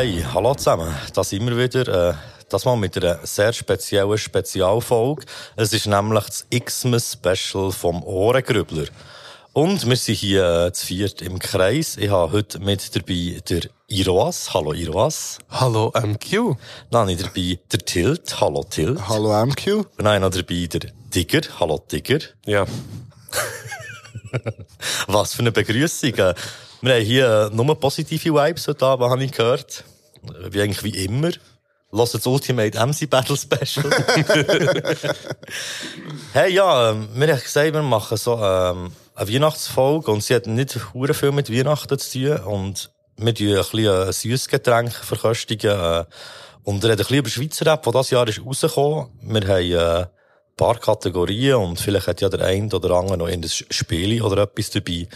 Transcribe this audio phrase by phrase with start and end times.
[0.00, 0.88] Hey, hallo zusammen.
[1.12, 2.08] Da sind wir wieder.
[2.10, 2.14] Äh,
[2.48, 5.26] das mal mit einer sehr speziellen Spezialfolge.
[5.56, 8.86] Es ist nämlich das Xmas-Special vom Ohrengrübler.
[9.52, 11.98] Und wir sind hier äh, zu viert im Kreis.
[11.98, 14.54] Ich habe heute mit dabei der Iroas.
[14.54, 15.36] Hallo Iroas.
[15.50, 16.56] Hallo MQ.
[16.90, 18.40] Dann habe ich dabei der Tilt.
[18.40, 19.06] Hallo Tilt.
[19.06, 19.66] Hallo MQ.
[19.66, 21.42] Und dann habe ich noch dabei der Tiger.
[21.60, 22.20] Hallo Tiger.
[22.46, 22.64] Ja.
[25.08, 26.14] Was für eine Begrüßung.
[26.14, 26.34] Äh,
[26.80, 29.84] Wir haben hier äh, nur positive Vibes heute Abend, habe ich gehört.
[30.28, 31.30] Äh, Wie eigentlich wie immer.
[31.92, 33.90] Lass das Ultimate MC Battle Special.
[36.32, 40.46] hey, ja, ähm, wir haben gesagt, wir machen so ähm, eine Weihnachtsfolge und sie hat
[40.46, 44.92] nicht hure viel mit Weihnachten zu tun und wir tun ein bisschen ein süßes Getränk
[44.92, 46.04] verköstigen äh,
[46.62, 49.08] und reden ein bisschen über Schweizer Rap, der dieses Jahr ist rausgekommen.
[49.22, 50.06] Wir haben äh, ein
[50.56, 54.44] paar Kategorien und vielleicht hat ja der eine oder andere noch in das Spiel oder
[54.44, 55.08] etwas dabei.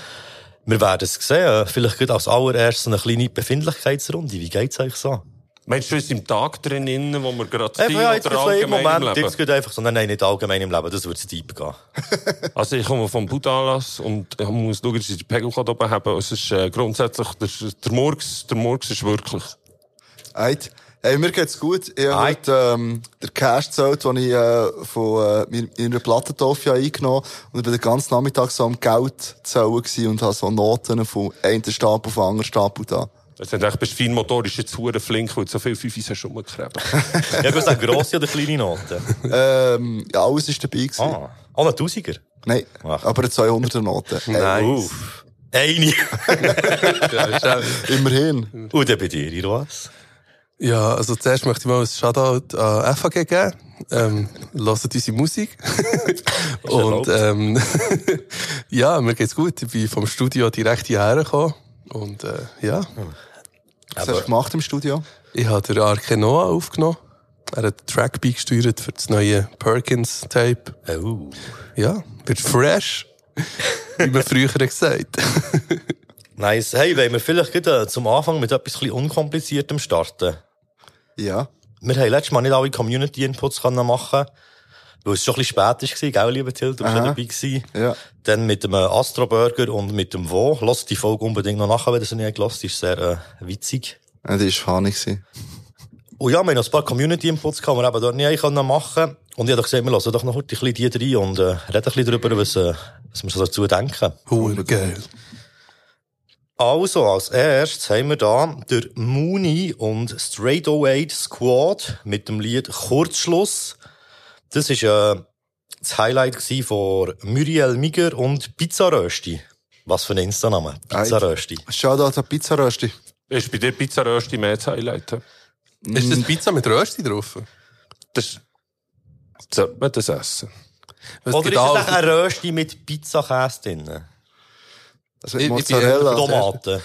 [0.66, 1.66] Wir werden es sehen.
[1.66, 4.32] Vielleicht geht als allererstes eine kleine Befindlichkeitsrunde.
[4.32, 5.22] Wie geht's euch so?
[5.66, 8.80] Meinst du, es im Tag drin, wo wir gerade Einfach, ja, jetzt oder im allgemein
[8.80, 9.26] im Moment, Leben?
[9.26, 11.72] jetzt geht einfach so, nein, nein, nicht allgemein im Leben, das würde zu deep gehen.
[12.54, 16.18] Also ich komme vom Budanlass und ich muss schauen, dass ich den Pegel oben haben
[16.18, 17.48] Es ist äh, grundsätzlich, der,
[17.82, 19.42] der Murks, der Murks ist wirklich...
[20.34, 20.70] Eit.
[21.06, 21.92] Hey, mir geht's gut.
[21.98, 26.70] Ich habe heute, ähm, den Cash gezahlt, den ich, äh, von, äh, mir- meiner Plattentaufe
[26.70, 27.20] habe eingenommen
[27.52, 31.30] Und ich bin den ganzen Nachmittag so am Geld zählen und habe so Noten von
[31.42, 33.10] einem Stapel auf den anderen Stapel da.
[33.38, 36.72] Also ich dachte, bist feinmotorisch jetzt hure flink, weil du so viel Fünfis hast rumgekriegt.
[36.74, 38.96] Ich würde sagen, grosse oder kleine Noten?
[39.30, 41.02] Ähm, ja, alles ist dabei gewesen.
[41.02, 42.14] Ah, oh, ein Tausiger.
[42.46, 43.04] Nein, Ach.
[43.04, 44.22] aber eine 200er Note.
[44.26, 45.24] Hey, Uff.
[45.52, 45.92] Eine.
[47.88, 48.70] Immerhin.
[48.72, 49.90] Und dann bei dir, Iroas?
[50.58, 53.52] Ja, also zuerst möchte ich mal ein Shoutout an FAG geben.
[53.90, 55.56] Ähm, hört unsere Musik.
[56.62, 57.60] Und ähm,
[58.70, 59.62] ja, mir geht's gut.
[59.62, 61.54] Ich bin vom Studio direkt hierher gekommen.
[61.90, 62.80] Und äh, ja,
[63.94, 65.02] Was hast du gemacht im Studio?
[65.34, 66.96] ich habe den Arke Noah aufgenommen.
[67.54, 70.74] Er hat den Track beigesteuert für das neue Perkins-Tape.
[71.02, 71.30] Oh.
[71.76, 73.06] Ja, wird fresh.
[73.98, 75.16] Wie man früher gesagt
[76.36, 76.72] Nice.
[76.72, 80.36] Hey, wollen wir vielleicht gleich, äh, zum Anfang mit etwas unkompliziertem starten?
[81.16, 81.48] Ja.
[81.80, 84.26] Wir haben letztes Mal nicht alle Community-Inputs machen
[85.04, 86.74] weil es schon ein bisschen spät war, gell, lieber Till?
[86.74, 87.00] Du ja Aha.
[87.00, 87.62] dabei gewesen.
[87.74, 87.94] Ja.
[88.22, 90.58] Dann mit dem äh, Astro-Burger und mit dem Wo.
[90.62, 92.62] Lass die Folge unbedingt noch nachher, wenn du sie nicht gelassen hast.
[92.62, 94.00] Die ist sehr äh, witzig.
[94.26, 95.24] Ja, Das war gewesen.
[96.16, 99.16] Und ja, wir haben noch ein paar Community-Inputs gehabt, die wir eben dort nicht machen
[99.36, 101.38] Und ich habe doch gesagt, wir lassen doch noch heute ein bisschen die rein und
[101.38, 102.72] äh, reden ein bisschen darüber, was, äh,
[103.10, 104.12] was wir so dazu denken.
[104.30, 104.96] Hure geil.
[106.56, 112.70] Also, als erstes haben wir da der Mooney und Straight Away Squad mit dem Lied
[112.70, 113.76] Kurzschluss.
[114.50, 115.22] Das war äh,
[115.80, 119.40] das Highlight gsi von Muriel Miger und Pizza Rösti.
[119.84, 120.78] Was für ein Insta-Name?
[120.88, 121.58] Pizza Rösti.
[121.68, 122.90] Shoutout an Pizzarösti.
[123.28, 125.22] Ist bei dir Pizza Rösti mehr zu highlighten?
[125.86, 127.36] Ist das Pizza mit Rösti drauf?
[128.14, 128.40] Das
[129.52, 130.50] sollte man das essen.
[131.24, 134.04] Was Oder ist gibt es auch- echt ein Rösti mit Pizzakäse drin?
[135.26, 136.14] Ich- mit ich bin Mozzarella.
[136.14, 136.82] Tomaten.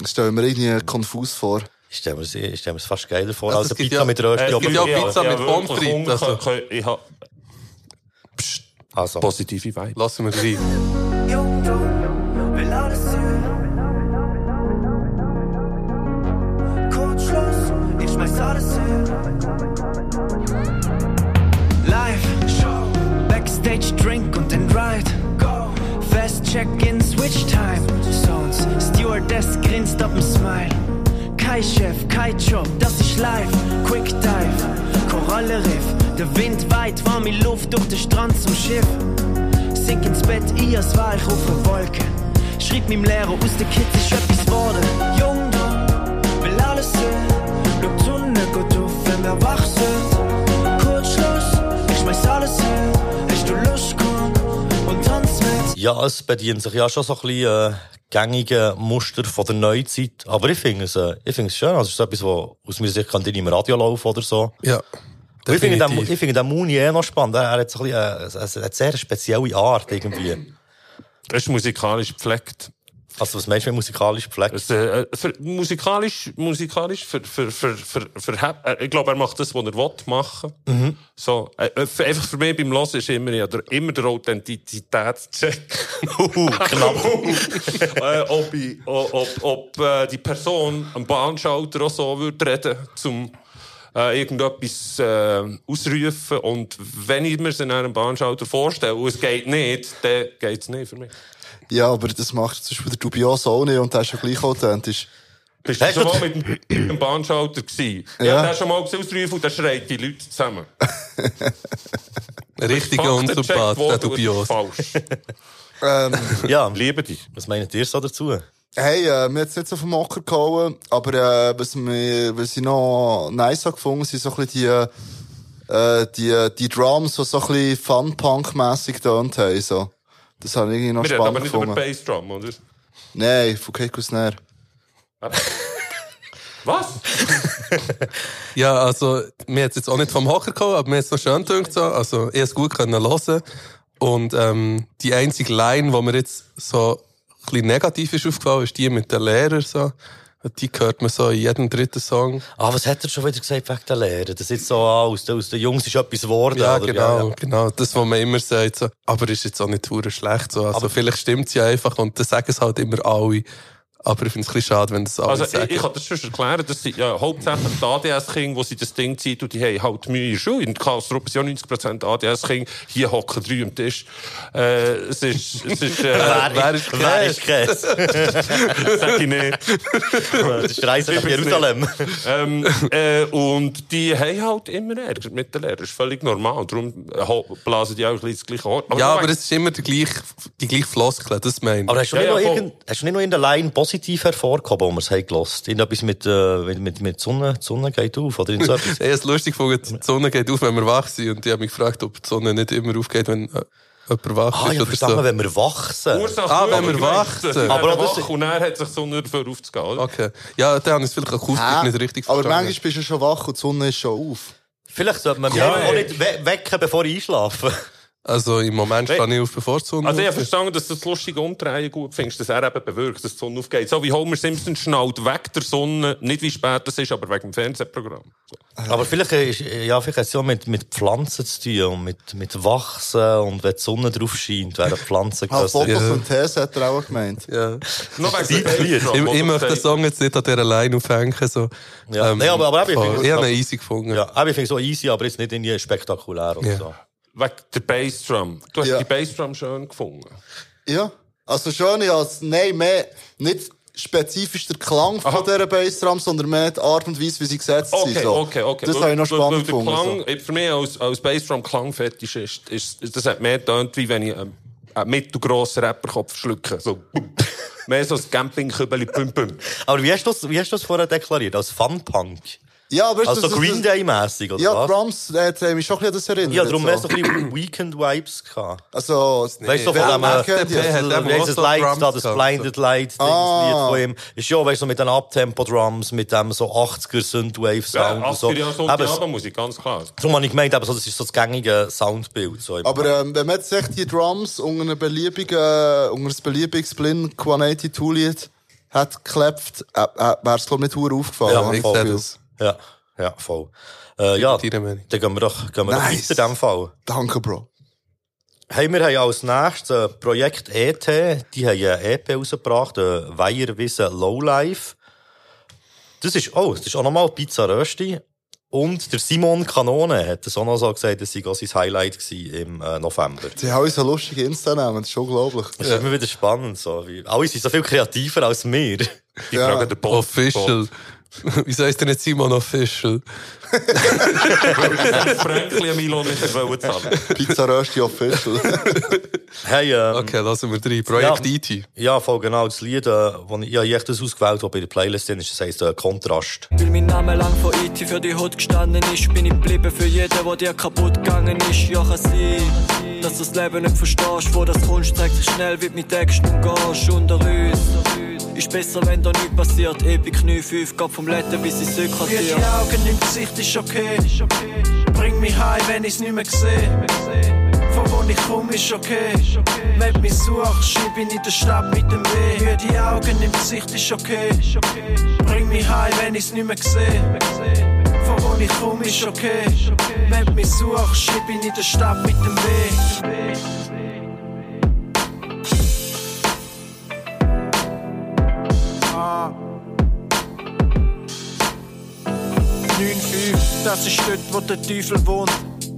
[0.00, 1.60] Das stellen wir irgendwie konfus vor.
[1.90, 2.24] Ich stelle mir
[2.72, 4.44] mir's fast geiler vor, Also, als es eine Pizza ja- mit Rösti.
[4.46, 6.98] es aber gibt ja auch mit- Pizza mit Pommes frites, also.
[8.92, 9.92] Also, positive Vibe.
[9.96, 11.09] Lassen wir rein.
[26.50, 27.80] Check-in, Switch Time.
[28.12, 30.68] Sounds, Stewardess grinst dem Smile.
[31.36, 33.46] Kein Chef, kein Job, das ist live.
[33.84, 36.16] Quick Dive, Koralle Riff.
[36.18, 38.86] Der Wind weit, warme Luft durch den Strand zum Schiff.
[39.74, 42.02] Sink ins Bett, ich als war ich auf der Wolke.
[42.58, 44.99] Schrieb meinem Lehrer aus der Kids ist etwas geworden.
[55.80, 57.74] Ja, es bedient sich ja schon so ein bisschen äh,
[58.10, 60.26] gängige Muster von der Neuzeit.
[60.26, 61.70] Aber ich finde es, äh, ich finde es schön.
[61.70, 64.52] Also, es ist so etwas, was aus meiner Sicht kann im Radio laufen oder so.
[64.60, 64.76] Ja.
[64.76, 67.34] Und Ich finde, den, ich finde den Mooney eh noch spannend.
[67.34, 70.52] Er hat so ein bisschen, äh, eine sehr spezielle Art irgendwie.
[71.28, 72.72] Das ist musikalisch gepflegt.
[73.18, 74.54] Also, was meinst du mit musikalisch gepflegt?
[74.54, 78.32] Das, äh, für, musikalisch, musikalisch, für, für, für, für, für,
[78.64, 80.52] äh, ich glaube, er macht das, was er will machen.
[81.16, 84.04] So, äh, äh, für- einfach für mich beim Hören ist immer, ja, der, immer der
[84.04, 85.60] Authentizitätscheck.
[86.18, 87.04] Uh, knapp.
[87.96, 93.30] äh, ob, ich, ob, ob, äh, die Person am Bahnschalter auch so würde reden, zum
[93.94, 96.38] äh, irgendetwas äh, ausrufen.
[96.38, 96.76] Und
[97.06, 100.68] wenn ich mir es in einem Bahnschalter vorstelle und es geht nicht, dann geht es
[100.68, 101.10] nicht für mich.
[101.70, 104.42] Ja, aber das macht zum Beispiel der Dubios auch nicht und der ist ja gleich
[104.42, 105.08] authentisch.
[105.62, 108.04] Bist du Hast schon mal mit dem, Bahnschalter gewesen?
[108.18, 108.24] Ja.
[108.24, 108.42] Ja.
[108.42, 110.64] der schon mal gesehen ausrufen und der schreit die Leute zusammen.
[112.60, 114.48] Richtiger Unsympath, der du- dubios.
[114.48, 114.92] Falsch.
[115.82, 116.12] Ähm,
[116.46, 117.26] Ja, Liebe dich.
[117.34, 118.36] was meint ihr so dazu?
[118.76, 122.62] hey, äh, mir hat's nicht so vom Mocker gehauen, aber äh, was, mir, was ich
[122.62, 124.88] noch nice habe gefunden, sind so ein bisschen
[125.68, 129.58] die, äh, die, die Drums, die so ein bisschen Fun-Punk-mässig getönt haben.
[129.62, 129.90] So.
[130.40, 131.88] Das habe ich irgendwie noch Wir reden aber spannend nicht über gefunden.
[131.88, 132.48] Bassdrum, oder?
[133.14, 134.36] Nein, von Keiko Snare.
[136.64, 136.86] Was?
[138.54, 141.18] Ja, also, mir hat jetzt auch nicht vom Hocker gekommen, aber mir hat es noch
[141.18, 141.82] schön gedacht, so.
[141.84, 143.42] Also, ich konnte es gut können hören.
[143.98, 148.76] Und, ähm, die einzige Line, die mir jetzt so ein bisschen negativ ist aufgefallen, ist
[148.76, 149.92] die mit den Lehrern, so.
[150.58, 152.42] Die hört man so in jedem dritten Song.
[152.56, 154.24] Ah, was hat er schon wieder gesagt wegen der Lehre?
[154.34, 156.58] Das ist jetzt so, ah, aus den, aus den Jungs ist etwas geworden.
[156.58, 156.86] Ja, oder?
[156.86, 157.70] genau, genau.
[157.70, 158.88] Das, was man immer sagt, so.
[159.04, 160.64] Aber ist jetzt auch nicht schlecht, so.
[160.64, 163.42] Also, vielleicht stimmt's ja einfach und das sagen es halt immer alle.
[164.02, 166.04] Aber ich finde es ein bisschen schade, wenn das alle Also, ich, ich kann das
[166.06, 169.62] schon erklären, das sind ja hauptsächlich die ADS-Kinder, wo sie das Ding ziehen und die
[169.62, 170.64] haben halt Mühe in der Schule.
[170.64, 172.70] In Karlsruhe sind ja 90% ADS-Kinder.
[172.88, 174.06] Hier hocken drei am Tisch.
[174.54, 176.14] Äh, es ist, es ist, äh,
[176.54, 177.96] Wer, ist ist wer ist Käse?
[179.00, 179.58] sag ich nicht.
[180.32, 181.88] das ist die Reise nach Jerusalem.
[182.26, 185.76] ähm, äh, und die haben halt immer Ärger mit den Lehrern.
[185.78, 186.64] Das ist völlig normal.
[186.66, 188.86] Darum äh, blasen die auch ein bisschen das gleiche Ort.
[188.90, 190.20] ja, nur aber es ist immer die gleiche,
[190.60, 191.88] die gleiche Floskel, das meine ich.
[191.88, 192.56] Aber hast du, Ja, nicht ja, noch voll.
[192.56, 195.62] irgend, hast du nicht noch in der Line positiv hervorgehoben, wo wir es haben gehört?
[195.66, 198.86] Irgendetwas mit, äh, mit, mit, mit Sonne, die Sonne geht auf, oder in so etwas?
[198.92, 201.30] Ich habe es lustig gefunden, die Sonne geht auf, wenn wir wach sind.
[201.30, 203.62] Und ich habe mich gefragt, ob die Sonne nicht immer aufgeht, wenn äh,
[204.08, 205.24] jemand wach Ah, ist ja, oder verstanden, so.
[205.24, 206.20] wenn wir wachsen.
[206.20, 207.52] Ursache Ah, wenn wir aber wach gemeint, sind.
[207.54, 209.84] sie Aber das wach und er hat sich so nur für aufzugehen.
[209.84, 210.02] oder?
[210.02, 210.30] Okay.
[210.56, 211.86] Ja, dann habe ich es vielleicht akustisch Hä?
[211.86, 212.64] nicht richtig Aber verstanden.
[212.66, 214.38] manchmal bist du schon wach und die Sonne ist schon auf.
[214.92, 217.72] Vielleicht sollte man mich Ja, auch nicht we wecken, bevor ich einschlafe.
[218.22, 219.16] Also im Moment Hey.
[219.18, 221.90] stehe ich auf, bevor die Sonne Also ich habe verstanden, dass du das lustige Umdrehen
[221.90, 223.88] gut findest, dass er eben bewirkt, dass die Sonne aufgeht.
[223.88, 227.48] So wie Homer Simpson schnallt weg der Sonne, nicht wie spät das ist, aber wegen
[227.50, 228.22] dem Fernsehprogramm.
[228.46, 228.56] So.
[228.92, 232.34] Aber vielleicht, ist, ja, vielleicht hat es ja mit, mit Pflanzen zu tun und mit,
[232.34, 235.78] mit Wachsen und wenn die Sonne drauf scheint, werden die Pflanzen Ah, grösser.
[235.80, 237.46] Photosynthese hat er auch gemeint.
[237.50, 237.78] Ja.
[238.18, 241.34] Noch wegen Ich, ich möchte den Song jetzt nicht an dieser Line aufhängen.
[241.48, 241.68] So.
[242.12, 242.34] Ja.
[242.34, 244.14] Nee, aber- aber eben, ich ich habe ihn easy gefunden.
[244.14, 246.76] Ja, aber ich finde es so easy, aber jetzt nicht irgendwie spektakulär oder Ja.
[246.76, 246.94] so.
[247.34, 248.60] Wegen der Bassdrum.
[248.72, 248.98] Du hast Ja.
[248.98, 250.28] die Bassdrum schön gefunden.
[250.88, 251.10] Ja.
[251.46, 253.06] Also schon, ja, als, nein, mehr,
[253.38, 255.30] nicht spezifisch der Klang Aha.
[255.32, 258.22] von dieser Bassdrum, sondern mehr die Art und Weise, wie sie gesetzt Okay, sind.
[258.22, 258.34] So.
[258.36, 258.86] okay, okay.
[258.86, 260.24] Das Weil- habe ich noch spannend weil gefunden.
[260.24, 264.22] Klang, Für mich als, als Bassdrum Klangfetisch ist, ist, das hat mehr getönt, wie wenn
[264.22, 264.56] ich einen,
[264.94, 266.80] einen mittelgrossen Rapperkopf schlucke.
[266.80, 267.00] So,
[267.88, 269.48] mehr so ein Campingkübeli, pum, pum.
[269.86, 271.54] Aber wie hast du das, wie hast du das vorher deklariert?
[271.56, 272.38] Als Fun-Punk?
[272.90, 272.96] So.
[272.96, 274.90] Ja, aber Also das, Green Day-mässig, oder Ja, was?
[274.90, 276.52] Drums, äh, hat mich schon ein bisschen das erinnert.
[276.54, 276.96] Ja, darum so.
[276.96, 278.84] so ein bisschen Weekend-Vibes gehabt.
[278.92, 283.26] Also, Weißt du, von dem, äh, das, so Light da, das Blinded Light, Ah.
[283.62, 284.16] das Lied von ihm.
[284.34, 288.36] Ist ja, weißt du, so mit den Uptempo-Drums, mit dem so 80er Synthwave-Sound Ja, und
[288.36, 288.48] so.
[288.50, 290.02] 80er Jahre so Eben, die Abendmusik, ganz klar.
[290.16, 292.60] Darum habe ich gemeint, eben so, das ist so das gängige Soundbild.
[292.60, 296.36] So Aber ähm, wenn man jetzt echt die Drums unter einem beliebigen, äh, unter ein
[296.42, 298.50] beliebiges Blin 182 Lied
[298.90, 301.82] hat geklebt, äh, äh, wäre es glaube ich nicht aufgefallen.
[301.82, 301.90] Ja,
[302.60, 302.76] ich ja,
[303.18, 303.70] ja, voll.
[304.18, 304.70] Äh, ja, dann
[305.08, 306.28] gehen wir doch, gehen wir Nice.
[306.28, 306.92] doch weiter in dem Fall.
[307.06, 307.68] Danke, Bro.
[308.68, 311.04] Hey, wir haben als nächstes äh, Projekt ET,
[311.54, 314.94] die haben eine EP rausgebracht, äh, Weierwissen Lowlife.
[316.22, 318.20] Das ist, oh, das ist auch nochmal Pizza Rösti.
[318.68, 322.80] Und der Simon Kanone hat das auch noch so gesagt, das auch sein Highlight im
[322.80, 323.48] äh, November.
[323.56, 325.66] Sie haben so lustige Insta-Namen, das ist unglaublich.
[325.76, 327.04] Das ist immer wieder spannend, so.
[327.24, 328.98] Alle sind so viel kreativer als wir.
[328.98, 329.08] Die
[329.50, 329.72] Ja.
[329.72, 330.12] fragen den Bob.
[330.12, 330.86] Official.
[331.64, 333.20] Wieso heißt der nicht Simon Official?
[335.38, 337.18] Franklin Milo nicht zahlen.
[337.34, 338.60] Pizza Rösti Official.
[339.64, 341.02] Hey, ähm, Okay, lassen wir drei.
[341.02, 341.52] Projekt Ja.
[341.52, 341.82] E.T.
[341.96, 343.10] ja, voll genau, das Lied, äh,
[343.46, 345.82] wo ich, ja, ich habe das ausgewählt, das bei der Playlist drin ist, das heisst
[345.82, 346.68] äh, Kontrast.
[346.70, 350.06] Weil mein Name lang von IT für die Hut gestanden ist, bin ich geblieben für
[350.06, 351.88] jeden, der dir kaputt gegangen ist.
[351.88, 352.62] Ja, kann sein,
[353.22, 356.08] dass du das Leben nicht verstehst, wo das kommst, zeigt sich schnell, wie du mit
[356.08, 357.10] Texten umgehst.
[357.10, 357.78] Unter uns
[358.54, 360.02] ist besser, wenn da nichts passiert.
[360.02, 362.40] Ewig Knie 5, geht vom Letten bis ins Für Südquartier.
[362.40, 364.16] die Augen im Gesicht ist okay.
[365.12, 367.06] Bring mich heim, wenn ich's nicht mehr sehe.
[367.92, 369.34] Von wo ich komm, ist okay.
[369.98, 372.58] Wenn mich suchst, ich bin in der Stadt mit dem W.
[372.58, 374.50] Für die Augen im Gesicht ist okay.
[375.44, 377.38] Bring mich heim, wenn ich's nicht mehr sehe.
[378.24, 379.64] Von wo ich komm, ist okay.
[380.28, 383.79] Wenn mich suchst, ich bin in der Stadt mit dem W.
[393.00, 395.50] 9-5, das ist dort, wo der Teufel wohnt.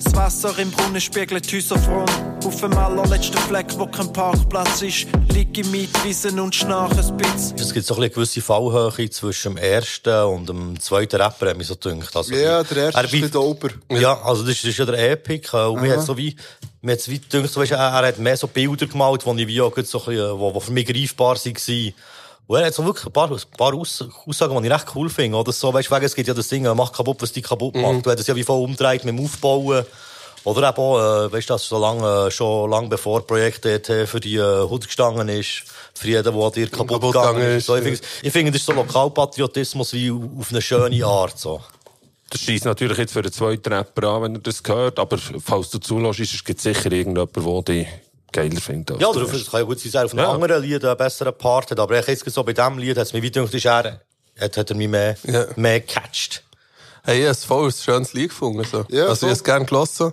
[0.05, 2.07] Das Wasser im Brunnen spiegelt Häuser fromm.
[2.45, 7.57] Auf dem allerletzten Fleck, wo kein Parkplatz ist, liege ich Mietwiesen und schnarch ein bisschen.
[7.59, 11.57] Es gibt so ein eine gewisse Fallhöhe zwischen dem ersten und dem zweiten Rapper, hat
[11.57, 12.15] mich so gedacht.
[12.15, 13.71] Also, Ja, der erste er ist ein bisschen doper.
[13.91, 15.49] Ja, also das ist, das ist ja der Epic.
[15.53, 16.37] äh, Und mir hat so wie,
[16.83, 19.49] mir hat's wie gedacht, so, weißt, er, er hat mehr so Bilder gemalt, die ich
[19.49, 21.95] wie auch so ein bisschen, wo, wo für mich greifbar waren.
[22.47, 25.09] Und er hat so wirklich ein paar, ein paar Aus Aussagen, die ich recht cool
[25.09, 25.39] finde.
[25.39, 28.05] Oder so, weißt du, es gibt ja das Ding, mach kaputt, was dich kaputt macht.
[28.05, 29.85] Du hättest ja wie voll umgedreht mit dem Aufbauen.
[30.45, 34.09] Oder eben auch, äh, weißt du, dass so lange, äh, schon lang bevor Projekt DT
[34.09, 37.67] für die äh, Hut gestanden ist, für jeden, der dir kaputt, Kaputt gegangen ist.
[37.67, 37.91] So, ich ja.
[37.91, 41.61] finde, ich finde, das ist so Lokalpatriotismus wie auf eine schöne Art, so.
[42.31, 45.71] Das schießt natürlich jetzt für den zweiten Rapper an, wenn er das hört, aber falls
[45.71, 47.89] du zulässt, es gibt sicher irgendjemanden, der dich
[48.33, 48.93] geiler findet.
[48.93, 49.45] als Ja, der oder auf, erste.
[49.47, 50.33] es kann ja gut sein, dass er auf einem Ja.
[50.33, 51.79] anderen Lied einen besseren Part hat.
[51.79, 54.01] Aber ich jetzt so bei diesem Lied hat es mich wieder gedacht, ist er,
[54.41, 55.47] hat, hat er mich mehr, Ja.
[55.57, 56.43] mehr gecatcht.
[57.05, 58.65] Hey, ich habe es voll ein schönes Lied gefunden.
[58.71, 58.85] So.
[58.89, 59.29] Ja, also, ich voll.
[59.29, 60.13] habe es gerne gelassen.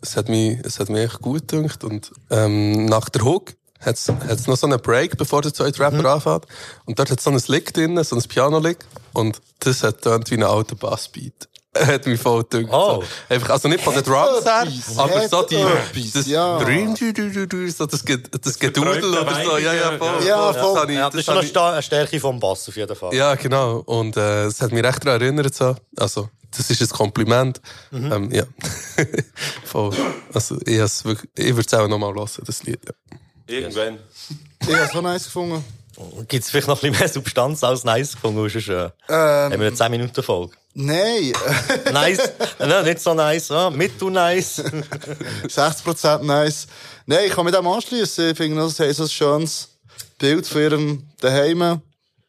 [0.00, 1.84] Es hat mich, es hat mich echt gut gedacht.
[1.84, 6.04] Und, ähm, nach der Hook hat es noch so einen Break, bevor der zweite Rapper
[6.12, 6.46] anfängt.
[6.86, 8.78] Und dort hat es so ein Lick drin, so ein Piano-Lick.
[9.12, 11.48] Und das hat dann wie ein alter Bassbeat.
[11.78, 12.70] hat mich voll gedacht.
[12.72, 13.00] Oh.
[13.00, 13.04] So.
[13.34, 14.66] Einfach, also nicht von den Drums her,
[14.98, 16.58] aber so die, etwas, das, ja.
[17.70, 19.56] So das, Ge- das Gedudel oder so.
[19.56, 20.24] Ja, ja, voll.
[20.26, 20.90] Ja, Das voll.
[20.90, 22.94] ich- Ja, das, das ist schon eine, ich- Sta- eine Stärke vom Bass, auf jeden
[22.94, 23.14] Fall.
[23.14, 23.78] ja, genau.
[23.86, 25.54] Und äh, es hat mich recht daran erinnert.
[25.54, 25.74] So.
[25.96, 27.60] Also, das ist ein Kompliment.
[27.90, 28.12] Mhm.
[28.12, 28.44] Ähm, ja.
[29.64, 29.94] Voll.
[30.34, 32.80] Also, ich, wirklich, ich würde es auch nochmal hören, das Lied.
[32.86, 32.92] Ja.
[33.46, 33.98] Irgendwann.
[34.60, 35.64] Ich habe es so nice gefunden.
[36.28, 38.44] Gibt es vielleicht noch ein bisschen mehr Substanz als nice gefunden?
[38.46, 40.54] Ist äh, Ähm, haben wir eine 10-Minuten-Folge.
[40.74, 41.32] Nein,
[41.92, 44.62] Nice, nein, nicht so nice, ah, mittel nice.
[45.46, 46.66] 60% nice.
[47.06, 48.30] Nein, ich kann mit dem anschließen.
[48.30, 49.68] Ich finde, das ist ein schönes
[50.18, 51.80] Bild von ihrem Daheim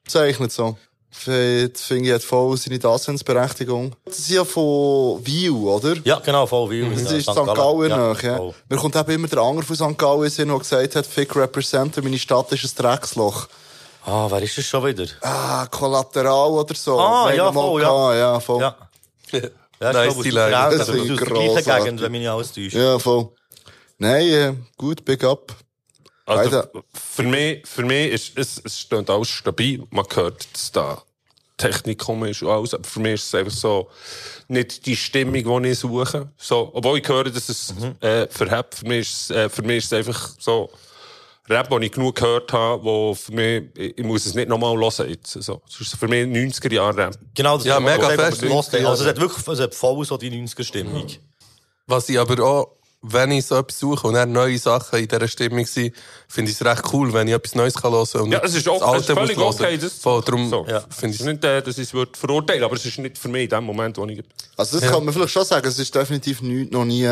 [0.04, 0.52] gezeichnet.
[0.52, 0.78] So.
[1.26, 3.96] Das finde ich hat voll seine Daseinsberechtigung.
[4.06, 5.96] Das ist ja von View, oder?
[6.04, 6.90] ja, genau, voll wie.
[6.90, 7.36] Das ist St.
[7.36, 8.38] Gallen nach, ja.
[8.38, 8.54] voll.
[8.68, 9.98] Mir kommt eben immer der Anger von St.
[9.98, 13.48] Gallen der gesagt hat, Fick Representer, meine Stadt ist ein Drecksloch.
[14.06, 15.06] Ah, wer ist das schon wieder?
[15.22, 17.00] Ah, Kollateral oder so.
[17.00, 18.40] Ah, Haben ja, voll, gehabt, ja.
[18.40, 18.62] voll.
[18.62, 18.76] Ja.
[19.82, 20.50] Ja, Nice, ich glaube, die Line.
[20.70, 21.84] der Das gleichen grossartig.
[21.84, 22.74] Gegend, wenn mich nicht alles täuscht.
[22.74, 23.30] Ja, voll.
[23.98, 25.54] Nein, äh, gut, big up.
[26.26, 29.84] Also, für mich, für mich ist, es, es steht alles stabil.
[29.90, 31.02] Man hört, dass da
[31.58, 32.74] Technikum ist und alles.
[32.74, 33.90] Aber für mich ist es einfach so,
[34.48, 36.30] nicht die Stimmung, die ich suche.
[36.38, 38.76] So, obwohl ich höre, dass es, äh, verhebt.
[38.76, 40.70] Für mich ist es, äh, für mich ist es einfach so,
[41.50, 45.10] Rap, den ich genug gehört habe, wo für mich, ich, muss es nicht nochmal hören
[45.10, 45.32] jetzt.
[45.32, 45.62] So.
[45.68, 47.18] Es ist für mich 90er Jahre Rap.
[47.34, 48.44] Genau, das Ja, ist mega fest.
[48.44, 51.08] Also, es hat wirklich, es hat voll so die 90er-Stimmung.
[51.86, 55.28] Was ich aber auch, wenn ich so etwas suche und dann neue Sachen in dieser
[55.28, 55.94] Stimmung sind,
[56.30, 58.22] finde ich es recht cool, wenn ich etwas Neues kann hören kann.
[58.22, 59.78] und Ja, nicht es ist, das auch, es ist Alte völlig muss okay.
[59.78, 60.66] Das, Voll, darum so.
[60.66, 60.86] Ja.
[60.90, 63.28] Es finde ist ich nicht, äh, dass ich es verurteilen, aber es ist nicht für
[63.28, 64.24] mich in dem Moment, wo ich...
[64.56, 67.04] Also, das kann man vielleicht schon sagen, es ist definitiv nichts, noch nie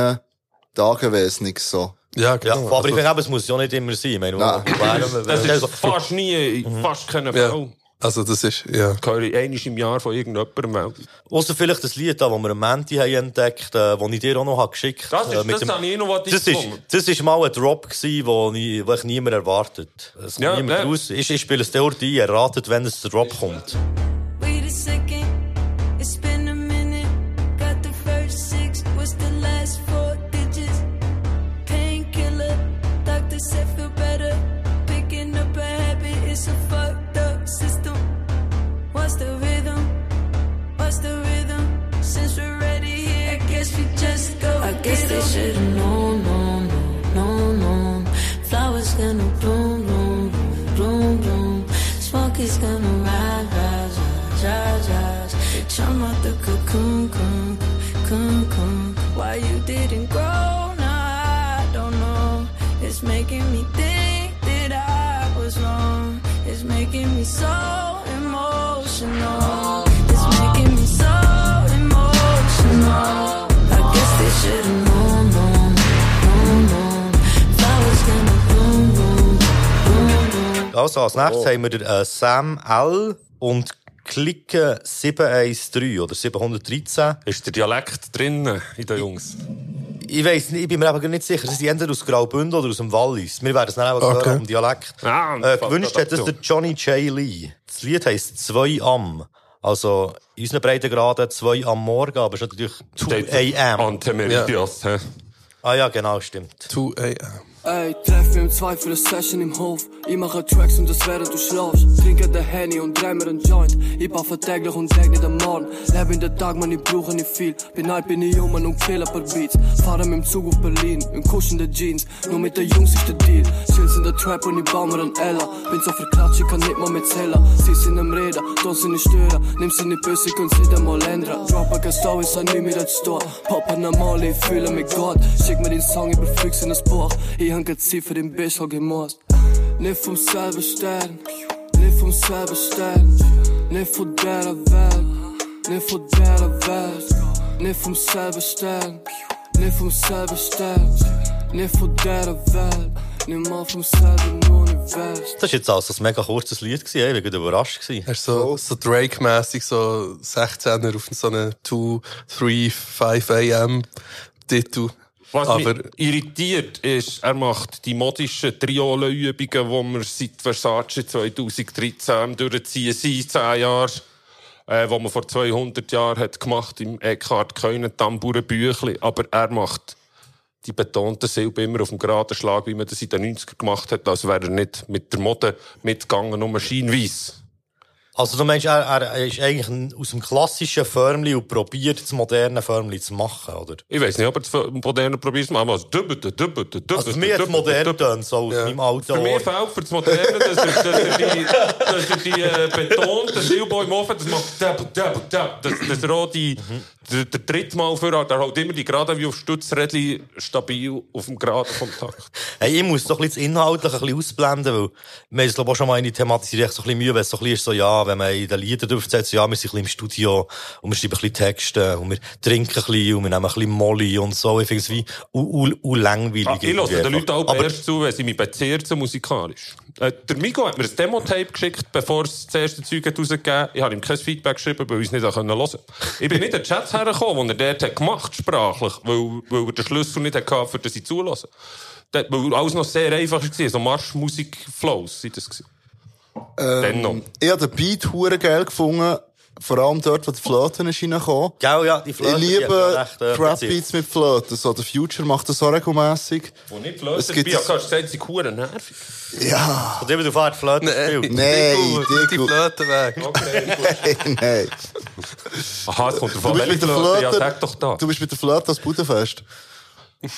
[0.74, 1.94] da gewesen, nix so.
[2.16, 2.56] Ja, Ja, genau.
[2.56, 4.12] aber ich Also- denke, eben, es muss ja nicht immer sein.
[4.14, 4.64] Ich meine, Nein.
[5.26, 7.50] Das ist fast nie, fast keine ja.
[7.50, 7.70] Frau.
[8.04, 8.96] Also, das ist, ja.
[9.06, 11.06] höre ich einmal im Jahr von irgendjemandem melden.
[11.30, 14.38] Ausser vielleicht das Lied, da, das wir am Menti haben entdeckt haben, das ich dir
[14.40, 16.58] auch noch habe geschickt Das ist- äh, mit das habe ich innovativ das ist,
[16.92, 20.14] das ist mal ein Drop gewesen, wo ich, wo ich niemand erwartet.
[20.26, 20.84] Es Ja, niemand ja.
[20.86, 21.12] raus.
[21.12, 23.76] Ich, ich spiele es dort ein, erratet, wenn es der Drop kommt.
[24.40, 25.21] Wait a second,
[55.82, 55.98] rise.
[55.98, 57.58] They out the cocoon, cocoon,
[57.94, 58.96] cocoon, cocoon.
[59.16, 60.74] Why you didn't grow?
[60.78, 62.48] Nah, I don't know.
[62.82, 66.22] It's making me think that I was wrong.
[66.46, 67.48] It's making me so
[68.18, 69.84] emotional.
[70.10, 71.14] It's making me so
[71.80, 73.48] emotional.
[73.72, 75.76] I guess they should've known, known,
[76.24, 77.12] known, known.
[77.58, 79.38] Flowers gonna bloom, bloom,
[79.86, 80.76] bloom, bloom.
[80.76, 81.50] Also, als nächstes oh.
[81.50, 83.18] haben wir den, äh, uh, Sam L.
[83.40, 83.81] und
[84.12, 87.16] Clique 713 oder 713.
[87.24, 89.38] Ist der Dialekt drin in den Jungs?
[90.06, 91.48] Ich weiss nicht, ich bin mir aber nicht sicher.
[91.48, 93.42] Das sind entweder aus Graubünden oder aus dem Wallis.
[93.42, 94.26] Wir werden es dann auch Okay.
[94.26, 94.96] hören am Dialekt.
[95.02, 97.10] Ah, äh, gewünscht hat das der Johnny J.
[97.16, 97.54] Lee.
[97.66, 99.24] Das Lied heisst «Zwei am».
[99.62, 103.80] Also, in unseren Breitengraden «Zwei am Morgen», aber es ist natürlich «2 a.m.».
[103.80, 104.98] Antemeridios, hä?
[105.64, 106.52] Ah ja, genau, stimmt.
[106.68, 107.51] 2 a.m.
[107.64, 109.82] Ey, treff mich im Zweifel eine Session im Hof.
[110.08, 111.86] Ich mache Tracks und das während du schlafst.
[112.00, 113.78] Trinke den Henny und dreh mir einen Joint.
[114.00, 115.68] Ich buffe täglich und leg nicht am Morgen.
[115.94, 117.54] Lebe in den Tag, man, ich brauche nicht viel.
[117.76, 119.56] Bin alt, bin ich jung und kill ein paar Beats.
[119.84, 122.08] Fahre mit dem Zug auf Berlin, in kuschelnden Jeans.
[122.32, 123.44] Nur mit den Jungs ist der Deal.
[123.72, 125.48] Chills in der Trap und ich baue mir einen Ella.
[125.70, 127.46] Bin so verklatscht, ich kann nicht mal mit zählen.
[127.64, 129.46] Sie sind am Reden, tun sie nicht stören.
[129.60, 131.46] Nimm sie nicht böse, können sie dann mal ändern.
[131.46, 133.20] Droppen keine Stories, an nicht mehr zu tun.
[133.44, 135.20] Poppen normal, ich fühle mich Gott.
[135.46, 137.12] Schick mir den Song, überfüchse in das Buch.
[137.38, 139.20] Ich hab keine Zeit für den Bisch, hab gemost.
[139.80, 141.20] Nicht vom selben Stern,
[141.78, 143.42] nicht vom selben Stern.
[143.72, 147.62] Nicht von der Welt, nicht von der Welt.
[147.62, 149.00] Nicht vom selben Stern,
[149.58, 150.94] nicht vom selben Stern.
[151.54, 152.92] Nicht von der Welt,
[153.28, 155.24] nicht mal vom selben Universum.
[155.40, 157.18] Das war jetzt also ein mega kurzes Lied, gewesen, ey.
[157.18, 157.80] ich war überrascht.
[157.82, 158.04] Gewesen.
[158.06, 162.02] Er ist so, so Drake-mässig, so 16er auf so einen 2,
[162.40, 163.84] 3, 5 AM
[164.48, 164.90] Titel.
[165.32, 172.36] Was Aber mich irritiert ist, er macht die modischen Triole-Übungen, die wir seit Versace 2013
[172.36, 173.92] durchziehen, seit 10 Jahren,
[174.68, 178.98] äh, die man vor 200 Jahren hat gemacht im Eckhard Keunen Tamburenbüchli.
[179.00, 179.96] Aber er macht
[180.66, 183.92] die betonte Silbe immer auf dem geraden Schlag, wie man das in den 90er gemacht
[183.92, 187.41] hat, als wäre er nicht mit der Mode mitgegangen, nur scheinweise.
[188.14, 192.62] Also du meinst, er, er ist eigentlich aus dem klassischen Förmli und probiert das moderne
[192.62, 193.78] Förmli zu machen, oder?
[193.88, 194.52] Ich weiß nicht, ob er das
[194.84, 198.26] moderne probiert zu machen, aber es dübbete, dübbete, dübbete, Also für mich hat modern tönt
[198.26, 201.46] so aus meinem alten Für mich fehlt für das Moderne, dass er, dass er die,
[201.46, 206.04] dass er die äh, betonte Silbo im Ofen, das macht dab, dab, dab, dass, dass
[206.04, 206.58] er auch die,
[207.10, 211.02] der, der dritte Mal für hat, er hält immer die gerade wie auf Stutzrädli stabil
[211.14, 212.30] auf dem Geraden vom Takt.
[212.60, 214.90] Hey, ich muss doch ein bisschen das Inhaltliche ein bisschen ausblenden, weil
[215.30, 216.98] wir haben es, glaube ich, auch schon mal in die thematisiert, ich so ein bisschen
[217.00, 219.32] Mühe, wenn es so ein bisschen ist, so, ja, wenn man in den Liedern draufsetzt,
[219.34, 220.48] ja, wir sind ein bisschen im Studio
[220.82, 223.42] und wir schreiben ein bisschen Texte und wir trinken ein bisschen und wir nehmen ein
[223.42, 224.60] bisschen Molly und so.
[224.60, 226.48] Ich finde es wie u, u, u langweilig.
[226.48, 229.76] Ah, ich höre den Leuten auch Aber erst zu, wenn sie mich bezehren musikalisch.
[230.00, 233.54] Äh, der Migo hat mir ein Demo-Tape geschickt, bevor es das erste Zeug hat rausgegeben
[233.54, 233.72] hat.
[233.74, 235.80] Ich habe ihm kein Feedback geschrieben, weil ich es nicht hören konnte.
[236.20, 239.68] Ich bin nicht in den Chat hergekommen, den er dort hat gemacht sprachlich, weil, weil
[239.68, 241.50] er den Schlüssel nicht hatte, für das sie zulassen.
[242.12, 245.50] Weil alles noch sehr einfach war, so Marschmusik-Flows sind das.
[245.50, 245.66] gewesen.
[246.60, 247.16] Dennoch.
[247.40, 249.18] Ich habe den Beat hure geil gefunden.
[249.60, 251.52] Vor allem dort, wo die Flöten ist reingekommen.
[251.60, 253.60] Gell, ja, die Ich Flöte, die liebe hat recht, äh, Trap.
[253.60, 254.58] Beats mit Flöten.
[254.58, 256.52] So, der Future macht das auch regelmässig.
[256.70, 258.96] Wo nicht Es Flöte gibt es- hast du gesagt, sie sind nervig.
[259.40, 260.00] Ja.
[260.02, 261.34] Und immer auf Art Flöte gespielt.
[261.34, 261.78] Nein,
[262.10, 262.48] die Diego.
[262.48, 263.18] Flöte weg.
[263.18, 264.68] Nein, nein.
[265.86, 267.22] Aha, es kommt Du davon, bist welche mit der Flöte?
[267.22, 267.96] Ja, sag doch da.
[268.00, 269.44] du bist mit der Flöte als Budenfest.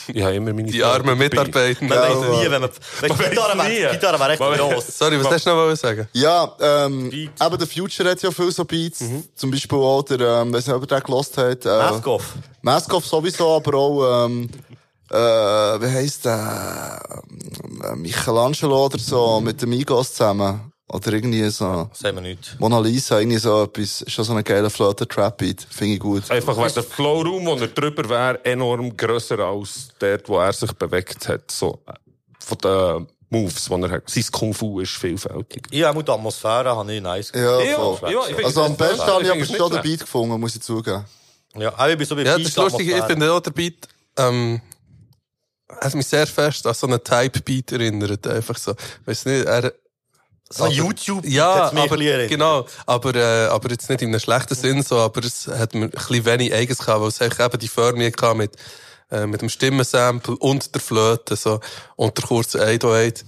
[0.08, 1.18] Ich habe immer meine Die armen.
[1.18, 1.84] Mitarbeiter.
[1.84, 2.70] Man weiß nie, wenn man,
[3.02, 4.98] wenn Man Gitarre weiss die Gitarre wäre echt Man- gross.
[4.98, 6.08] Sorry, was hast du noch sagen?
[6.14, 7.46] Ja, ähm, Beats.
[7.46, 9.04] eben der Future hat ja viel so Beats.
[9.36, 11.66] Zum Beispiel auch der, ähm, weiß nicht, ob ihr den gelost hat.
[11.66, 12.34] Äh, Maskoff.
[12.62, 14.50] Maskoff sowieso, aber auch, ähm,
[15.12, 17.02] äh, wie heisst der?
[17.84, 20.73] Äh, Michelangelo oder so, mit dem Migos zusammen.
[20.90, 21.90] Oder irgendwie so.
[21.94, 22.58] Sagen wir nicht.
[22.60, 25.66] Mona Lisa, irgendwie so etwas, ist schon so eine geile Flöte-Trap-Beat.
[25.70, 26.30] Finde ich gut.
[26.30, 30.72] Einfach, weil der Flowroom, wo er drüber wäre, enorm grösser als dort, wo er sich
[30.74, 31.50] bewegt hat.
[31.50, 31.94] So, äh,
[32.40, 34.10] von den Moves, die er hat.
[34.10, 35.68] Sein Kung Fu ist vielfältig.
[35.72, 38.12] Ich habe die Atmosphäre, habe ich nice Ja, Ja, voll.
[38.12, 39.82] ja, ich finde Also am besten habe ich aber schon den.
[39.82, 41.06] Beat gefunden, muss ich zugeben.
[41.56, 42.90] Ja, auch ich bin so bei Ja, das ist lustig.
[42.90, 44.62] Ich finde auch der Beat, ähm,
[45.82, 48.28] hat mich sehr fest an so einen Type-Beat erinnert.
[48.28, 48.76] Einfach so.
[49.06, 49.74] Weiss nicht, er,
[50.50, 51.26] So aber- YouTube.
[51.26, 52.66] Ja, aber, genau.
[52.86, 55.90] Aber, äh, aber jetzt nicht in einem schlechten Sinn, so, aber es hat mir ein
[55.90, 58.56] bisschen wenig Eigens gehabt, weil es eben die Förmung gehabt mit,
[59.12, 61.60] äh, mit dem Stimmensample und der Flöte, so,
[61.96, 63.26] und der kurze 808.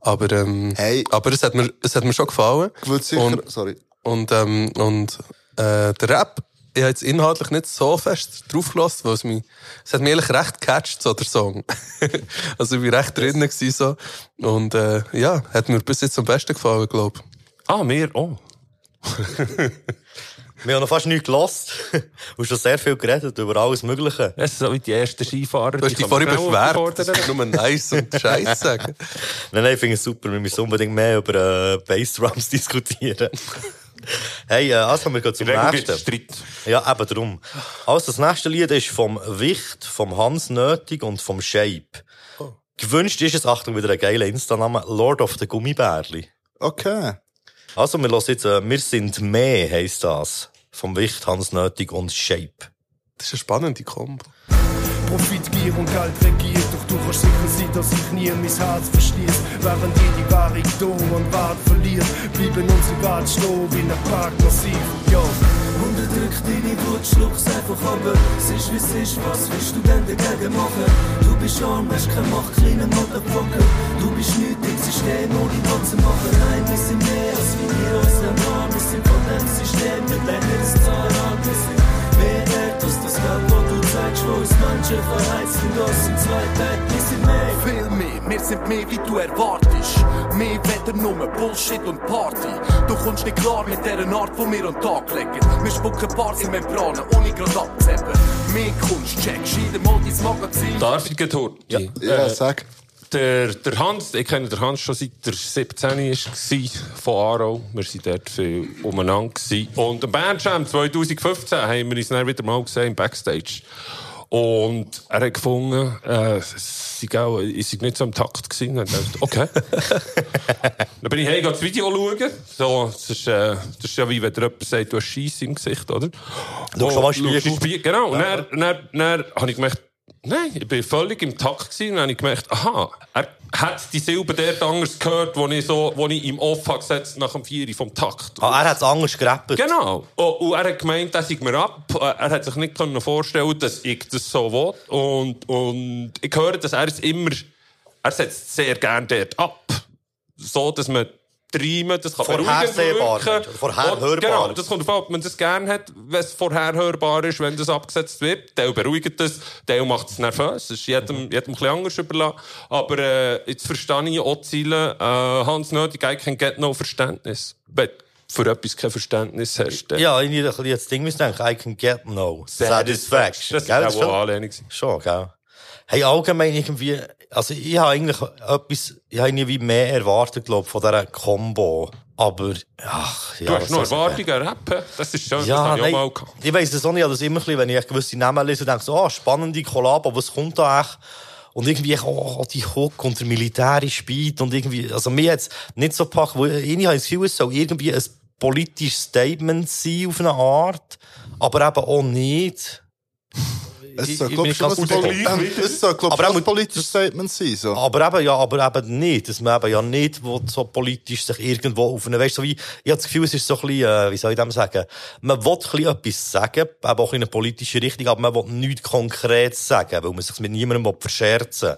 [0.00, 1.02] Aber, ähm, Hey.
[1.10, 2.70] aber es hat mir, es hat mir schon gefallen.
[3.00, 3.76] Sicher, Und- sorry.
[4.04, 5.18] Und, ähm, und,
[5.56, 6.40] äh, der Rap,
[6.74, 9.42] ich habe jetzt inhaltlich nicht so fest drauf gelassen, weil es mich,
[9.84, 11.64] es hat mich eigentlich recht gecatcht, so der Song.
[12.58, 13.96] also ich war recht drinnen gewesen, so.
[14.46, 17.20] Und, äh, ja, hat mir bis jetzt am besten gefallen, glaube
[17.66, 18.38] Ah, mir auch.
[20.64, 21.72] Wir haben noch fast nichts gelost.
[22.36, 24.34] Und schon sehr viel geredet über alles Mögliche.
[24.36, 25.72] Das ist so wie die ersten Skifahrer.
[25.72, 27.06] Du hast dich vorhin beschwert, überfordern.
[27.06, 28.94] das ist nur nice und Scheiße sagen.
[29.52, 30.32] Nein, nein, ich finde es super.
[30.32, 33.28] Wir müssen unbedingt mehr über äh, Bassdrums diskutieren.
[34.48, 35.98] Hey, äh, also wir gleich zum nächsten.
[35.98, 36.26] Streit.
[36.66, 37.40] Ja, eben drum.
[37.86, 42.04] Also, das nächste Lied ist vom Wicht, vom Hans Nötig und vom Shape.
[42.76, 46.28] Gewünscht ist es, Achtung, wieder ein geiler Insta-Name, Lord of the Gummibärli.
[46.60, 47.14] Okay.
[47.74, 50.50] Also, wir hören jetzt, äh, wir sind mehr, heisst das.
[50.70, 52.52] Vom Wicht, Hans Nötig und Shape.
[53.16, 54.24] Das ist eine spannende Kombo.
[55.08, 56.77] Profitgier und Geld regiert,
[57.08, 59.36] kannst sicher sein, dass ich nie mein Herz verschließ.
[59.64, 64.84] Während jede Währung da und Wert verliert, bleiben unsere Werte stehen wie ein Park massiv.
[65.10, 65.24] Yo.
[65.80, 68.12] Unterdrück deine Wut, schluck's einfach runter.
[68.36, 70.84] Es ist wie es ist, was willst du denn dagegen machen?
[71.24, 73.64] Du bist arm, hast keine Macht, kleiner Motherfucker.
[74.00, 76.32] Du bist nichts im System, ohne was zu machen.
[76.44, 78.68] Nein, wir sind mehr als wie wir uns nehmen.
[78.68, 81.40] Wir sind von dem System, legen das Zahnrad.
[81.46, 81.78] Wir sind
[82.20, 83.47] mehr wert als das Geld,
[84.26, 86.82] wo du zeigst, wo uns Menschen verheizt und uns in zwei Tagen.
[86.88, 87.48] Wir sind mehr.
[87.64, 89.98] Viel mehr, wir sind mehr wie du erwartest.
[90.34, 92.48] Mehr weder nur Bullshit und Party.
[92.86, 95.40] Du kommst nicht klar mit der Art, wo wir an den Tag legen.
[95.62, 98.04] Wir spucken Bars in Membranen, ohne grad abzuheben.
[98.52, 100.78] Mehr Kunst, check, schiede mal dein Magazin.
[100.78, 101.58] Darf ich getort?
[101.68, 101.80] Ja.
[102.00, 102.64] Ja, sag.
[103.12, 107.60] Der, der Hans, ich kenne den Hans schon seit er 17 war, von Aarau.
[107.72, 109.32] Wir waren dort viel umeinander.
[109.76, 113.62] Und am Bandjam 2015 haben wir uns dann wieder mal gesehen im Backstage.
[114.30, 118.78] Und er hat gefunden, äh, sei auch, ich sei nicht so im Takt gewesen.
[118.78, 119.48] Ich dachte, okay.
[121.00, 122.30] dann bin ich heim, das Video schauen.
[122.46, 125.40] So, das, ist, äh, das ist ja wie wenn dir jemand sagt, du hast Scheiss
[125.40, 126.10] im Gesicht, oder?
[126.78, 127.80] Schau schon mal Oh, Spiegel.
[127.80, 128.10] Genau.
[128.10, 129.82] Und dann, dann, dann habe ich gemerkt,
[130.24, 131.94] Nein, ich bin völlig im Takt gewesen.
[131.94, 135.92] Dann habe ich gemerkt, aha, er hat die Silbe dort anders gehört, wo ich, so,
[135.96, 138.32] wo ich im Off habe gesetzt nach dem Vieri vom Takt.
[138.40, 139.56] Ah, er hat es anders gerappt.
[139.56, 140.06] Genau.
[140.16, 141.82] Und, und er hat gemeint, dass ich mir ab.
[142.00, 144.74] Er hat sich nicht können vorstellen, dass ich das so will.
[144.88, 147.30] Und, und ich höre, dass er es immer,
[148.02, 149.64] er setzt sehr gern dort ab.
[150.36, 151.06] So, dass man
[151.50, 153.52] Treiben, das kann Vorhersehbar, wirken.
[153.54, 154.16] vorherhörbar.
[154.16, 157.70] Genau, das kommt davon, ob man das gern hat, wenn es vorherhörbar ist, wenn das
[157.70, 158.56] abgesetzt wird.
[158.58, 160.68] Der beruhigt das, der macht es nervös.
[160.68, 162.38] Das ist jedem, jedem ein bisschen anders überlassen.
[162.68, 164.96] Aber äh, jetzt verstehe ich auch Ziele.
[165.00, 167.56] Äh, Hans nötig, I can get no Verständnis.
[167.66, 167.86] Du
[168.30, 171.46] für etwas kein Verständnis hast, dann Ja, ich ein bisschen das Ding denken.
[171.46, 173.54] I can get no satisfaction.
[173.54, 174.50] Das ist Gell, auch Anlehnung.
[174.68, 175.30] Schon, gell?
[175.90, 180.82] Hey, allgemein irgendwie, also ich habe eigentlich etwas, ich habe irgendwie mehr erwartet, glaube von
[180.82, 181.90] dieser Combo.
[182.14, 182.52] Aber,
[182.84, 183.46] ach, ja.
[183.46, 183.82] Du hast sagen?
[183.84, 184.82] Erwartungen, Rappen.
[184.98, 186.32] Das ist schön, das Ja, habe ich auch nein, mal gehabt.
[186.44, 188.80] ich weiss das auch nicht, also immer ein bisschen, wenn ich gewisse Namen lese, denke
[188.80, 190.98] ich so, ah, spannende Kollabo, was kommt da echt?
[191.54, 195.94] Und irgendwie, oh, die Hook und der militärische Beat und irgendwie, also mir jetzt nicht
[195.94, 198.02] so gepackt, wo, ich habe das Gefühl, es soll irgendwie ein
[198.38, 200.98] politisches Statement sein auf eine Art,
[201.38, 202.82] aber eben auch nicht.
[203.98, 204.70] Es soll, ich glaub bin ich, schon
[206.36, 207.56] ein, politisches Statement sein.
[207.56, 207.74] So.
[207.74, 209.28] Aber eben, ja, aber eben nicht.
[209.28, 212.52] Dass man eben ja nicht will, so politisch sich irgendwo auf eine, weißt, so wie,
[212.52, 214.84] ich habe das Gefühl, es ist so ein bisschen, äh, wie soll ich dem sagen?
[215.20, 218.52] Man will ein bisschen etwas sagen, eben auch in eine politische Richtung, aber man will
[218.52, 221.76] nichts Konkretes sagen, weil man sich mit niemandem will verscherzen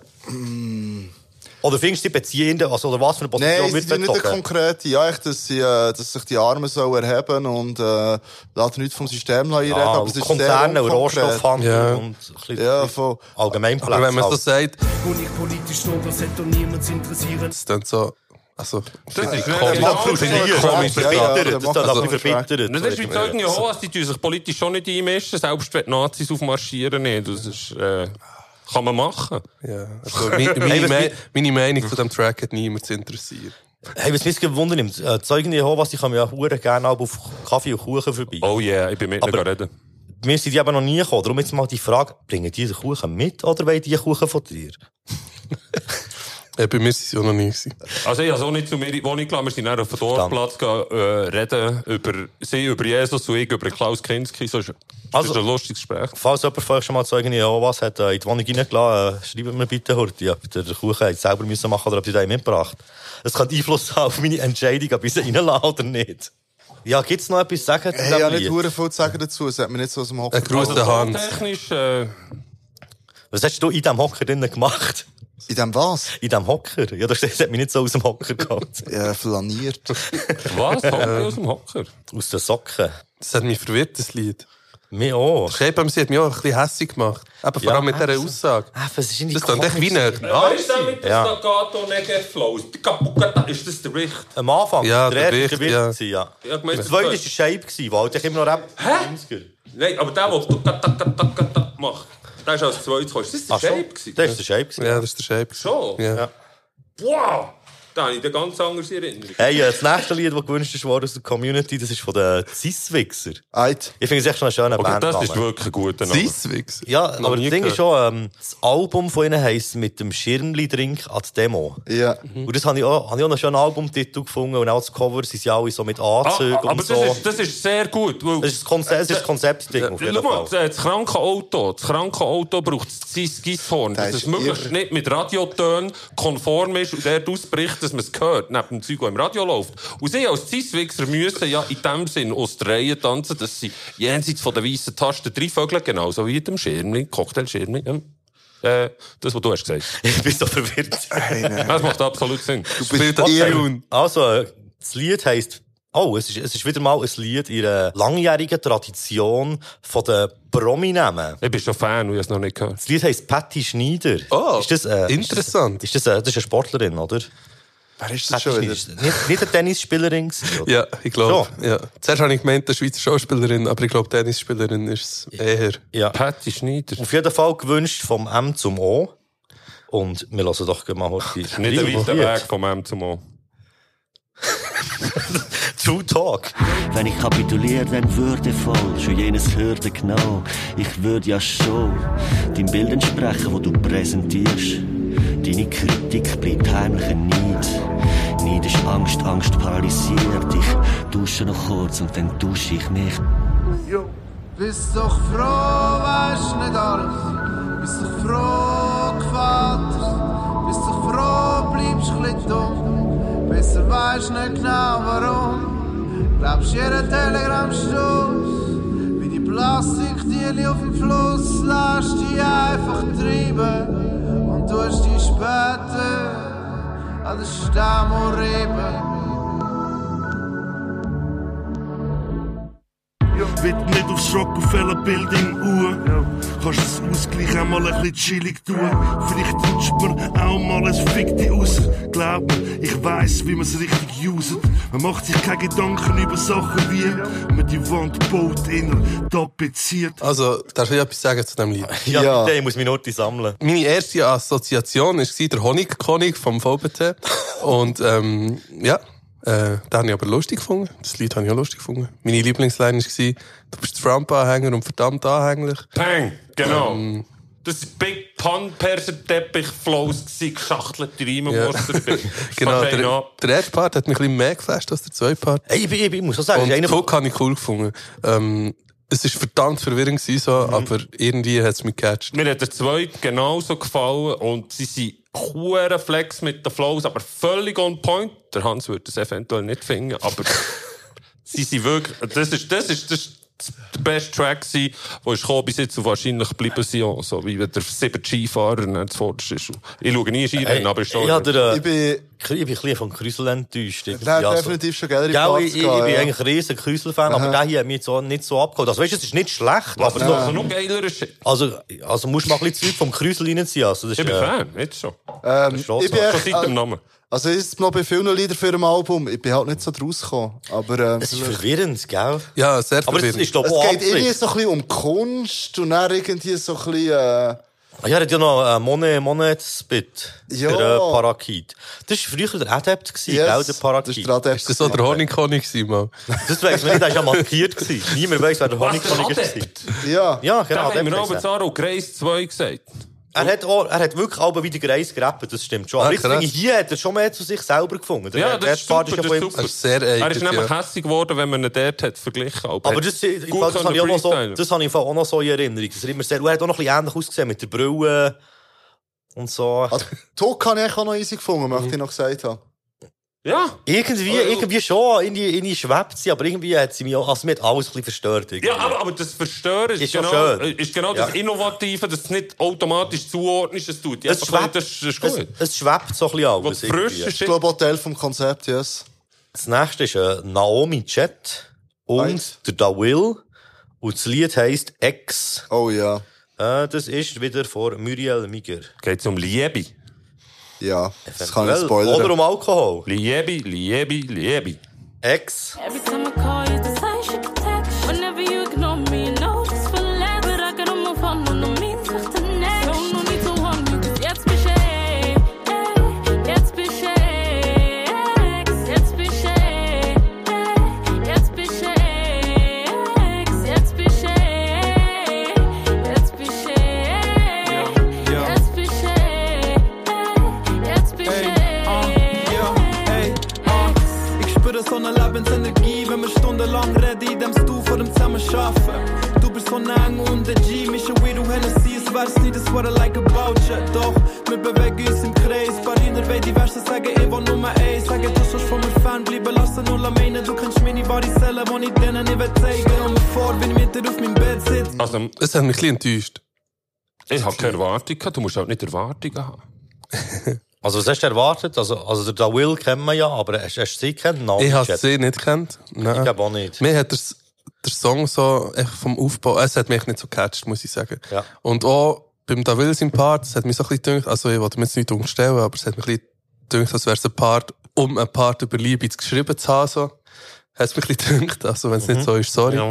[1.63, 4.09] Oder findest du die Beziehenden, also, oder was für eine Position Nein, wird ist nicht
[4.09, 4.43] eine bezogen?
[4.43, 8.19] konkrete, ja, echt, dass, sie, äh, dass sich die Armen sollen erheben und äh,
[8.55, 10.91] lassen nichts vom System einreden, Ah, aber es ist Konzerne sehr und.
[10.91, 11.95] Rohstoffhandel Ja.
[11.95, 13.17] und ein bisschen Ja, voll.
[13.37, 13.93] Allgemeinplätze.
[13.95, 14.41] Aber wenn man so halt.
[14.41, 17.41] sagt, Wo ich politisch stand, das hätte doch niemand zu interessieren.
[17.47, 18.15] das dann so,
[18.57, 19.47] also, Das ist komisch.
[19.47, 20.19] wirklich macht komisch.
[20.21, 20.61] frustriert.
[20.63, 22.75] Komisch, Ja, ja, der verbittert, das ist ein bisschen so verbittert.
[22.75, 26.31] Das ist wie Zeugen Jehovas, die sich politisch schon nicht einmischen, selbst wenn die Nazis
[26.31, 27.29] aufmarschieren nicht.
[27.29, 28.09] Das ist, äh,
[28.73, 29.41] kann man machen.
[29.63, 33.53] Ja, also, meine, meine, Me- meine Meinung zu diesem Track hat niemand zu interessieren.
[33.97, 37.19] Hey, was mich gewundert nimmt, äh, Zeugen Jehovas, die kommen ja hure gerne auch auf
[37.49, 38.39] Kaffee und Kuchen vorbei.
[38.43, 39.71] Oh yeah, ich bin mit Aber- ihnen reden.
[40.23, 41.23] Wir sind die aber noch nie gekommen.
[41.23, 44.45] Darum jetzt mal die Frage, bringen die den Kuchen mit oder wollen die Kuchen von
[44.45, 44.71] dir?
[46.57, 47.73] Äh, bei mir sind sie auch noch nie gewesen.
[48.05, 49.47] Also ich habe so nicht zu mir Wohnung gelassen.
[49.47, 53.51] Wir sind dann auf den Dorfplatz gehen, äh, reden über sie, über Jesus und ich
[53.51, 54.47] über Klaus Kinski.
[54.49, 54.77] So ist, das
[55.13, 56.11] Also- ist ein lustiges Gespräch.
[56.15, 59.25] Falls jemand von euch schon mal Zeugen Jehovas hat äh, in die Wohnung reingelassen, äh,
[59.27, 62.13] schreibt mir bitte heute, ob ihr den Kuchen jetzt selber müssen machen oder ob ihr
[62.13, 62.77] den mitgebracht
[63.23, 66.33] Das kann Einfluss haben auf meine Entscheidung, ob ich sie reinlasse oder nicht.
[66.85, 68.51] Ja, gibt's noch etwas zu sagen zu Hey, ich habe nicht Lied?
[68.51, 70.69] hure viel zu sagen dazu, es hat mir nicht so aus dem Hocker Ein Gruß
[70.87, 71.29] Hans.
[71.29, 72.07] Technisch, äh,
[73.31, 75.07] Was hast du in diesem Hocker drinnen gemacht?
[75.49, 76.17] In dem was?
[76.21, 76.95] In diesem Hocker?
[76.95, 78.69] Ja, das das hat mich nicht so aus dem Hocker geholt.
[78.91, 79.89] Ja, flaniert.
[80.57, 80.83] was?
[80.83, 81.85] Hocker aus dem Hocker?
[82.15, 82.91] Aus den Socken.
[83.19, 84.47] Das hat mich verwirrt, das Lied.
[84.93, 85.53] Mir auch.
[85.53, 87.23] Sie hat mich auch ein bisschen hässig gemacht.
[87.47, 88.19] Eben vor allem mit dieser.
[88.19, 88.67] Aussage.
[88.75, 90.21] Was ist Das klingt echt wie eine...
[90.21, 91.11] Weißt du, mit dem.
[91.11, 91.87] Staccato
[92.83, 94.27] Kapukata, ist das der Richt?
[94.35, 94.85] Am Anfang?
[94.85, 95.91] Ja, der erste Wicht, ja.
[95.91, 96.33] ja.
[96.43, 99.47] Ja, Der zweite war der Shape, gewesen, weil ich immer noch Rap Hä?
[99.77, 102.07] Nein, aber der, der macht,
[102.47, 103.25] der ist als zweites gekommen.
[103.25, 103.61] Ist das der Ach?
[103.61, 104.15] Shape gewesen?
[104.15, 104.65] Das war der Shape.
[104.65, 104.85] gewesen.
[104.85, 105.55] Ja, das ist der Shape.
[105.55, 106.01] Schon?
[106.03, 106.31] Ja.
[107.01, 107.49] Wow!
[108.01, 109.35] Da habe ich eine ganz andere Erinnerung.
[109.37, 112.15] Hey, äh, das nächste Lied, das gewünscht ist worden aus der Community, das ist von
[112.15, 113.33] den Cis-Wichser.
[113.53, 113.93] Eit.
[114.01, 115.03] Ich finde es echt schon einen schönen Okay, Band.
[115.05, 116.19] das ist wirklich ein guter Name.
[116.21, 116.81] Sisswix.
[116.87, 120.13] Ja, Noch aber das Ding ist schon, ähm, das Album von ihnen heisst mit dem
[120.13, 121.77] Schirmli-Drink an die Demo.
[121.89, 122.17] Ja.
[122.35, 124.91] Und das habe ich auch, habe ich auch einen schönen Albumtitel gefunden und auch das
[124.93, 127.05] Cover sind sie alle so mit Ah, Anzügen aber und das, so.
[127.05, 128.25] ist, das ist sehr gut.
[128.25, 130.69] Weil, Das ist das Konzept, das ist das Konzeptding auf jeden Schau mal, Fall.
[130.69, 134.91] das kranke Auto, das kranke Auto braucht das Gishorn, Das dass es ist möglichst nicht
[134.91, 139.09] mit Radiotönen konform ist und dort ausbricht, dass man es hört, neben dem Zeug, das
[139.09, 139.75] im Radio läuft.
[140.01, 143.73] Und sie als Zeisswichser müssen ja in dem Sinn aus der Reihe tanzen, dass sie
[143.97, 148.03] jenseits von der weißen Tasten drei Vögel, genauso wie in dem Schirmling, Cocktailschirmling, ähm,
[148.63, 149.85] äh, das, was du hast gesagt.
[150.03, 150.93] Ich bin so verwirrt.
[151.11, 152.63] Das macht absolut Sinn.
[152.79, 153.83] Du bist Irun.
[153.89, 154.47] Also, äh,
[154.79, 158.61] das Lied heisst, oh, es ist, es ist wieder mal ein Lied in einer langjährigen
[158.61, 161.37] Tradition von den Promi-Namen.
[161.41, 162.75] Ich bin schon Fan ich habe es noch nicht gehört.
[162.75, 164.19] Das Lied heisst Patty Schneider.
[164.31, 165.83] Oh, ist das, äh, interessant.
[165.83, 167.21] Ist das, äh, das ist eine Sportlerin, oder?
[168.01, 168.73] Wer ist das schon wieder?
[168.73, 170.71] Nicht, nicht eine Tennisspielerin oder?
[170.71, 171.49] Ja, ich glaube.
[171.63, 171.79] Ja.
[172.01, 175.73] Zuerst habe ich gemeint, eine Schweizer Schauspielerin, aber ich glaube, Tennisspielerin ist es eher.
[175.93, 176.11] Ja.
[176.11, 177.01] Patty Schneider.
[177.01, 179.15] Auf jeden Fall gewünscht vom M zum O.
[179.89, 183.19] Und wir lassen doch mal heute Nicht ein weiter Weg vom M zum O.
[185.83, 186.53] True Talk.
[186.93, 190.43] Wenn ich kapituliere, dann würdevoll, schon jenes Hürde genau.
[190.77, 191.99] Ich würde ja schon
[192.57, 195.00] dem Bild entsprechen, wo du präsentierst.
[195.43, 197.67] Deine Kritik bleibt heimlicher Neid.
[198.45, 200.55] Neid ist Angst, Angst paralysiert.
[200.55, 200.77] Ich
[201.11, 203.19] dusche noch kurz und dann dusche ich mich.
[204.59, 207.15] Bist doch froh, weißt nicht alles.
[207.81, 210.67] Bist doch froh, Vater.
[210.67, 213.49] Bist doch froh, bleibst ein dumm.
[213.49, 215.61] Besser weißt nicht genau warum.
[216.39, 218.51] Glaubst jeden Telegram-Stoß.
[219.21, 221.63] Wie die Plastiktiere auf dem Fluss.
[221.65, 224.00] Lass dich einfach treiben.
[224.71, 226.31] Und tust dich später
[227.25, 229.21] an den Stamm reiben.
[233.63, 236.25] Wird nicht aufs Rockefeller Building uhr.
[236.65, 238.91] Kannst das Ausgleich auch mal ein bisschen chillig tun.
[239.29, 241.79] Vielleicht rutscht man auch mal ein Fick dich raus.
[242.11, 244.59] Glaub mir, ich weiss, wie man es richtig uset.
[244.93, 250.21] Man macht sich keine Gedanken über Sachen wie man die Wand baut, inner tapeziert.
[250.21, 251.87] Also, darf ich etwas sagen zu diesem Lied?
[252.07, 252.49] Ja, Ja.
[252.49, 253.55] ich muss meine Note sammeln.
[253.61, 257.15] Meine erste Assoziation war der Honigkönig vom VBT.
[257.63, 258.97] Und, ähm, ja,
[259.47, 260.91] äh, den habe ich aber lustig gefunden.
[261.03, 262.09] Das Lied habe ich auch lustig gefunden.
[262.23, 263.35] Meine Lieblingsline war,
[263.71, 265.79] du bist Trump-Anhänger und verdammt anhänglich.
[265.95, 266.93] Peng, genau.
[266.95, 267.25] Ähm,
[267.63, 272.01] Das war Big Pun Perser-Teppich Flows gsi, geschachtelte Reimenmuster.
[272.07, 272.17] Ja.
[272.57, 275.63] genau, der, der erste Part hat mich ein bisschen mehr geflasht als der zweite Part.
[275.69, 277.93] Ey, ich, ich, ich muss auch sagen, Und den Hook habe ich cool gefunden.
[278.25, 278.75] Ähm,
[279.11, 280.75] es war verdammt verwirrend, gewesen, so, Mhm.
[280.75, 282.35] aber irgendwie hat es mich gecatcht.
[282.35, 287.21] Mir hat der zweite genauso gefallen und sie sind hure Flex mit den Flows, aber
[287.21, 288.33] völlig on point.
[288.55, 290.45] Der Hans würde das eventuell nicht finden, aber
[291.45, 293.40] sie sind wirklich, das ist, das ist, das ist
[293.95, 294.95] der beste Track gewesen,
[295.25, 298.25] der ist gekommen bis jetzt und wahrscheinlich bleiben sie auch, so wie wenn der sieben
[298.25, 299.71] Skifahrer nicht zuvorderst ist.
[300.01, 301.27] Ich schaue nie Skirennen, aber ist schon...
[301.27, 301.93] ja, der, äh, Ich bin,
[302.39, 304.07] ich bin ein bisschen von Krüsel enttäuscht.
[304.07, 306.21] der hat Also, definitiv schon geilere Gell, Parts ich, ich, ich bin ja.
[306.21, 308.89] eigentlich ein riesen Krüsel-Fan, aber der hier hat mich jetzt auch nicht so abgeholt.
[308.89, 311.37] Also weißt du, es ist nicht schlecht, aber aber so, also noch geilerer Shit.
[311.45, 313.87] also, also musst du mal ein bisschen Zeug vom Krüsel reinziehen.
[313.87, 315.13] Also, das ist, Ich bin äh, Fan, jetzt schon.
[315.45, 317.01] Ähm, ich bin Schon seit dem äh, Namen.
[317.31, 319.29] Also ist noch bei vielen Liedern für ein Album.
[319.29, 320.61] Ich bin halt nicht so draus gekommen.
[320.71, 322.41] Aber, ähm, es ist verwirrend, gell?
[322.57, 323.43] Ja, sehr Aber es verwirrend.
[323.43, 326.85] ist, glaube es geht irgendwie so ein bisschen um Kunst und dann irgendwie so ein
[326.93, 327.55] bisschen, äh,
[328.03, 330.33] Ah Ja, er hat ja noch äh, Monet, Monet-Spit.
[330.53, 330.75] Ja.
[330.75, 331.75] Der äh, Parakit.
[332.07, 334.27] Das war früher der Adept, gewesen, yes, gell, der das ist Parakit.
[334.27, 334.57] der Adept.
[334.57, 336.09] ist das so der Honigkönig gewesen, mal?
[336.49, 337.77] Das weiss man nicht, der war ja markiert.
[337.77, 338.03] gewesen.
[338.15, 340.09] Niemand weiss, wer der Was, der Honigkönig war.
[340.09, 340.39] Ja.
[340.43, 340.95] Ja, Da genau.
[340.95, 341.41] haben wir er.
[341.41, 342.81] Zaro Grace 2 gesagt.
[343.33, 346.01] Er hat, auch, er hat wirklich alle wieder Greis gerappt, das stimmt schon.
[346.01, 346.33] Aber Ah, jetzt krass.
[346.33, 348.31] finde ich, hier hat er schon mehr zu sich selber gefunden.
[348.31, 349.63] Der Ja, das erste ist super, ja das ist super.
[349.63, 350.79] Das ist sehr Er ist nämlich ja.
[350.79, 352.69] hässlich geworden, wenn man ihn dort hat verglichen.
[352.69, 355.15] Aber, Aber hat das, ich, das, habe ich auch noch so, das habe ich auch
[355.15, 355.89] noch so in Erinnerung.
[355.89, 358.37] Das er immer sehr, er hat auch noch ein bisschen ähnlich ausgesehen mit der Brille
[359.37, 359.87] und so.
[359.91, 362.59] Also, Talk habe ich auch noch easy gefunden, möchte ich noch gesagt haben.
[363.43, 363.79] Ja.
[363.87, 367.47] irgendwie, Oh, irgendwie schon, irgendwie, irgendwie schwebt sie, aber irgendwie hat sie mich auch, also
[367.47, 368.53] mir hat alles ein bisschen verstört.
[368.53, 368.69] irgendwie.
[368.69, 370.77] Ja, aber, aber das Verstören ist, Ist schon genau, schön.
[370.77, 371.25] ist genau Ja.
[371.27, 374.27] das Innovative, dass es nicht automatisch zuordnest, es tut.
[374.27, 375.49] Es, schwebt, das ist es, gut.
[375.59, 376.83] es schwebt so ein bisschen alles.
[376.83, 377.09] Irgendwie.
[377.09, 379.07] frische Ich glaube, auch Teil vom Konzept, yes.
[379.55, 381.71] Das nächste ist äh, Naomi Chet
[382.05, 383.37] und der Da Will.
[384.01, 385.65] Und das Lied heisst Ex.
[385.71, 386.17] Oh ja.
[386.59, 388.81] Äh, das ist wieder von Muriel Miger.
[389.03, 389.87] Geht um Liebe.
[390.81, 392.15] Ja, das kann ich spoilern.
[392.15, 393.03] Oder um Alkohol.
[393.07, 394.77] Liebe, Liebe, Liebe.
[395.21, 395.77] Ex.
[395.87, 396.80] Every time I call you,
[429.81, 433.17] Menge und der G, mischen Weed und Hennessy, es wär's nicht, das what I like
[433.17, 433.77] about you.
[433.93, 434.15] Doch,
[434.49, 438.07] wir bewegen uns im Kreis, Bariner will die Verse sagen, ich will Nummer eins.
[438.07, 441.27] Sagen, du sollst von mir Fan bleiben, lassen null am meinen, du kennst meine wahre
[441.39, 442.91] Seele, die ich denen nicht will zeigen.
[443.05, 444.91] Und mir vor, wenn ich mit dir auf meinem Bett sitze.
[444.99, 446.41] Also, Es hat mich ein bisschen enttäuscht.
[447.29, 448.37] ich habe keine Erwartung gehabt.
[448.37, 449.63] Du musst halt nicht Erwartungen haben.
[450.83, 451.77] Also, was hast du erwartet?
[451.77, 454.47] Also, also der Da Will kennt man ja, aber hast, hast du sie kennt?
[454.47, 455.37] Nein, Ich habe sie nicht.
[455.37, 455.47] Ich
[456.03, 456.23] Nein.
[456.25, 456.81] glaube auch nicht.
[456.81, 457.19] Mir hat der,
[457.85, 461.21] der Song so vom Aufbau, es hat mich nicht so gecatcht, muss ich sagen.
[461.31, 461.45] Ja.
[461.63, 464.59] Und auch beim Davil im Part, es hat mich so ein bisschen gedacht, also ich
[464.59, 466.29] wollte mir jetzt nicht unterstellen, aber es hat mich ein bisschen
[466.69, 469.89] gedacht, als wäre es ein Part, um ein Part über Liebe zu geschrieben zu haben,
[469.89, 470.11] so.
[470.75, 472.77] Hat es mich ein bisschen gedacht, also wenn es nicht so ist, sorry.
[472.77, 472.83] Ähm,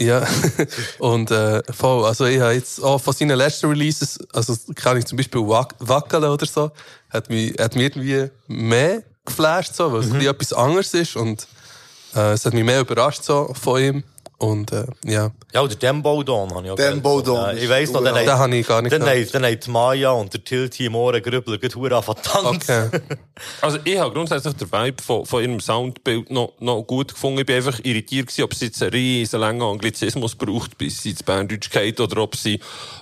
[0.00, 0.24] Ja,
[1.00, 5.06] und äh, voll, also ich habe jetzt auch von seinen letzten Releases, also kann ich
[5.06, 6.70] zum Beispiel Wack Wackeln oder so,
[7.10, 11.16] hat mich, hat mich irgendwie mehr geflasht, so, weil es ein bisschen etwas anderes ist
[11.16, 11.48] und
[12.14, 14.04] äh, es hat mich mehr überrascht so von ihm
[14.38, 17.26] und äh, ja, Ja, oder Dembo Don habe ich auch Dembo gehört.
[17.26, 19.44] Don Ja, ist ich weiss noch, dann den habe ich gar nicht Dann haben, dann
[19.44, 22.86] haben die Maya und der Tilti im Ohrengrübler Hure angefangen zu tanzen.
[22.86, 23.00] Okay.
[23.60, 27.40] Also, ich habe grundsätzlich den Vibe von, von ihrem Soundbild noch, noch gut gefunden.
[27.40, 31.10] Ich bin einfach irritiert gewesen, ob sie jetzt einen riesen langen Anglizismus braucht, bis sie
[31.10, 32.58] ins Berndeutsch geht, oder ob sie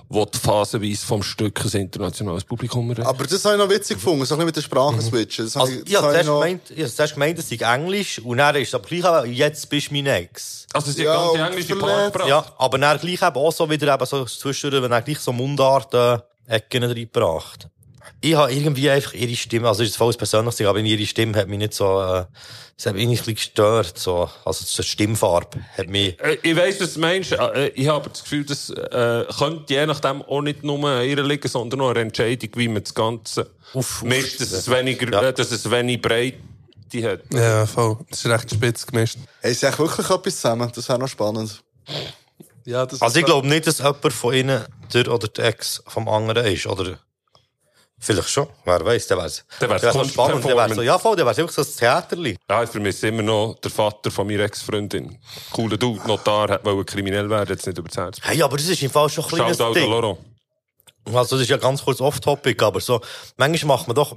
[0.08, 3.08] will phasenweise vom Stück ein internationales Publikum erreichen.
[3.08, 5.44] Aber das habe ich noch witzig gefunden, so ein bisschen mit den Sprachenswitchen.
[5.46, 6.40] Das habe Also, ich, das ich zuerst noch...
[6.40, 6.62] gemeint,
[6.94, 9.94] zuerst gemeint, es sei Englisch, und dann ist es aber gleich eben, jetzt bist du
[9.94, 10.66] mein Ex.
[10.72, 11.76] Also, sie Ja, hat und ganz englische.
[11.76, 12.28] Part gebracht.
[12.28, 15.32] Ja, aber dann gleich eben auch so wieder eben so zwischendurch, wenn er gleich so
[15.32, 17.68] Mundart-Ecken reingebracht.
[18.20, 21.48] Ich habe irgendwie einfach ihre Stimme, also ist jetzt voll persönlich, aber ihre Stimme hat
[21.48, 22.24] mich nicht so, äh,
[22.76, 24.28] das hat mich irgendwie ein bisschen gestört, so.
[24.44, 27.32] Also, die Stimmfarbe hat mich, Äh, Ich weiss, was du meinst.
[27.32, 31.22] Äh, Ich habe das Gefühl, das äh, könnte je nachdem auch nicht nur an ihr
[31.22, 34.76] liegen, sondern auch eine Entscheidung, wie man das Ganze Auf- mischt, dass es Ja.
[34.78, 35.28] weniger, Ja.
[35.28, 36.36] äh, dass es wenig Breite
[37.02, 37.20] hat.
[37.32, 37.98] Ja, voll.
[38.10, 39.16] Das ist recht spitz gemischt.
[39.42, 40.70] Haben sie echt wirklich etwas zusammen?
[40.74, 41.62] Das wäre noch spannend.
[42.64, 46.08] Ja, das also ich glaube nicht, dass jemand von ihnen der oder der Ex vom
[46.08, 46.98] anderen ist, oder?
[47.98, 49.44] Vielleicht schon, wer weiß, der wär's.
[49.58, 51.62] Der wär's Der wär's so spannend, der wär's so, ja voll, der wär's wirklich so
[51.62, 52.36] ein Theaterli.
[52.48, 55.18] Ja, ich vermisse immer noch der Vater von meiner Ex-Freundin.
[55.50, 58.18] Cooler Dude, Notar, wollte kriminell werden, jetzt nicht über das Herz.
[58.22, 59.90] Hey, aber das ist im Fall schon ein kleines Shoutout an Ding.
[59.90, 60.18] Loro.
[61.06, 63.00] Also, das ist ja ganz kurz off-topic, aber so,
[63.38, 64.16] manchmal macht man doch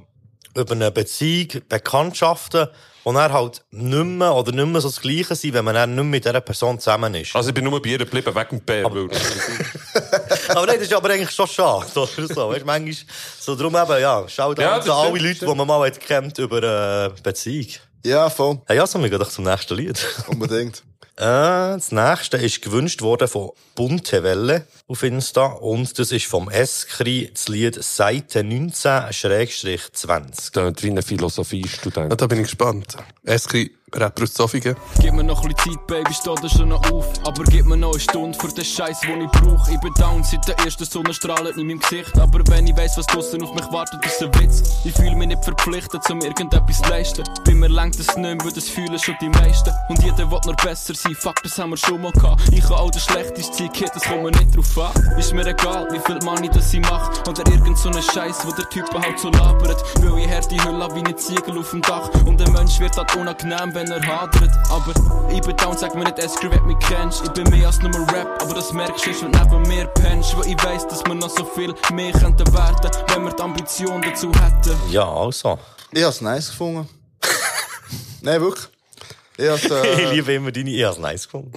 [0.55, 2.67] über eine Beziehung Bekanntschaften,
[3.03, 5.89] und er halt nicht mehr oder nicht mehr so das Gleiche sein, wenn man dann
[5.91, 7.35] nicht mehr mit dieser Person zusammen ist.
[7.35, 8.83] Also ich bin nur bei ihr geblieben, wegen dem Bär.
[8.85, 9.09] weil-
[10.49, 12.49] aber nein, das ist aber eigentlich schon schade, oder so.
[12.49, 12.95] Weißt, manchmal,
[13.39, 15.99] so drum eben, ja, schaut Ja, ja, an alle stimmt, Leute, die man mal hat
[15.99, 17.67] gekannt über eine Beziehung.
[18.05, 18.59] Ja, voll.
[18.65, 20.05] Hey, also, wir gehen doch zum nächsten Lied.
[20.27, 20.83] Unbedingt.
[21.19, 26.49] Äh, das nächste ist gewünscht worden von Bunte Welle auf Insta und das ist vom
[26.49, 30.53] Eskri das Lied Seite 19-20.
[30.53, 32.10] Das wie ein Philosophiestudent.
[32.10, 32.95] Ja, da bin ich gespannt.
[33.23, 34.75] Eskri, Rapper aus Zofingen.
[35.02, 37.06] Gib mir noch ein bisschen Zeit, Baby, steht da schon noch auf.
[37.25, 39.67] Aber gib mir noch eine Stunde für den Scheiß, den ich brauch.
[39.69, 42.17] Ich bin down seit der ersten Sonnenstrahlen in meinem Gesicht.
[42.17, 44.63] Aber wenn ich weiss, was draussen auf mich wartet, ist ein Witz.
[44.84, 47.23] Ich fühle mich nicht verpflichtet, um irgendetwas zu leisten.
[47.45, 49.71] Bei mir lenkt es nicht mehr, das fühlen schon die meisten.
[49.89, 52.41] Und jeder will noch besser sein, fuck, das haben wir schon mal gehabt.
[52.52, 55.17] Ich kann all das Schlechtes ziehen, Kid, das kommt mir nicht drauf an.
[55.17, 57.10] Ist mir egal, wie viel Money das ich mach.
[57.28, 59.84] Oder irgend so einen Scheiß, wo der Typ halt so labert.
[60.02, 62.10] Weil ich härte Hülle wie eine Ziegel auf dem Dach.
[62.25, 64.51] Und ein Mensch wird halt unangenehm, wenn er hadert.
[64.69, 64.93] Aber
[65.31, 67.23] ich bin down, sag mir nicht, Eskri, wenn mich kennst.
[67.23, 70.37] Ich bin mehr als nur Rap, aber das merkst du du neben mir pennst.
[70.37, 74.01] Weil ich weiss, dass wir noch so viel mehr könnten werden, wenn wir die Ambition
[74.01, 74.75] dazu hätten.
[74.89, 75.59] Ja, also.
[75.91, 76.89] Ich habe es nice gefunden.
[78.21, 78.67] Nein, wirklich.
[79.37, 81.53] Ich ich äh, liebe immer deine, ich hab's nice gefunden.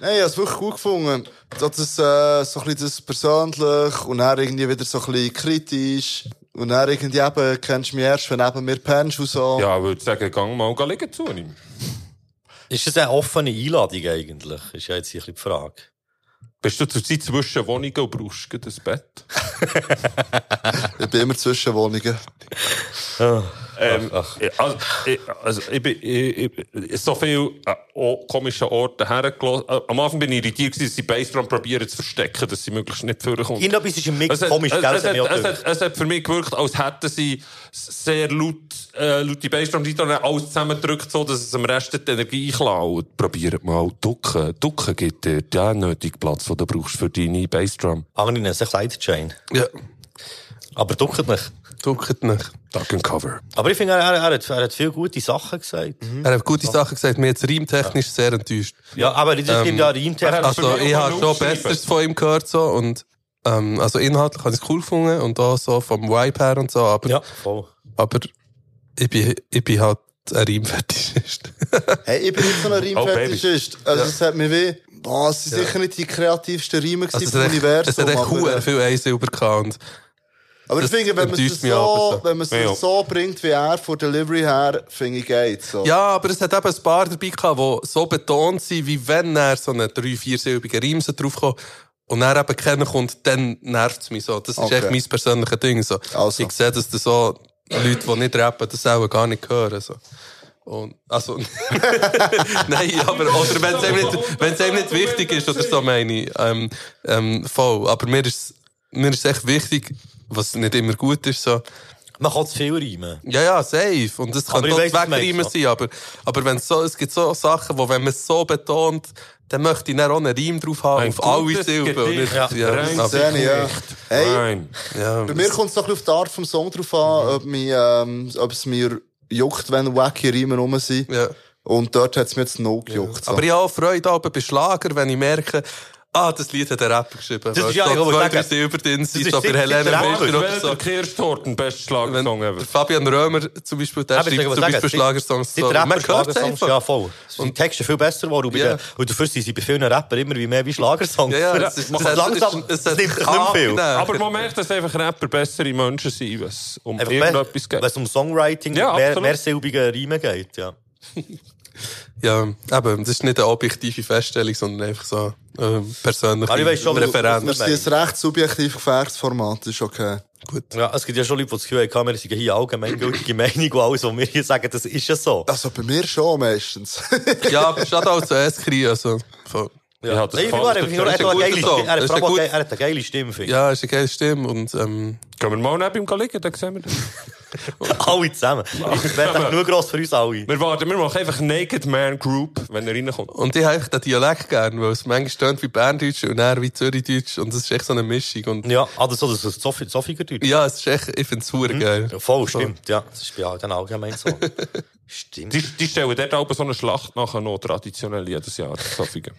[0.00, 1.24] Nein, ich habe es wirklich gut gefunden.
[1.58, 5.32] Das, ist, äh, so ein bisschen das persönlich und dann irgendwie wieder so ein bisschen
[5.34, 6.28] kritisch.
[6.56, 9.58] Und dann irgendwie eben, kennst du mich erst, wenn du neben mir pennst und so.
[9.60, 11.54] Ja, ich würde sagen, gang mal geh liegen zu ihm.
[12.70, 14.62] Ist das eine offene Einladung eigentlich?
[14.72, 15.74] Ist ja jetzt ein bisschen die Frage.
[16.62, 19.24] Bist du zurzeit zwischen Wohnungen und brauchst gerade ein Bett?
[20.98, 22.16] Ich bin immer zwischen Wohnungen.
[23.78, 29.64] Ähm, also, ich, also, ich bin, ich, ich, so viel äh, komische Orte hergelassen.
[29.68, 33.04] Äh, am Anfang bin ich irritiert, dass sie Bassdrum probieren zu verstecken, dass sie möglichst
[33.04, 33.60] nicht vorkommt.
[33.60, 35.96] Irgendetwas ist im Mix Es hat, komisch, es, es, hat auch es, hat, es hat
[35.96, 38.56] für mich gewirkt, als hätten sie sehr laut,
[38.98, 43.16] äh, laute Bassdrum und dann alles zusammengedrückt, so dass es am Rest die Energie klaut.
[43.16, 44.54] Probiert mal ducken.
[44.60, 48.06] Ducken gibt dir den nötigen Platz, den du brauchst für deine Bassdrum.
[48.14, 49.32] Andere nennen sich Sidechain.
[49.52, 49.66] Ja,
[50.74, 51.52] Aber duckert nicht.
[51.82, 52.50] Duckert nicht.
[52.72, 53.40] Duck and Cover.
[53.54, 55.94] Aber ich finde, er, er, er, hat, er hat viele gute Sachen gesagt.
[56.24, 58.74] Er hat gute Sachen gesagt, mir jetzt reimtechnisch sehr enttäuscht.
[58.96, 60.44] Ja, aber das Ähm, gibt ja reimtechnisch.
[60.44, 61.38] Also, ich habe schon.
[61.38, 63.06] Besseres von ihm gehört, so, und,
[63.44, 66.70] ähm, also inhaltlich habe ich es cool gefunden, und auch so vom Vibe her und
[66.70, 67.64] so, aber, Ja, voll.
[67.96, 68.18] aber,
[68.98, 69.98] ich bin, ich bin halt
[70.34, 71.50] ein Reimfetischist.
[72.04, 73.78] Hey, ich bin nicht so ein Oh, Reimfetischist.
[73.84, 77.28] also, es hat mir wie, boah, es sind sicher nicht die kreativsten Reime Also, gewesen
[77.28, 77.90] es vom hat echt- Universum.
[77.90, 79.78] es hat echt hure äh, viel Einsilber gehabt.
[80.68, 82.74] Aber das finde, wenn man es so, wenn man es Ja.
[82.74, 85.84] so bringt wie er von Delivery her, finde ich geht so.
[85.86, 89.36] Ja, aber es hat eben ein paar dabei gehabt, die so betont sind, wie wenn
[89.36, 91.60] er so einen drei-, viersilbigen Reim so draufkommt
[92.06, 94.40] und er eben kennen kommt, dann nervt es mich so.
[94.40, 94.76] Das ist Okay.
[94.78, 95.82] echt mein persönliches Ding.
[95.82, 95.98] So.
[96.14, 96.42] Also.
[96.42, 97.38] Ich sehe, dass das so
[97.70, 99.80] Leute, die nicht rappen, das auch gar nicht hören.
[99.80, 99.94] So.
[100.64, 101.38] Und, also,
[102.68, 105.80] nein, aber, oder wenn es einem nicht, wenn es einem nicht wichtig ist, oder so
[105.80, 106.68] meine ich, ähm,
[107.04, 107.88] ähm, voll.
[107.88, 108.54] Aber mir ist,
[108.90, 109.94] mir ist echt wichtig,
[110.28, 111.60] was nicht immer gut ist, so,
[112.18, 113.20] Man kann zu viel reimen.
[113.24, 114.10] ja, ja, safe.
[114.18, 115.66] Und das Aber kann Zweckreimer meinst, sein.
[115.66, 115.88] Aber,
[116.24, 119.08] aber wenn so, es gibt so Sachen, wo, wenn man es so betont,
[119.48, 122.16] dann möchte ich dann auch einen Reim drauf haben, Ein auf alle Silben.
[122.16, 123.66] Nicht, ja, Rein Sehe ich, ja.
[124.08, 124.68] Hey, Nein.
[124.98, 127.68] ja, bei mir kommt es doch auf die Art vom Song drauf an, ob, mich,
[127.72, 129.00] ähm, ob es mir
[129.30, 131.10] juckt, wenn wacky Reime rum sind.
[131.10, 131.28] ja.
[131.62, 133.24] Und dort hat es mir jetzt noch gejuckt.
[133.24, 133.32] So.
[133.32, 135.64] Aber ich habe auch Freude aber bei Schlager, wenn ich merke,
[136.16, 137.52] ah, das Lied hat der Rapper geschrieben.
[137.54, 139.84] Das ist ja, ich wollte sagen, drei Silber drin das sind, ist sicher Helene.
[140.18, 140.76] Fischer oder so.
[140.76, 142.60] Kirchtorten, best Schlagersong ever.
[142.60, 145.54] Fabian Römer zum Beispiel, der Aber schreibt zum Beispiel Schlagersongs.
[145.54, 145.68] So.
[145.68, 147.10] Rapper Schlagersongs, ja voll.
[147.38, 148.78] Die Texte viel besser geworden.
[148.96, 151.34] Und, dafür sind sie bei vielen Rappern immer wie mehr wie Schlagersongs.
[151.36, 153.78] Ja, das es ist- langsam, es- nimmt nicht viel.
[153.80, 157.80] Aber man merkt, dass einfach Rapper bessere Menschen sind, wenn es um irgendetwas geht.
[157.80, 160.72] wenn es um Songwriting, mehr, mehrsilbige Reime geht, ja.
[162.22, 166.66] Ja, eben, das ist nicht eine objektive Feststellung, sondern einfach so ähm, persönliche Aber ich
[166.66, 167.44] weiss schon, Präferenz.
[167.44, 170.18] Wir sind ein recht subjektiv gefährtes Format, ist okay.
[170.74, 173.70] Ja, es gibt ja schon Leute, die das Gefühl haben, wir sind hier allgemeingültige Meinung
[173.70, 175.44] und alles, was wir hier sagen, das ist ja so.
[175.46, 177.02] Also bei mir schon meistens.
[177.50, 179.18] Ja, aber statt auch zuerst kriegen, also.
[180.02, 180.92] Ja, das Nein, ich finde, er, ist.
[180.92, 183.50] Er hat Das ist er eine geile Stimme, finde ich.
[183.50, 186.74] Ja, ist eine geile Stimme und, ähm, Können wir mal neben ihm liegen, dann sehen
[186.74, 186.92] wir das.
[188.06, 188.64] Alle zusammen.
[189.04, 190.46] Ich werde nur gross für uns alle.
[190.46, 193.30] Wir warten, wir machen einfach Naked Man Group, wenn er reinkommt.
[193.30, 196.70] und ich habe den Dialekt gern, weil es manchmal stöhnt wie Berndeutsch und dann wie
[196.72, 199.62] Zürichdeutsch und das ist echt so eine Mischung und, Ja, ah, das, so, das ist
[199.62, 200.46] Sofi- Sofiger Deutsch.
[200.46, 202.08] ja, es ist echt, ich finde es hure geil.
[202.12, 202.86] Ja, voll, stimmt.
[202.88, 204.28] Ja, das ist bei all- dann allgemein so.
[205.06, 205.54] stimmt.
[205.54, 208.76] Die, die stellen dort auch so eine Schlacht nachher noch traditionell jedes Jahr.
[208.96, 209.34] Sofigen.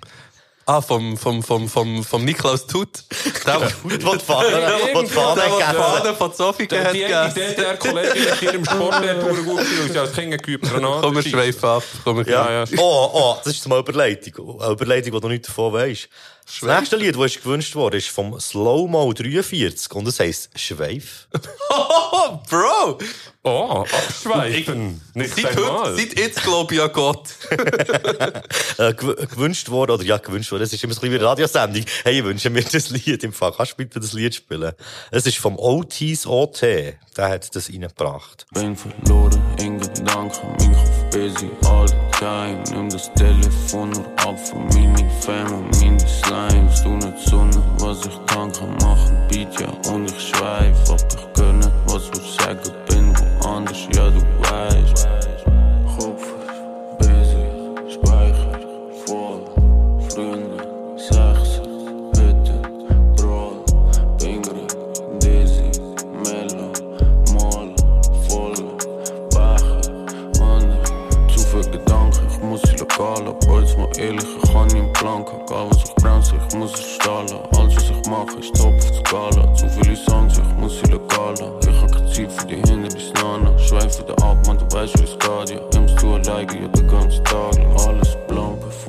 [0.69, 2.89] Ah, vom, vom, vom, vom, vom Niklaus Tut.
[3.45, 7.35] Der, der, die Fahne, der Fahne von Sophie Die, hat die gegessen.
[7.35, 11.83] DDR-Kollegin hat hier im Sport der gut gewesen, als Kind geübt Komm, wir schweifen ab.
[12.03, 12.65] Komm, wir Ja, ja.
[12.75, 14.59] Oh, oh, das ist eine Überleitung.
[14.59, 16.09] Eine Überleitung, die du nicht davon weisst.
[16.45, 21.29] Das nächste Lied, das ist gewünscht wurde, ist vom Slow-Mo 43 und es heisst Schweif.
[21.69, 22.97] Oh, Bro!
[23.47, 25.01] Oh, abschweifen.
[25.13, 27.29] Nicht Seit heute, seit jetzt glaube ich an Gott.
[28.77, 31.19] Äh, gew gewünscht worden, oder ja, gewünscht worden, das ist immer so ein bisschen wie
[31.19, 31.83] eine Radiosendung.
[32.03, 33.51] Hey, ich wünsche mir das Lied im Fall.
[33.51, 34.71] Kannst du bitte das Lied spielen?
[35.09, 36.61] Es ist vom Otis OT.
[36.61, 38.45] Der hat das reingebracht.
[38.53, 42.63] Bin verloren in Gedanken, mein Kopf busy all the time.
[42.71, 46.83] Nimm das Telefon nur ab von meiner Fam und meine Slimes.
[46.83, 50.89] Du nicht Sonne, was ich kann, kann machen, Beat ja und ich schweif.
[50.89, 52.96] Ob ich gönne, was du sagen, bin
[53.67, 55.07] woanders, ja du weißt.
[55.97, 56.33] Kopf
[56.99, 58.59] busy, Speicher
[59.05, 59.41] voll,
[60.09, 60.57] Freunde,
[60.95, 61.63] Sechser,
[62.15, 62.61] Hütte,
[63.15, 63.63] Droll,
[64.19, 64.67] Pingri,
[65.19, 65.71] Dizzy,
[66.23, 66.71] Melo,
[67.33, 67.75] Moll,
[68.27, 68.55] voll,
[69.31, 69.81] Becher,
[70.39, 70.83] Wander,
[71.35, 75.77] zu viel Gedanken, ich muss sie lokal ab, jetzt mal ehrlich, ich kann planken, was
[75.77, 79.69] ich bremse, ich muss es stahlen, alles was ich mache ist top auf Skala, zu
[79.69, 81.35] viele Songs, ich muss sie lokal
[83.77, 86.67] Nana, schweife da ab, man, du weißt, wie es geht, ja, nimmst du alleine, ja,
[86.67, 86.87] den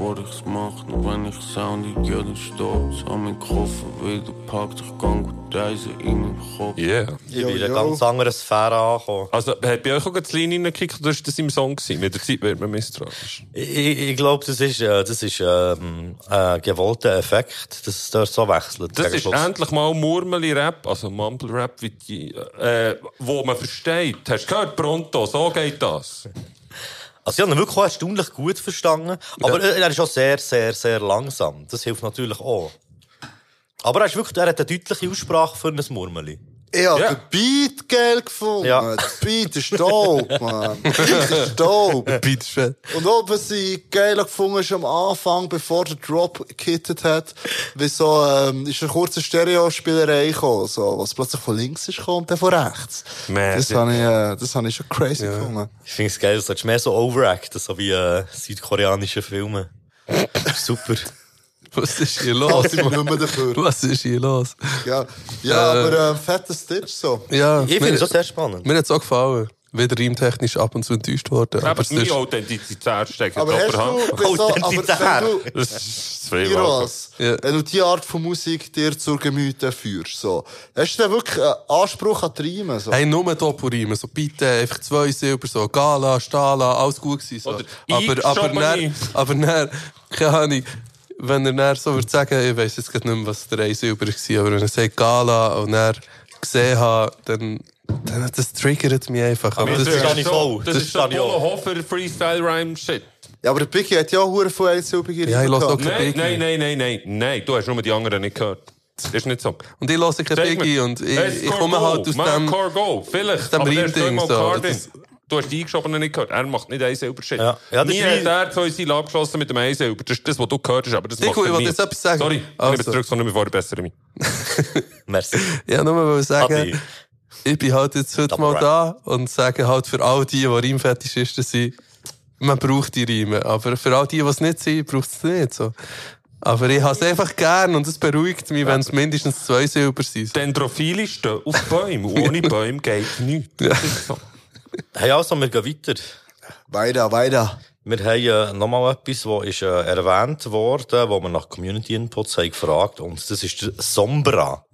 [0.09, 2.23] bevor ich's mach, nur wenn ich soundig, ja,
[2.59, 6.79] dann meinen Koffer, weil du packt, ich kann gut reisen in meinem Kopf.
[6.79, 7.19] Yeah.
[7.29, 9.29] Ich bin in einer ganz anderen Sphäre angekommen.
[9.33, 12.01] Also, hat bei euch auch das Lied reingekickt oder ist das im Song gewesen?
[12.01, 13.45] Mit der Zeit wird man misstrauisch.
[13.53, 13.79] Ich,
[14.11, 18.49] ich, glaube, das ist, äh, das ist ähm, ein gewollter Effekt, dass es dort so
[18.49, 18.99] wechselt.
[18.99, 19.35] Das ist Schluss.
[19.35, 24.19] endlich mal Murmeli-Rap, also Mumble-Rap, wie die, äh, wo man versteht.
[24.29, 26.29] Hast du gehört, Pronto, so geht das.
[27.29, 29.19] Also, ich habe ihn wirklich auch erstaunlich gut verstanden.
[29.43, 31.67] Aber äh, er ist auch sehr, sehr, sehr langsam.
[31.69, 32.71] Das hilft natürlich auch.
[33.83, 36.39] Aber er, ist wirklich, er hat eine deutliche Aussprache für ein Murmeli.
[36.71, 37.15] Ich hab Ja.
[37.15, 38.67] den Beat geil gefunden.
[38.67, 38.95] Ja.
[38.97, 40.83] Der Beat ist dope, man.
[40.83, 42.19] Der Beat ist dope.
[42.21, 42.77] Beat ist fett.
[42.95, 47.35] Und auch, was ich geil gefunden ist am Anfang, bevor der Drop gekittet hat,
[47.75, 52.19] wie so, ähm, ist eine kurze Stereo-Spielerei gekommen, so, was plötzlich von links ist gekommen
[52.19, 53.05] und dann von rechts.
[53.29, 55.69] Man, Das habe ich, äh, das habe ich schon crazy gefunden.
[55.85, 59.71] Ich finde es geil, du solltest mehr so overacten, so wie äh, südkoreanische Filme.
[60.57, 60.95] Super.
[61.75, 62.67] Was ist hier los?
[62.67, 63.53] Ich bin nicht mehr dafür.
[63.57, 64.55] Was ist hier los?
[64.87, 65.05] Ja,
[65.43, 67.25] ja aber, ähm, fetter Stitch, so.
[67.31, 68.67] Ja, Ich finde es auch sehr spannend.
[68.67, 69.49] Mir hat es auch gefallen.
[69.73, 71.61] wieder reimtechnisch ab und zu enttäuscht worden.
[71.61, 74.01] Aber Aber meine sonst, Authentizität steckt Aber hast du, aber
[75.21, 77.37] wenn du, Das ist Iros, Ja.
[77.43, 80.45] wenn du die Art von Musik dir zur Gemüte führst, so,
[80.75, 82.81] hast du dann wirklich einen Anspruch an die Riemen?
[82.81, 82.93] So?
[82.93, 87.43] hey, nur Doppelreimen, so bitte, einfach zwei Silber, so Gala, Stala, alles gut gewesen.
[87.43, 87.51] So.
[87.51, 87.65] Oder
[88.25, 89.71] aber, aber, dann, aber dann,
[90.11, 90.63] keine Ahnung,
[91.21, 93.75] wenn er dann so würde sagen, ich weiss jetzt gerade nicht mehr, was der ein
[93.75, 95.95] Silber war, aber wenn er sagt Gala und er
[96.41, 97.59] gesehen hat, dann,
[98.05, 99.57] dann das triggert mich einfach.
[99.57, 100.63] Aber Das, das, ist ich so, voll.
[100.65, 101.43] das, Das ist so verstehe ich Polo auch.
[101.53, 103.03] Hofer Freestyle-Rhyme-Shit.
[103.43, 105.77] Ja, aber der Biggie hat ja auch hure viel einsilbige Ja, ich Riemen lass auch
[105.79, 105.83] gehabt.
[105.85, 106.19] kein Nein, Biggie.
[106.19, 107.43] nein, nein, nein, nein, nein.
[107.47, 108.73] Du hast nur die anderen nicht gehört.
[109.01, 109.57] Das ist nicht so.
[109.79, 110.57] Und ich höre kein Sag mir.
[110.57, 112.47] Biggie und ich, ich komme halt aus Mach dem...
[112.47, 113.07] Core Go.
[113.09, 113.53] Vielleicht.
[113.53, 114.57] dem aber Reim-Ding so.
[114.61, 114.89] Das-.
[115.29, 116.31] Du hast die eingeschobenen nicht gehört.
[116.31, 117.39] Er macht nicht ein selber Shit.
[117.39, 117.59] Ja.
[117.71, 120.03] Ja, das Nie ist hat er zwei Seile abgeschlossen mit dem ein selber.
[120.03, 122.19] Das ist das, was du gehört hast, aber das er ich wollte jetzt etwas sagen.
[122.19, 122.73] Sorry, Also.
[122.75, 123.93] ich bin zurück, sondern bevor ich besser mich.
[125.07, 125.39] Merci.
[125.67, 126.77] Ja, nur mal sagen, Adi.
[127.45, 128.61] ich bin halt jetzt heute Double mal rap.
[128.61, 131.75] da und sage halt für all die, die Reimfetischisten sind,
[132.39, 133.45] man braucht die Reime.
[133.45, 135.53] Aber für all die, die es nicht sind, braucht es nicht.
[135.55, 135.73] So.
[136.41, 140.03] Aber ich habe es einfach gern und es beruhigt mich, wenn es mindestens zwei Silber
[140.05, 140.35] sind.
[140.35, 142.05] Dendrophile stehen auf Bäumen.
[142.07, 143.53] Ohne Bäume geht nichts.
[143.59, 144.17] Das ist so.
[144.95, 146.01] Hey, also, wir gehen weiter.
[146.69, 147.59] Weiter, weiter.
[147.85, 152.37] Wir haben äh, nochmal etwas, das ist, äh, erwähnt worden, wo wir nach Community Inputs
[152.37, 154.65] haben gefragt und das ist der Sombra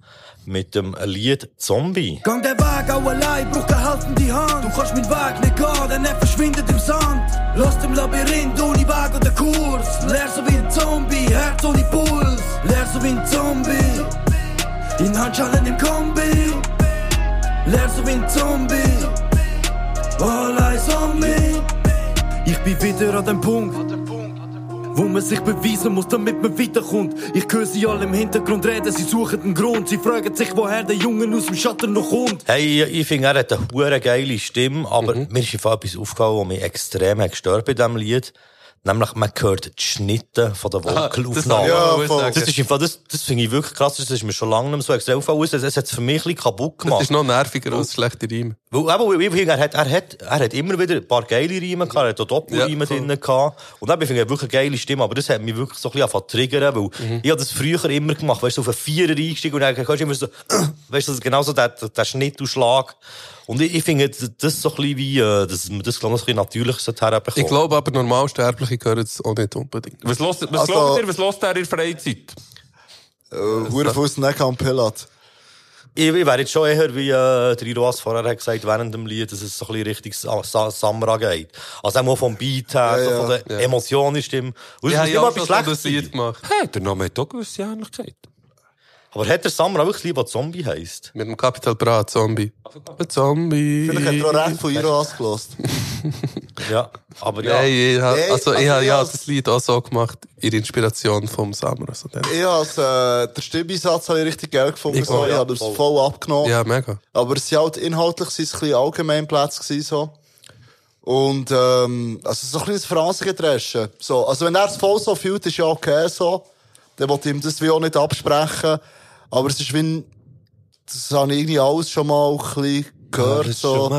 [0.45, 2.19] mit dem Lied Zombie.
[2.23, 4.65] Gang der Weg auch allein, braucht eine helfende Hand.
[4.65, 7.31] Du kannst meinen Weg nicht gehen, denn er verschwindet im Sand.
[7.55, 10.05] Lost im Labyrinth, ohne Weg oder Kurs.
[10.07, 12.41] Leer so wie ein Zombie, Herz ohne Puls.
[12.65, 14.05] Leer so wie ein Zombie,
[14.99, 16.53] in Handschellen im Kombi.
[17.67, 18.75] Leer so wie ein Zombie,
[20.21, 21.61] all eyes on me.
[22.45, 23.75] Ich bin wieder an dem Punkt.
[24.97, 27.15] Wo man sich beweisen muss, damit man weiterkommt.
[27.33, 29.89] Ich höre sie alle im Hintergrund reden, sie suchen den Grund.
[29.89, 32.43] Sie fragen sich, woher der Junge aus dem Schatten noch kommt.
[32.47, 36.39] Hey, ich- finde, er hat eine hure geile Stimme, aber mir ist einfach etwas aufgefallen,
[36.39, 38.31] was mich extrem hat gestört bei diesem Lied.
[38.87, 41.67] Nämlich, man hört die Schnitte von der Vocalaufnahme.
[41.67, 42.19] Ja, ich voll.
[42.21, 42.35] sagen.
[42.39, 43.97] Das ist einfach, das, das finde ich wirklich krass.
[43.97, 45.41] Das ist mir schon lange nicht mehr so extrem aufgefallen.
[45.43, 47.01] Es es hat es für mich ein bisschen kaputt Das gemacht.
[47.01, 48.55] ist noch nerviger als schlechte Reime.
[48.69, 51.55] Weil, eben, ich finde, er hat, er hat, er hat immer wieder ein paar geile
[51.59, 53.59] Reime gehabt, er hat auch Doppelreime Ja, drin gehabt.
[53.79, 55.93] Und dann finde ich wirklich eine geile Stimme, aber das hat mich wirklich so ein
[55.93, 57.19] bisschen angefangen zu triggern, weil Mhm.
[57.23, 59.89] ich habe das früher immer gemacht, weißt du, auf einen Vierer eingestiegen und dann hörst
[59.99, 60.27] du immer so,
[60.89, 62.95] weißt du, das ist genau so der, der Schnittausschlag.
[63.47, 66.21] Und ich, ich finde, das so ein bisschen wie, äh, dass man das, glaube ich,
[66.21, 69.97] ein bisschen natürlich herbekommen Ich glaube aber, Normalsterbliche hören es auch nicht unbedingt.
[70.03, 72.33] Was hört, was Also- glaubt ihr, was hört er in der Freizeit?
[73.31, 73.35] Äh,
[73.71, 75.07] Hure Fuß Neck am Pillat.
[75.97, 79.05] Ich, ich wäre jetzt schon eher, wie äh, der Iroas vorher hat gesagt, während dem
[79.05, 81.49] Lied, dass es so ein bisschen Richtung Sa Sa Samra geht.
[81.83, 83.17] Also auch vom Beat her, Ja, so ja.
[83.17, 84.53] von der Emotionen stimmen.
[84.81, 86.43] Und Ich habe nicht ja auch schon etwas so das Lied gemacht.
[86.59, 88.15] Hey, der Name hat auch gewisse Ähnlichkeit.
[89.15, 91.11] Aber hat der Samra wirklich lieber Zombie heisst?
[91.13, 92.51] Mit dem Capital Bra, Zombie.
[92.99, 93.87] Ein Zombie.
[93.89, 95.51] Vielleicht hat er auch recht von ihr ausgelost.
[96.71, 96.89] Ja,
[97.19, 97.55] aber ja.
[97.55, 100.53] Nein, ich hab, Nein, also, ich also habe ja das Lied auch so gemacht, in
[100.53, 101.93] Inspiration vom Samra.
[101.93, 102.07] So.
[102.33, 104.99] Ich has, äh, den Stimmbeinsatz habe ich richtig geil gefunden.
[104.99, 105.15] Ich so.
[105.15, 105.75] auch, Ich ja, habe das voll.
[105.75, 106.49] voll abgenommen.
[106.49, 106.97] Ja, mega.
[107.11, 110.09] Aber es sind halt inhaltlich sind es ein bisschen Allgemeinplätze gewesen, so.
[111.01, 113.89] Und, ähm, also so ein kleines Phrasengetreschen.
[113.99, 114.25] So.
[114.25, 116.45] Also wenn er es voll so fühlt, ist ja okay, so.
[116.95, 118.79] Dann wollte ich ihm das wie auch nicht absprechen.
[119.31, 120.05] Aber es ist wie, ein-
[120.85, 123.89] das habe ich irgendwie alles schon mal ein bisschen gehört, so.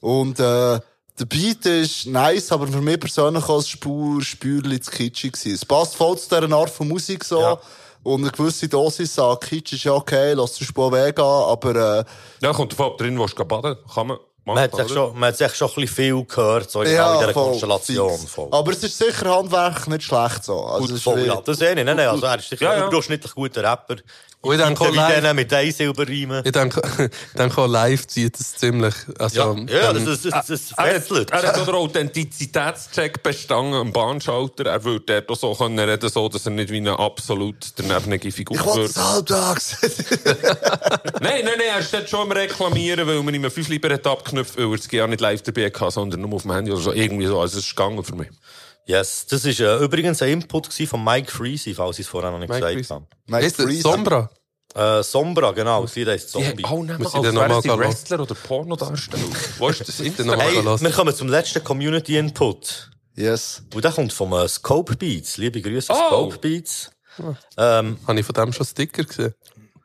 [0.00, 0.80] Und, äh,
[1.18, 5.54] der Beat ist nice, aber für mich persönlich als Spur, Spürli zu kitschig gewesen.
[5.54, 7.40] Es passt voll zu dieser Art von Musik so.
[7.40, 7.58] Ja.
[8.02, 12.04] Und eine gewisse Dosis an Kitsch ist ja okay, lass den Spur weggehen, aber, äh,
[12.42, 15.28] Ja, kommt davon ab, drin willst du baden, kann man Man hat sich schon, man
[15.28, 18.18] hat sich schon ein bisschen viel gehört, so in ja, dieser voll, Konstellation.
[18.18, 18.48] Voll.
[18.50, 20.64] Aber es ist sicher Handwerk nicht schlecht so.
[20.64, 21.40] Also, Gut, voll, ja.
[21.40, 21.76] Das sehe ich.
[21.76, 22.82] Nein, nein, also er ist sicher Ja, ein ja.
[22.84, 23.96] überdurchschnittlich guter Rapper.
[24.44, 26.42] Und ich denke live- denen mit ein Silberreimen.
[26.44, 28.94] Ich denke, denke auch live zieht es ziemlich.
[29.18, 31.30] Also, Ja, ja, das, ähm, das, das, das Er hat, fesselt.
[31.30, 34.66] er hat auch den Authentizitätscheck bestanden am Bahnschalter.
[34.66, 38.32] Er würde dort auch so können reden, so, dass er nicht wie eine absolut daneben
[38.32, 38.90] Figur Ich wollte wird.
[38.90, 39.76] es halbtags.
[41.20, 44.06] Nein, nein, nein, er ist dort schon am Reklamieren, weil man ihm fünf lieber hat
[44.06, 46.80] abgeknüpft, weil er es gar nicht live dabei hatte, sondern nur auf dem Handy oder
[46.80, 46.92] so.
[46.92, 47.40] Irgendwie so.
[47.40, 48.28] Also, es ist gegangen für mich.
[48.86, 52.38] Yes, das ist äh, übrigens ein Input von Mike Freezy, falls ich es vorher noch
[52.38, 52.88] nicht Mike gesagt Freezy.
[52.94, 53.06] habe.
[53.26, 53.82] Mike Ist das Freeze.
[53.82, 54.30] Sombra?
[54.74, 55.82] Äh, Sombra, genau.
[55.82, 56.62] Das Lied heisst Zombie.
[56.62, 57.80] Ja, oh, nehmen Muss wir ich den noch wären mal sie hören?
[57.80, 59.22] Wrestler oder Pornodarsteller.
[59.58, 60.38] Wo ist das Den noch Instagram?
[60.64, 62.90] mal Hey, wir kommen zum letzten Community Input.
[63.16, 63.62] Yes.
[63.72, 65.36] Und der kommt vom äh, Scope Beats.
[65.36, 66.06] Liebe Grüße, Oh.
[66.08, 66.90] Scope Beats.
[67.56, 69.34] Ähm, Habe ich von dem schon Sticker gesehen?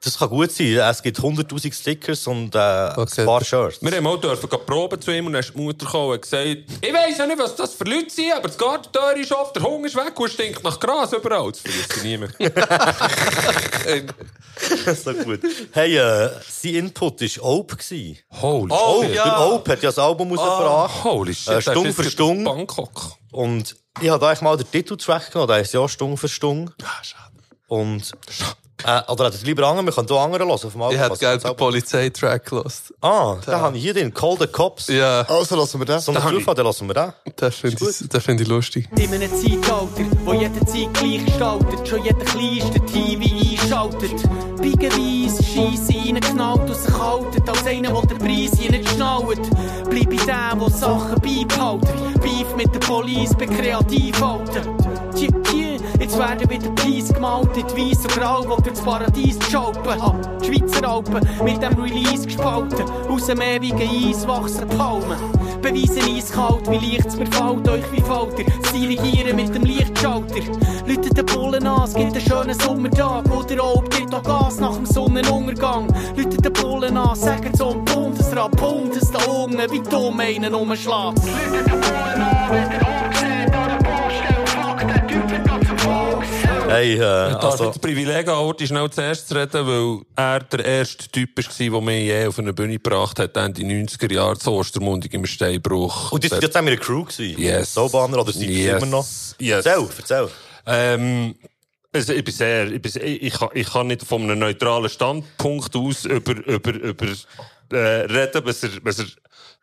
[0.01, 0.77] Das kann gut sein.
[0.77, 3.21] Es gibt 100.000 Stickers und äh, Okay.
[3.21, 3.81] ein paar Shirts.
[3.81, 6.45] Wir haben auch dürfen proben zu ihm und dann ist die Mutter gekommen und gesagt,
[6.45, 9.63] ich weiss ja nicht, was das für Leute sind, aber das Gartentür ist offen, der
[9.63, 11.51] Hunger ist weg und es stinkt nach Gras überall.
[11.51, 12.33] Das vergisst ich niemand.
[15.03, 15.39] so gut.
[15.71, 17.75] Hey, äh, sein Input war Ope.
[17.77, 18.17] gewesen.
[18.41, 19.15] Holy Oh, shit.
[19.15, 21.03] der Ope hat ja das Album rausgebracht.
[21.03, 21.53] Holy shit.
[21.53, 22.43] Äh, Stung für Stung.
[22.43, 23.13] Bangkok.
[23.31, 26.71] Und ich habe da eigentlich mal den Titeltrack genommen, der ist ja Stung für Stung.
[26.83, 27.23] Ah, schade.
[27.67, 28.11] Und,
[28.85, 30.95] äh, oder hat es lieber anderen, wir können hier anderen hören auf dem Album.
[30.95, 32.93] Ich hätte gerne den Polizeitrack gelost.
[33.01, 34.87] Ah, da habe ich hier den Call the Cops.
[34.87, 36.05] Ja, Also lassen wir das.
[36.05, 37.13] So einen Zufall, den lassen wir da.
[37.35, 38.87] das finde ich, das find ich lustig.
[38.97, 39.87] In einem Zeitalter,
[40.25, 44.59] wo jede Zeit gleich gestaltet, schon jeder kleinste TV einschaltet.
[44.61, 49.39] Bigenweise Scheisse reingeknallt und sich haltet, als einer, der den Preis hier nicht schnallt.
[49.89, 51.89] Bleib ich der, der Sachen beibehaltet.
[52.21, 54.77] Beef mit der Police, bin kreativ halten.
[55.15, 60.01] Tje, tje, jetzt werden wieder Preis gemaltet, weiss und grau, wo durch das Paradies schaupen.
[60.01, 65.17] Hab die Schweizer Alpen mit dem Release gespalten, aus dem ewigen Eis wachsen Palmen.
[65.61, 68.43] Beweisen eiskalt, wie leicht es mir fällt, euch wie Falter.
[68.61, 70.41] Das Dirigieren mit dem Lichtschalter.
[70.87, 73.25] Läutet den Bullen an, es gibt einen schönen Sommertag.
[73.29, 75.87] Oder ob dir da Gas nach dem Sonnenuntergang.
[76.15, 80.89] Läutet den Bullen an, sagen ein Bundesrat, Bundes da unten, wie dumm einen umschlägt.
[80.91, 83.88] Läutet den Bullen an, wenn der Hund
[86.69, 90.65] Hey, äh, darf also, das Privileg haben, Orti schnell zuerst zu reden, weil er der
[90.65, 94.51] erste Typ war, der mich je auf eine Bühne gebracht hat, Ende 90er Jahre zu
[94.51, 96.11] Ostermundig im Steinbruch.
[96.11, 97.41] und das jetzt auch mit einer Crew gewesen?
[97.41, 97.73] Yes.
[97.73, 98.81] So Banner oder sind yes.
[98.81, 99.07] Immer noch?
[99.39, 99.65] Yes.
[99.65, 100.29] Erzähl, erzähl.
[100.67, 101.35] Ähm,
[101.91, 105.75] also ich bin sehr, ich, bin, ich, kann, ich kann nicht von einem neutralen Standpunkt
[105.75, 107.07] aus über, über, über
[107.71, 109.05] äh, reden, was er, was er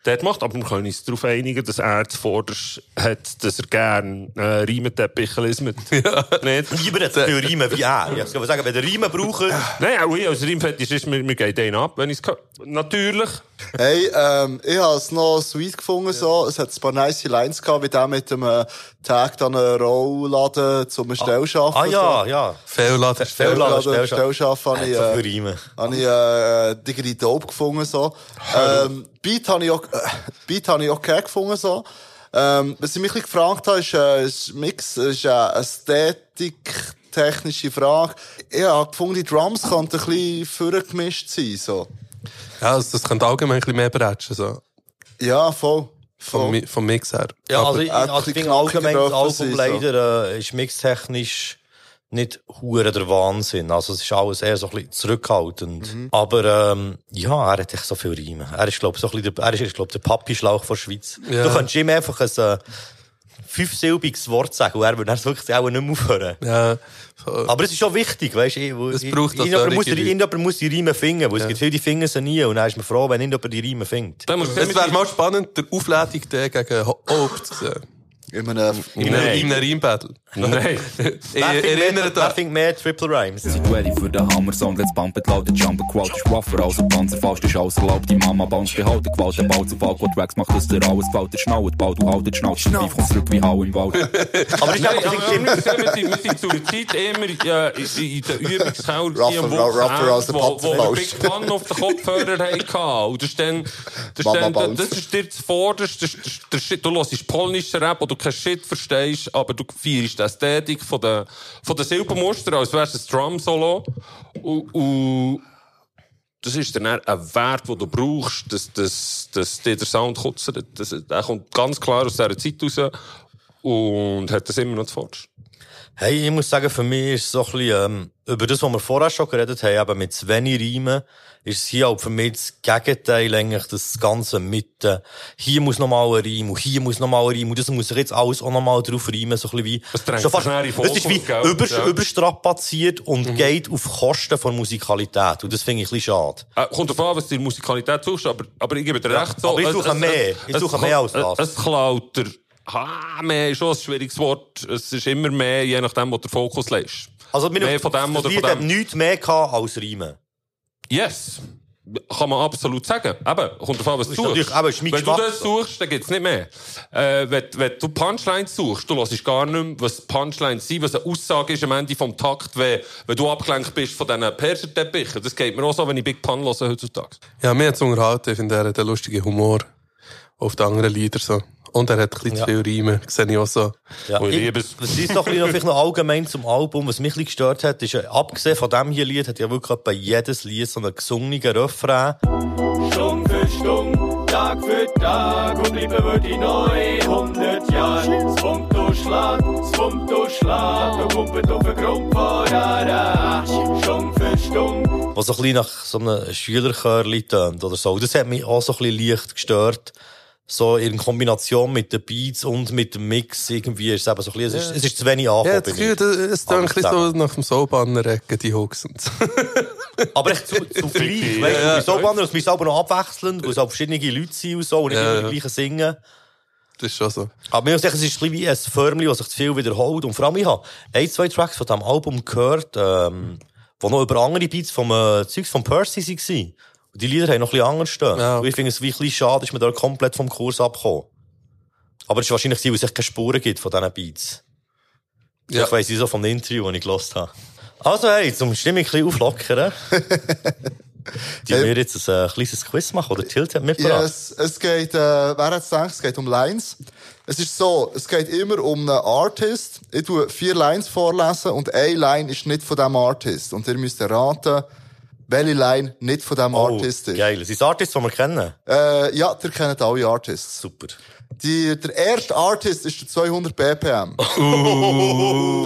[0.07, 4.29] dort macht, aber wir können uns darauf einigen, dass er zuvorderst hat, dass er gerne
[4.37, 5.77] äh, Riementeppich lismet.
[5.91, 6.25] Ja.
[6.43, 6.71] Nicht?
[6.85, 8.13] Lieber viel Riemen wie er.
[8.17, 9.45] Ich kann sagen, wenn der Riemen braucht,
[9.81, 13.31] Nein, auch ich als Riemfetisch ist, mir, mir geht den ab, wenn ich es Natürlich.
[13.79, 16.47] Hey, ähm, ich habe es noch sweet gefunden, so.
[16.47, 18.65] Es hat ein paar nice Lines gehabt, wie der mit dem äh,
[19.03, 21.79] Tag dann einen Rollladen zum Stell schaffen.
[21.79, 22.55] ah ja, ja.
[22.65, 23.27] Fehlladen.
[23.27, 25.59] Fehlladen, Stell Stell schaffen, habe ich, so äh, Riemen.
[25.77, 28.15] habe ich, äh, digeri dope gefunden, so.
[28.55, 30.09] Ähm, Beat habe ich auch, äh,
[30.47, 31.83] Beat habe ich okay gefunden, so.
[32.33, 37.71] Ähm, was ich mich ein bisschen gefragt habe, ist, äh, ist Mix, ist eine ästhetik-technische
[37.71, 38.15] Frage.
[38.51, 41.87] Ich habe gefunden, die Drums könnten ein bisschen vorgemischt sein, so.
[42.61, 44.61] Ja, also das könnte allgemein ein bisschen mehr bretschen, so.
[45.21, 45.89] Ja, voll.
[46.19, 46.51] Vom.
[46.51, 47.29] Mi- vom Mix her.
[47.51, 49.57] Ja, also ich, also ich finde allgemein, das Album sein, so.
[49.57, 51.59] leider äh, ist mixtechnisch
[52.11, 53.71] nicht hure der Wahnsinn.
[53.71, 55.93] Also es ist alles eher so ein bisschen zurückhaltend.
[55.95, 56.09] Mhm.
[56.13, 58.47] Aber ähm, ja, er hat echt so viel Riemen.
[58.57, 60.81] Er ist, glaube ich, so ein bisschen der, er ist, glaub, der Papi-Schlauch von der
[60.81, 61.21] Schweiz.
[61.29, 61.45] Ja.
[61.45, 62.59] Du könntest ihm einfach ein äh,
[63.57, 66.37] fünfsilbiges Wort sagen und er würde dann wirklich auch nicht mehr aufhören.
[66.45, 66.79] Ja.
[67.25, 68.91] Aber es ist schon wichtig, weißt du?
[68.91, 71.79] Es braucht auch irgendjemand, muss irgendjemand muss die Riemen finden, weil es gibt viele, die
[71.79, 72.45] finden sie nie.
[72.45, 74.29] Und dann ist man froh, wenn irgendjemand die Riemen findet.
[74.29, 77.81] Es wäre mal spannend, der Aufladung gegen Ho- Hope zu sehen.
[78.37, 80.11] In einem, In einem, in einem Reimbattle.
[80.35, 80.79] Nein.
[80.99, 83.45] Ich Wer findet mehr, Triple Rhymes?
[83.45, 86.79] Seid ready für den Hammer-Song, let's bump it loud, der Jumper Quad ist rougher als
[86.79, 89.97] ein Panzer, fast ist alles erlaubt, die Mama bounce behalten, Gewalt, der Ball zu Fall,
[90.15, 93.09] Tracks macht aus der alles Gewalt, der Schnauet, Ball, du haltet Schnauze, der Beef kommt
[93.09, 93.95] zurück wie Hau im Wald.
[94.61, 97.73] Aber einfach, aber wir sind, zur Zeit immer in, der
[100.35, 100.93] wo, wo wir.
[100.93, 103.13] Big Fun auf den Kopfhörer hatten.
[103.13, 103.65] Und das ist dann,
[104.77, 110.19] das ist dir zuvorderst, du hörst polnischen Rap, du kein Shit verstehst, aber du feierst
[110.19, 111.25] die Ästhetik von den,
[111.63, 113.85] von den Silbermuster, als wär's ein Drum-Solo.
[114.43, 115.43] Und, und
[116.43, 120.65] das ist dann ein Wert, den du brauchst, dass, dass, dass dir der Sound kutzert.
[120.75, 122.91] Das, der kommt ganz klar aus dieser Zeit raus
[123.63, 125.29] und hat das immer noch zuvorderst.
[125.95, 128.73] Hey, ich muss sagen, für mich ist es so ein bisschen, ähm, über das, was
[128.73, 131.03] wir vorher schon geredet haben, eben mit zu wenig Reimen,
[131.47, 134.99] ist es hier auch für mich das Gegenteil eigentlich, das Ganze mit, äh,
[135.39, 137.71] hier muss noch mal ein Reim und hier muss noch mal ein Reim und das
[137.71, 140.17] muss sich jetzt alles auch noch mal drauf reimen, so ein bisschen wie, in den
[140.17, 141.87] es ist wie über, Ja.
[141.87, 146.43] überstrapaziert und geht auf Kosten von Musikalität und das finde ich ein bisschen schade.
[146.57, 149.41] Äh, kommt davon an, was die Musikalität suchst, aber, aber ich gebe dir recht.
[149.41, 150.31] So, aber ich suche es- mehr.
[150.31, 151.39] es- Ich suche mehr als das.
[151.39, 152.27] Es klaut der,
[152.73, 154.65] ha, mehr ist schon ein schwieriges Wort.
[154.65, 157.09] Es ist immer mehr, je nachdem, wo der Fokus legst.
[157.33, 158.67] Also, mehr von dem oder von dem.
[158.67, 160.15] nichts mehr als Reimen.
[160.91, 161.41] Yes.
[162.19, 163.15] Kann man absolut sagen.
[163.25, 164.51] Eben, kommt davon an, was du suchst.
[164.51, 166.49] aber Wenn du das suchst, dann gibt's nicht mehr.
[166.91, 170.97] Äh, wenn, wenn du Punchlines suchst, du hörst gar nicht mehr, was Punchlines sind, was
[170.97, 175.23] eine Aussage ist am Ende vom Takt, wenn, wenn du abgelenkt bist von diesen Perserteppichen.
[175.23, 177.19] Das geht mir auch so, wenn ich Big Pun höre heutzutage.
[177.41, 178.31] Ja, mir hat's unterhalten.
[178.31, 179.61] Ich finde, er hat einen lustigen Humor
[180.39, 181.41] auf die anderen Lieder, so.
[181.73, 182.47] Und er hat ein bisschen Ja.
[182.47, 183.01] zu viel Reime.
[183.07, 183.73] Sehe ich auch so.
[184.09, 184.75] Ja, Oh, ich ich, liebe es.
[184.79, 187.65] was ist noch, ein bisschen- vielleicht noch allgemein zum Album, was mich ein bisschen gestört
[187.65, 190.81] hat, ist, äh, abgesehen von diesem hier Lied, hat ja wirklich bei jedes Lied so
[190.81, 192.15] einen gesungenen Refrain.
[192.93, 198.23] Stung für Stung, Tag für Tag und bleiben würde ich neu 100 Jahre.
[198.25, 202.47] Das Punkto schlägt, das Punkto schlägt und kumpelt auf den Grund vor.
[203.83, 207.99] Stung für Stung, was so ein bisschen nach so einem Schülerchörli tönt oder so.
[207.99, 209.93] Das hat mich auch so ein bisschen leicht gestört.
[210.49, 214.31] So in Kombination mit den Beats und mit dem Mix irgendwie ist es eben so
[214.31, 215.63] ein bisschen, es ist, es ist zu wenig Ja, angekommen.
[215.65, 215.97] das bei mir.
[215.97, 219.11] Gefühl, es klingt ein bisschen so nach dem Soulbanner-Ecken, die Hooks und so.
[220.15, 221.37] Aber echt zu, zu gleich.
[221.39, 221.77] Ja, Weißt ja.
[221.81, 224.63] du, so Banner, es müssen aber noch abwechselnd, weil es auch verschiedene Leute sind und
[224.63, 225.29] so und nicht Ja, immer ja.
[225.29, 225.97] die gleichen singen.
[226.79, 227.29] Das ist schon so.
[227.51, 229.57] Aber mir muss sagen, es ist ein bisschen wie ein Förmchen, das sich zu viel
[229.57, 230.05] wiederholt.
[230.05, 233.39] Und vor allem, ich habe ein, zwei Tracks von diesem Album gehört, ähm,
[233.83, 236.55] die noch über andere Beats vom äh, Zeugs von Percy waren.
[236.97, 238.19] Die Lieder haben noch ein bisschen anders stehen.
[238.19, 238.43] Ja.
[238.43, 241.05] Ich finde es wie ein bisschen schade, ist man da komplett vom Kurs abgekommen.
[242.09, 244.45] Aber es ist wahrscheinlich so, weil es echt keine Spuren gibt von diesen Beats.
[245.51, 245.65] Ja.
[245.65, 247.31] Ich weiss nicht so vom Interview, das ich gelost habe.
[247.81, 249.73] Also, hey, zum Stimmung ein bisschen auflockern.
[251.47, 251.65] Die Hey.
[251.65, 254.03] wir jetzt ein äh, kleines Quiz machen, oder Tilt hat mitgebracht.
[254.03, 256.77] Yes, es geht, äh, wer hat es gedacht, es geht um Lines.
[257.27, 259.81] Es ist so, es geht immer um einen Artist.
[259.93, 263.53] Ich tue vier Lines vorlesen und eine Line ist nicht von diesem Artist.
[263.53, 264.65] Und ihr müsst erraten,
[265.29, 267.17] welche Line nicht von diesem Oh, Artist ist.
[267.17, 267.45] geil.
[267.45, 268.53] Sind es Artists, die wir kennen?
[268.69, 270.61] Äh, ja, ihr kennt alle Artists.
[270.61, 270.87] Super.
[271.43, 274.17] Die, der erste Artist ist der 200 BPM.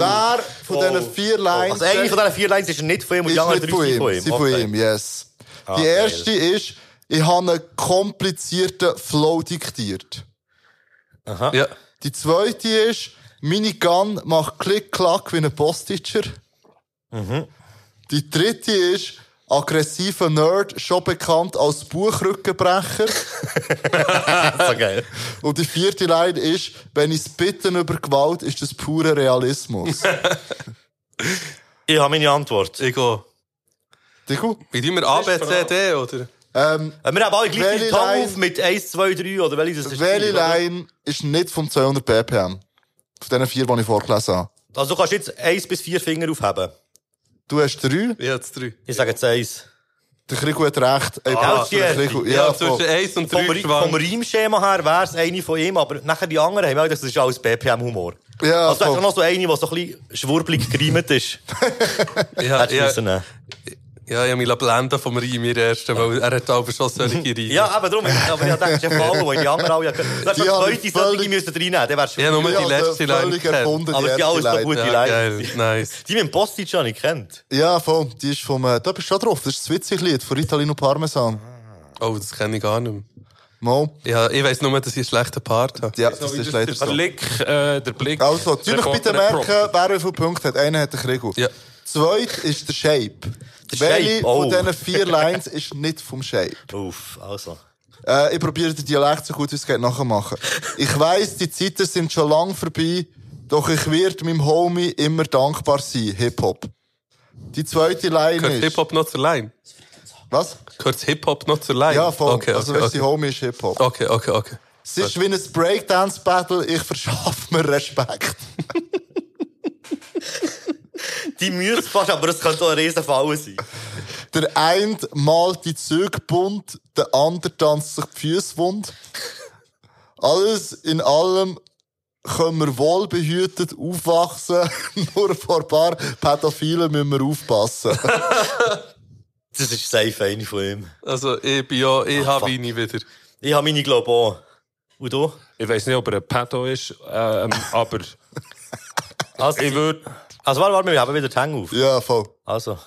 [0.01, 1.81] Wer von diesen vier Lines...
[1.81, 3.89] Also eine von diesen vier Lines ist nicht von ihm und die anderen drei sind
[3.93, 3.97] ihm.
[3.99, 4.21] von ihm.
[4.21, 5.27] Sie von ihm, yes.
[5.65, 5.95] Ah, die geil.
[5.97, 6.73] erste ist,
[7.07, 10.25] ich habe einen komplizierten Flow diktiert.
[11.25, 11.51] Aha.
[11.53, 11.67] Ja.
[12.03, 16.21] Die zweite ist, meine Gun macht Klick-Klack wie ein Boss-Teacher.
[17.11, 17.45] Mhm.
[18.09, 19.13] Die dritte ist,
[19.51, 23.07] aggressiver Nerd, schon bekannt als Buchrückenbrecher.
[24.67, 25.03] so geil.
[25.41, 30.01] Und die vierte Line ist, wenn ich bitten über Gewalt, ist das pure Realismus.
[31.85, 32.79] Ich habe meine Antwort.
[32.79, 33.23] Ich gehe.
[34.29, 34.57] Digo?
[34.71, 36.27] Wie tun wir A, B, C, D, oder?
[36.53, 39.81] Ähm, Äh, Wir haben alle gleich Tongue Line- auf mit 1, 2, 3 oder welche
[39.81, 39.99] das ist?
[39.99, 40.49] welche oder?
[40.57, 42.59] Line ist nicht vom 200 BPM?
[43.19, 44.49] Von diesen vier, die ich vorgelesen habe.
[44.75, 46.69] Also du kannst jetzt 1 bis 4 Finger aufheben.
[47.51, 48.73] Du hast drei, Ich habe drei.
[48.85, 49.65] Ich sage jetzt 1.
[50.29, 51.19] der Krigo hat recht.
[51.25, 51.95] Ey, Ah, der.
[51.97, 52.87] Krigo- Ja, ja, zwischen voll.
[52.87, 53.95] 1 und Vom, 3 Ri- vom schwankt.
[53.95, 57.09] Reimschema her wäre es eine von ihm, aber nachher die anderen haben auch gedacht, das
[57.09, 58.13] ist alles BPM-Humor.
[58.41, 58.93] Ja, also voll.
[58.93, 61.39] echt noch so eine, die so ein bisschen schwurbelig gereimt ist.
[62.41, 63.23] Ja, ja.
[64.11, 67.15] Ja, ich habe mich blenden vom Reim, ihr ersten, weil er hat aber schon solche
[67.25, 67.39] Reime.
[67.43, 68.05] Ja, aber darum.
[68.05, 69.91] Aber ich dachte, es ist ein Fall, wo die anderen alle...
[69.93, 72.23] Du hättest Die zweite solche müssen reinnehmen, dann wär's schon...
[72.23, 73.55] Ja, nur Ich die letzte Line völlig kennt.
[73.55, 74.63] erfunden, aber die alles so Line.
[74.63, 76.03] gute Ja, nice.
[76.07, 77.43] Die mit dem Postage habe ich kennt.
[77.51, 78.07] Ja, voll.
[78.21, 79.39] Die ist vom, äh, da bist du schon drauf.
[79.43, 81.39] Das ist das Witzig-Lied von Italino Parmesan.
[81.99, 83.03] Oh, das kenne ich gar nicht mehr.
[83.63, 83.93] Mo.
[84.03, 86.01] Ja, ich weiss nur, dass ich einen schlechten Part habe.
[86.01, 86.91] Ja, das ist leider Der so.
[86.91, 88.19] Blick, äh, der Blick.
[88.19, 90.57] Also, tu dich bitte merken, wer wie viele Punkte hat.
[90.57, 91.31] Einer hat den Krigo.
[91.37, 91.47] Ja.
[91.85, 93.19] Zweit ist der Shape.
[93.71, 94.41] Der Welche oh.
[94.41, 96.55] von diesen vier Lines ist nicht vom Shape?
[96.73, 97.57] Uff, also.
[98.05, 100.37] Äh, ich probiere den Dialekt so gut wie es geht nachzumachen.
[100.77, 103.05] Ich weiss, die Zeiten sind schon lang vorbei,
[103.47, 106.13] doch ich werde meinem Homie immer dankbar sein.
[106.17, 106.65] Hip-Hop.
[107.33, 108.63] Die zweite Line Gehört ist...
[108.63, 109.51] Hip-Hop noch zur Line?
[110.29, 110.57] Was?
[110.77, 111.95] Gehört Hip-Hop noch zur Line?
[111.95, 112.33] Ja, voll.
[112.33, 113.03] Okay, also, okay, weißt, okay.
[113.03, 113.79] Homie ist Hip-Hop.
[113.79, 114.55] Okay, okay, okay.
[114.83, 118.35] Es ist wie ein Breakdance-Battle, ich verschaffe mir Respekt.
[121.41, 123.57] Die müssen fast, aber es könnte auch ein riesen Fall sein.
[124.33, 128.93] Der eine malt die Züge bunt, der andere tanzt sich die Füße wund.
[130.19, 131.59] Alles in allem
[132.23, 134.69] können wir wohlbehütet aufwachsen,
[135.15, 137.97] nur vor ein paar Pädophilen müssen wir aufpassen.
[139.57, 140.89] Das ist safe eine von ihm.
[141.01, 142.49] Also, ich bin ja, ich habe fuck.
[142.49, 142.99] Weini wieder.
[143.41, 144.37] Ich habe meine, glaube auch.
[144.97, 145.33] Und du?
[145.57, 147.99] Ich weiß nicht, ob er ein Pedo ist, ähm, aber
[149.37, 150.01] Also, ich würde.
[150.43, 151.71] Also warte, warte, wir haben wieder die Hänge auf.
[151.73, 152.25] ja, voll.
[152.45, 152.77] Also.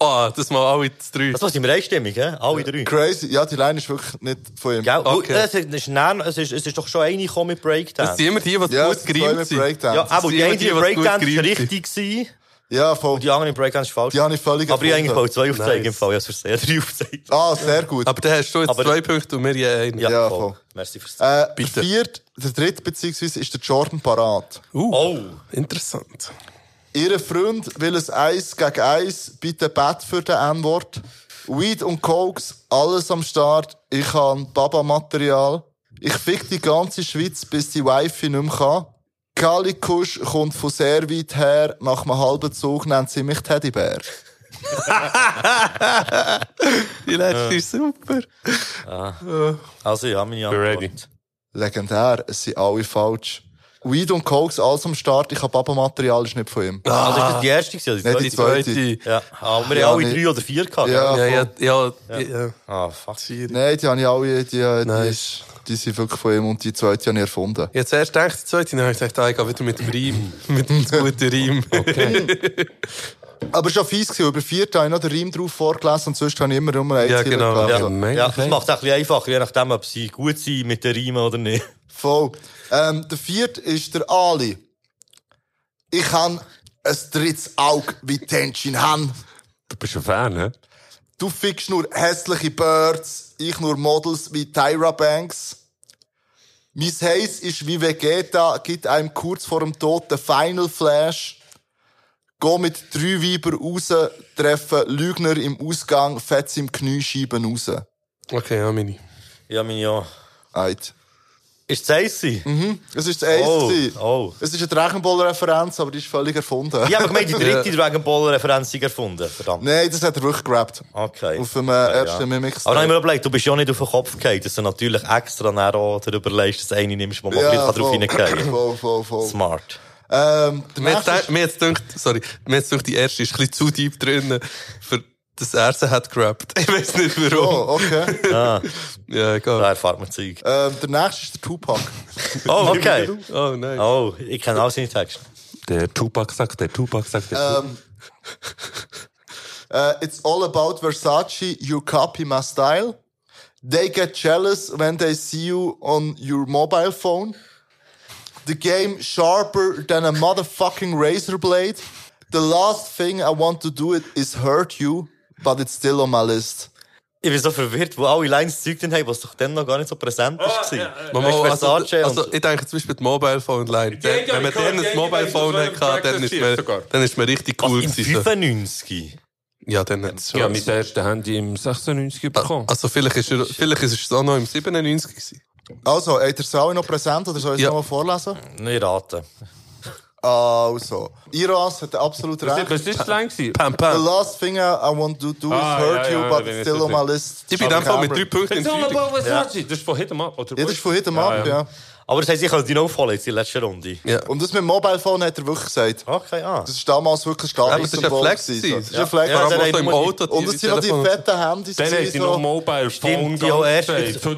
[0.00, 1.30] Ah, das mal alle drei.
[1.32, 2.34] Das war die Einstimmung, hä?
[2.40, 2.82] Alle drei.
[2.84, 3.28] Crazy.
[3.28, 4.82] Ja, die Line ist wirklich nicht von ihm.
[4.82, 5.00] Gell?
[5.04, 5.32] Okay.
[5.32, 8.16] Es, ist, es, ist, es ist doch schon eine gekommen mit Das Breakdance.
[8.16, 9.58] sind immer die, die Ja, gut gereimt sind.
[9.58, 9.96] Breakdance.
[9.96, 12.26] Ja, aber die eine die, Breakdance gut war richtig gewesen,
[12.70, 13.14] Ja, voll.
[13.14, 14.12] und die andere Breakdance ist falsch.
[14.12, 15.28] Die habe ich völlig aber ich habe eigentlich erfunden.
[15.28, 15.86] mal zwei aufzeigen Nice.
[15.86, 16.16] im Fall.
[16.16, 17.32] Ich habe es drei aufgezeigt.
[17.32, 18.06] Ah, sehr gut.
[18.08, 19.98] Aber dann hast du jetzt Aber- zwei Punkte und wir je einen.
[20.00, 20.38] Ja, Ja, voll.
[20.40, 20.56] voll.
[20.74, 21.72] Merci fürs Äh, Bitte.
[21.74, 24.60] Der vierte, der dritte beziehungsweise ist der Jordan Parat.
[24.74, 25.18] Uh, Oh.
[25.52, 26.32] interessant.
[26.94, 31.02] Ihre Freund will es Eis gegen Eis, bitte Bett für den N-Wort.
[31.48, 33.76] Weed und Cokes, alles am Start.
[33.90, 35.64] Ich habe Baba-Material.
[36.00, 38.86] Ich fick die ganze Schweiz, bis die Wifi nicht mehr kann.
[39.34, 41.76] Kalikusch kommt von sehr weit her.
[41.80, 43.98] Nach einem halben Zug nennt sie mich Teddybär.
[47.06, 48.20] Die letzte ist super.
[49.82, 50.64] Also, ich habe meine Antwort.
[50.64, 50.92] ready.
[51.52, 53.42] Legendär, es sind alle falsch.
[53.84, 55.30] Weed und Cokes, alles am Start.
[55.32, 56.80] Ich habe Baba-Material, ist nicht von ihm.
[56.84, 57.90] Also, ist das die erste gewesen?
[58.00, 58.64] oder Nicht Die die zweite?
[58.74, 58.98] zweite.
[59.10, 60.16] Ja, aber wir Ja, haben alle nicht.
[60.24, 60.88] drei oder vier gehabt.
[60.90, 61.16] Ja.
[61.16, 61.92] Ja, ja, ja.
[62.18, 62.50] ja.
[62.66, 63.16] Ah, fuck.
[63.28, 65.40] Nein, die habe ich alle, die, die, Nice.
[65.68, 67.68] die sind wirklich von ihm und die zweite habe ich erfunden.
[67.72, 69.88] Jetzt erst gedacht, die zweite, dann habe ich gesagt, ah, ich gehe wieder mit dem
[69.88, 70.32] Reim.
[70.48, 71.64] mit dem guten Reim.
[73.52, 76.08] Aber es war schon fies, gewesen, über vier habe ich noch den Reim drauf vorgelesen
[76.08, 77.66] und sonst habe ich immer nur ein Ja, genau.
[77.66, 78.02] gelesen.
[78.02, 80.84] Ja, ja, das macht es ein bisschen einfacher, je nachdem, ob sie gut sind mit
[80.84, 81.64] den Riemen oder nicht.
[81.88, 82.32] Voll.
[82.70, 84.58] Ähm, der vierte ist der Ali.
[85.90, 86.40] Ich han
[86.82, 89.12] ein drittes Auge wie Tenshin Han.
[89.68, 90.52] Du bist ein Fan, ne?
[91.18, 95.56] Du fickst nur hässliche Birds, ich nur Models wie Tyra Banks.
[96.74, 101.38] Mein Haze ist wie Vegeta, gibt einem kurz vor dem Tod den Final Flash.
[102.40, 103.92] Geh mit drei Weiber raus,
[104.36, 107.70] treffen Lügner im Ausgang, Fetz im Knie, schieben raus.
[108.30, 108.96] Okay, ja, meine.
[109.48, 110.06] Ja, meine ja.
[110.52, 110.94] Eit.
[111.66, 112.20] Ist das eins?
[112.20, 112.42] gewesen?
[112.44, 113.96] Mhm, es ist das Ace.
[113.96, 114.34] Oh, oh.
[114.38, 116.78] Es ist eine Dragon Ball Referenz, aber die ist völlig erfunden.
[116.86, 119.26] Ich habe gemeint, die dritte Dragon Ball Referenz sei erfunden.
[119.26, 119.64] Verdammt.
[119.64, 120.82] Nein, das hat er wirklich gerappt.
[120.92, 121.38] Okay.
[121.38, 122.26] Auf dem äh, ersten ja.
[122.26, 124.40] Mimic Aber dann habe ich mir überlegt, du bist ja nicht auf den Kopf gefallen,
[124.42, 127.76] dass du natürlich extra auch darüber leist, dass du eine nimmst, wo man ja, drauf
[127.76, 127.92] voll.
[127.92, 129.26] hineingehen voll, voll, voll.
[129.26, 129.80] Smart.
[130.16, 133.70] Ähm, Mir mir jetzt denkt, sorry, mir jetzt denkt, die erste ist ein bisschen zu
[133.70, 134.38] deep drin,
[134.80, 135.02] für
[135.36, 136.52] das erste hat gerappt.
[136.58, 137.46] Ich weiß nicht warum.
[137.68, 138.04] Oh, okay.
[138.32, 138.60] Ah,
[139.08, 139.60] Ja, egal.
[139.60, 140.40] da erfahrt man Zeug.
[140.44, 141.80] ähm, der nächste ist der Tupac.
[142.48, 143.08] Oh, okay.
[143.32, 143.78] Oh, nein.
[143.80, 145.20] Oh, ich kenne auch seine Texte.
[145.68, 147.76] Der Tupac sagt, der Tupac sagt, der Ähm,
[149.70, 152.94] äh, it's all about Versace, you copy my style.
[153.62, 157.34] They get jealous when they see you on your mobile phone.
[158.46, 161.76] The game sharper than a motherfucking razor blade.
[162.30, 165.08] The last thing I want to do it is hurt you,
[165.42, 166.70] but it's still on my list.
[167.22, 169.78] Ich bin so verwirrt, wo alle Lines Zeug drin haben, was doch dann noch gar
[169.78, 171.10] nicht so präsent war.
[171.14, 173.98] Mama, Weißt du, also, also, und- ich denke zum Beispiel die Mobile Phone Line.
[174.02, 176.82] Ja Wenn man dann ein Mobile ja Phone hatte, dann ist man, sogar.
[176.90, 178.14] dann ist man richtig Was, cool im gewesen.
[178.14, 178.22] so.
[178.22, 179.16] 95?
[179.66, 180.40] Ja, dann hat es schon.
[180.40, 182.66] Ja, mein erstes Handy im 96 bekommen.
[182.68, 185.40] Also vielleicht ist, er, vielleicht ist es auch noch im 97 gewesen.
[185.84, 187.68] Also, habt ihr es alle noch präsent oder soll ich es Ja.
[187.68, 188.36] nochmal vorlesen?
[188.60, 189.22] Nicht raten.
[190.22, 192.70] Also, Iras hat absolut recht.
[192.70, 193.52] was ist das lang gewesen?
[193.52, 194.04] Pam, The pam.
[194.06, 196.80] last thing I want to do is Ah, hurt ja, you, ja, but ich still
[196.80, 197.44] on my list.
[197.50, 198.96] Ich bin einfach mit drei Punkten in It's all Führung.
[198.96, 199.64] about Versace.
[199.68, 200.38] Das ist von Hit'em Up?
[200.38, 201.66] Ja, das ist von heute Abend, ja.
[202.06, 203.96] Aber das heisst, ich kann die noch aufholen jetzt in der letzten Runde.
[204.04, 204.22] Ja.
[204.26, 206.02] Und das mit dem Mobile Phone hat er wirklich gesagt.
[206.06, 206.60] Okay, ah.
[206.60, 208.46] Das ist damals wirklich Ja, aber es ist ein Flex.
[208.46, 209.30] Das ist ein Flex.
[209.30, 210.24] Ja, haben im Auto.
[210.26, 211.76] Und es sind noch die fetten Handys.
[211.76, 212.38] Dann haben sie noch.
[212.38, 213.88] Mobile Phone Stimmt, die auch erst-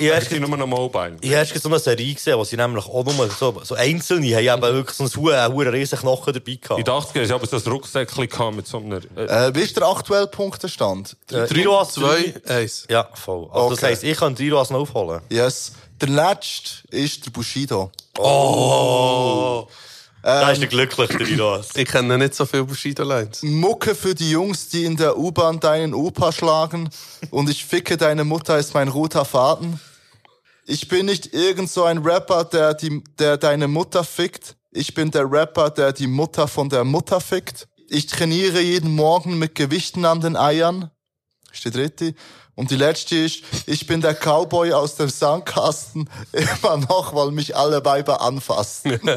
[0.01, 1.17] die erst- nur noch Mobile.
[1.21, 4.63] Ich habe so eine Serie gesehen, wo sie nämlich auch nur so, so Einzelne haben
[4.65, 6.89] eben wirklich so einen hohen, riesen Knochen dabei gehabt.
[6.89, 9.01] 80ern hast du aber so ein Rucksäckchen mit so einer...
[9.17, 11.17] Äh, Äh, wie ist der aktuelle Punktestand?
[11.33, 12.87] Äh, Driroas Zwei, eins.
[12.89, 13.49] Ja, voll.
[13.53, 15.21] Also das heisst, ich kann Driroas noch aufholen.
[15.31, 15.73] Yes.
[16.01, 17.91] Der letzte ist der Bushido.
[18.19, 19.67] Oh!
[20.23, 21.71] da ist der glücklich, der Driroas.
[21.75, 23.43] Ich kenne nicht so viele Bushido-Lines.
[23.43, 26.91] Mucke für die Jungs, die in der U-Bahn deinen Opa schlagen.
[27.31, 29.81] Und ich ficke deine Mutter ist mein roter Faden.
[30.67, 34.57] Ich bin nicht irgend so ein Rapper, der, die, der deine Mutter fickt.
[34.73, 37.69] Ich bin der Rapper, der die Mutter von der Mutter fickt.
[37.89, 40.91] Ich trainiere jeden Morgen mit Gewichten an den Eiern.
[41.53, 42.15] Ist die dritte.
[42.57, 46.09] Und die letzte ist, ich bin der Cowboy aus dem Sandkasten.
[46.33, 48.99] Immer noch, weil mich alle Weiber anfassen.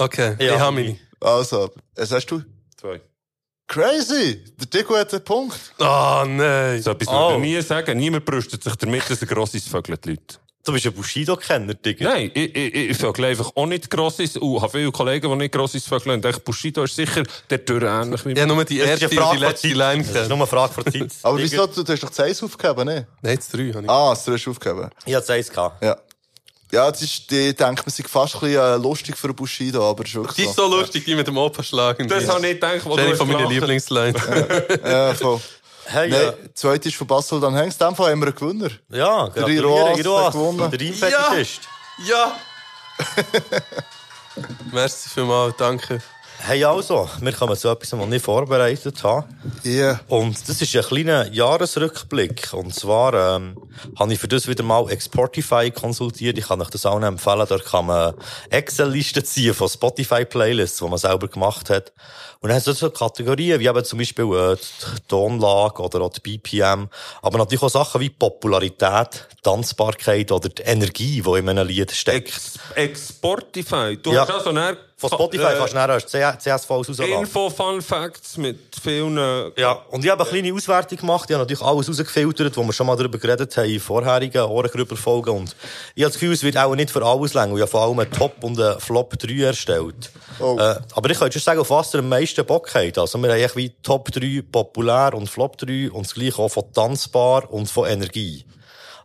[0.00, 0.54] Okay, Ja.
[0.54, 0.98] ich habe meine.
[1.20, 2.40] Also, was hast du?
[2.76, 3.00] zwei.
[3.66, 4.44] Crazy!
[4.58, 5.58] Der Dico hat einen Punkt.
[5.78, 6.80] Oh nein.
[6.80, 7.32] So etwas Oh.
[7.32, 7.98] würde ich nie sagen.
[7.98, 10.36] Niemand brüstet sich damit, dass er grosses vögelt, die Leute.
[10.68, 12.10] Du bist ein Bushido-Kenner, Digga.
[12.10, 14.36] Nein, ich, ich, ich vögel einfach auch nicht grosses.
[14.36, 16.22] Und habe viele Kollegen, die nicht grosses vögeln.
[16.22, 19.32] Und ich, Bushido ist sicher der Tür ähnlich wie Ich habe nur die erste und
[19.32, 19.76] die letzte Zeit.
[19.78, 21.10] Line Das ist nur eine Frage von Zeit.
[21.22, 21.66] Aber wieso?
[21.66, 23.06] Du, du hast doch das Eis aufgegeben, ne?
[23.22, 23.88] Nein, das drei habe ich.
[23.88, 24.90] Ah, das hast du aufgegeben.
[25.06, 25.82] Ich hatte eins gehabt.
[25.82, 25.96] Ja.
[26.70, 30.04] Ja, das ist, die denkt man sich fast ein bisschen äh, lustig für Bushido, aber
[30.04, 32.06] das ist wirklich Die ist so lustig, die mit dem Opa schlagen.
[32.08, 33.50] Das habe ich gedacht, wo Das ist eine du von meinen.
[33.50, 34.20] Lieblingslines.
[34.84, 35.40] Ja, voll.
[35.90, 36.72] Hey, Nein, ja.
[36.74, 37.80] ist von Basel, dann hängst.
[37.80, 38.70] In dem Fall haben wir einen Gewinner.
[38.90, 40.26] Ja, Der Iroas.
[40.26, 40.70] hat gewonnen.
[40.70, 41.60] Der Reimfetischist.
[42.06, 42.32] Ja!
[44.72, 46.02] Merci vielmals, danke.
[46.40, 49.26] Hey, also, wir kommen zu etwas, was ich nicht vorbereitet habe.
[49.64, 50.00] Ja.
[50.06, 52.52] Und das ist ein kleiner Jahresrückblick.
[52.52, 53.56] Und zwar ähm,
[53.98, 56.38] habe ich für das wieder mal Exportify konsultiert.
[56.38, 57.44] Ich kann euch das auch noch empfehlen.
[57.48, 58.14] Dort kann man
[58.50, 61.92] Excel-Listen ziehen von Spotify-Playlists, die man selber gemacht hat.
[62.40, 66.12] Und dann hat es so Kategorien, wie eben zum Beispiel äh, die Tonlage oder auch
[66.12, 66.88] die BPM.
[67.20, 72.28] Aber natürlich auch Sachen wie Popularität, Tanzbarkeit oder die Energie, die in einem Lied steckt.
[72.28, 73.96] Ex Exportify.
[74.00, 74.20] Du Ja.
[74.22, 77.20] hast also näher Von Spotify kannst du nachher CSVs rausladen.
[77.20, 79.16] Info, Fun Facts mit vielen...
[79.16, 81.30] äh, Ja, und ich habe eine kleine Auswertung gemacht.
[81.30, 85.30] Ich habe natürlich alles rausgefiltert, wo wir schon mal darüber geredet haben in vorherigen Ohrengrüber-Folgen.
[85.36, 85.54] Und
[85.94, 87.54] ich habe das Gefühl, es wird auch nicht für alles länger.
[87.54, 90.10] Ich habe vor allem einen Top und einen Flop 3 erstellt.
[90.40, 90.56] Oh.
[90.58, 92.98] Äh, aber ich könnte schon sagen, auf was ihr am meisten Bock habt.
[92.98, 96.48] Also wir haben echt wie Top 3 populär und Flop 3 und das gleiche auch
[96.48, 98.44] von tanzbar und von Energie.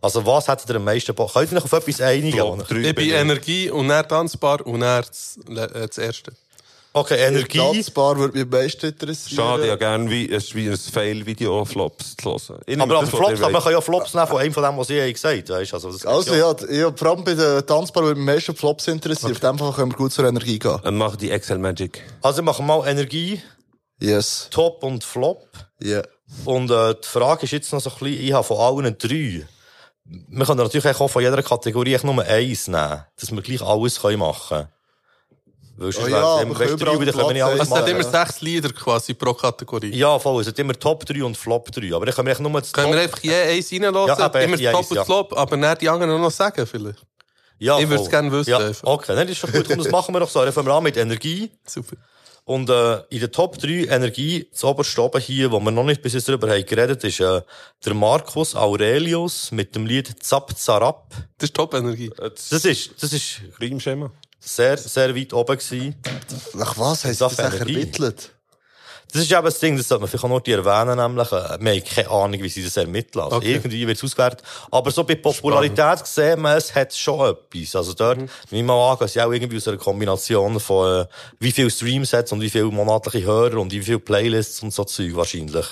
[0.04, 1.32] Also was hättet ihr am meisten Bock?
[1.32, 2.36] Könnt ihr euch auf etwas einigen?
[2.36, 6.32] Flop 3 Ich bin Energie und dann tanzbar und dann das, äh, das erste.
[6.92, 7.56] Okay, Energie.
[7.56, 9.36] Tanzbar würde mich am meisten interessieren.
[9.36, 12.60] Schade, ja gerne wie, es ist wie ein Fail-Video Flops zu hören.
[12.66, 14.90] Ich Aber, aber Flops, aber man kann ja Flops nehmen von einem von dem, was
[14.90, 15.66] ich gesagt habe.
[15.72, 18.86] Also, das Also ja, ja, vor allem bei den Tanzbar würde mich am meisten Flops
[18.88, 19.32] interessieren.
[19.32, 20.80] Auf dem Fall können wir gut zur Energie gehen.
[20.84, 22.02] Dann machen die Excel Magic.
[22.20, 23.40] Also wir machen mal Energie,
[24.00, 24.48] Yes.
[24.50, 25.48] Top und Flop.
[25.80, 26.02] Ja.
[26.44, 29.46] Und äh, die Frage ist jetzt noch so ein bisschen, ich habe von allen drei.
[30.04, 34.18] Wir können natürlich auch von jeder Kategorie nur eins nehmen, dass wir gleich alles können
[34.18, 34.68] machen können.
[35.76, 38.04] Weil sonst Oh ja, wär's können drei, dann können wir nicht alles Es hat immer
[38.04, 39.94] sechs Lieder quasi pro Kategorie.
[39.96, 41.94] Ja, voll, es hat immer Top 3 und Flop 3.
[41.94, 43.02] Aber dann können wir nur das Können wir Top...
[43.02, 45.04] einfach je eins reinlassen, Ja, immer je Top eins, und ja.
[45.04, 47.04] Flop, aber dann die anderen noch sagen vielleicht.
[47.58, 48.50] Ja, ich würde es gerne wissen.
[48.50, 49.66] Ja, okay, dann ist schon gut.
[49.66, 50.44] Komm, das machen wir doch so.
[50.44, 51.50] Dann fangen wir an mit Energie.
[51.66, 51.96] Super.
[52.46, 56.02] Und äh, in der Top 3 Energie, das oberste oben hier, wo wir noch nicht
[56.02, 57.40] bis jetzt darüber haben geredet, ist äh,
[57.84, 61.08] der Markus Aurelius mit dem Lied Zap Zarab.
[61.38, 62.10] Das ist Top-Energie.
[62.18, 64.12] Das ist, das ist Reimschema.
[64.38, 65.94] sehr, sehr weit oben gewesen.
[66.52, 68.33] Nach was sie Das das ermittelt?
[69.14, 71.56] Das ist eben das Ding, das sollte man vielleicht auch noch die erwähnen, nämlich, äh,
[71.60, 73.22] wir haben keine Ahnung, wie sie das ermitteln.
[73.22, 73.52] Also Okay.
[73.54, 74.42] irgendwie wird es ausgewertet.
[74.72, 77.76] Aber so bei Popularität sehen wir, es hat schon etwas.
[77.76, 78.28] Also dort, mhm.
[78.50, 81.06] nehme ich mal an, dass sie auch irgendwie aus einer Kombination von, äh,
[81.38, 84.82] wie viel Streams hat und wie viele monatliche Hörer und wie viele Playlists und so
[84.82, 85.66] Zeug wahrscheinlich.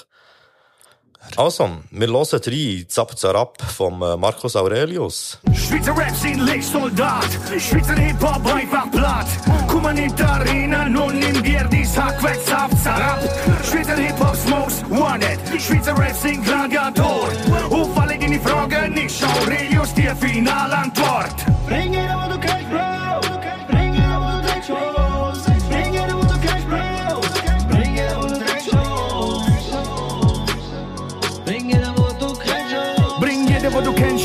[1.36, 5.38] Also, wir hören rein, Zap Zarab vom äh, Markus Aurelius.
[5.54, 9.26] Schweizer Rap sind Soldat, Schweizer Hip-Hop einfach platt.
[9.68, 13.20] Komm mal nicht da rein und nimm dir die Sack weg, zap, zarab.
[13.64, 17.28] Schweizer Hip-Hop's most wanted, Schweizer Rap sind Gladiator.
[17.70, 21.34] Auf alle deine Fragen ist Aurelius die Finalantwort.
[21.66, 22.31] Bring it, wo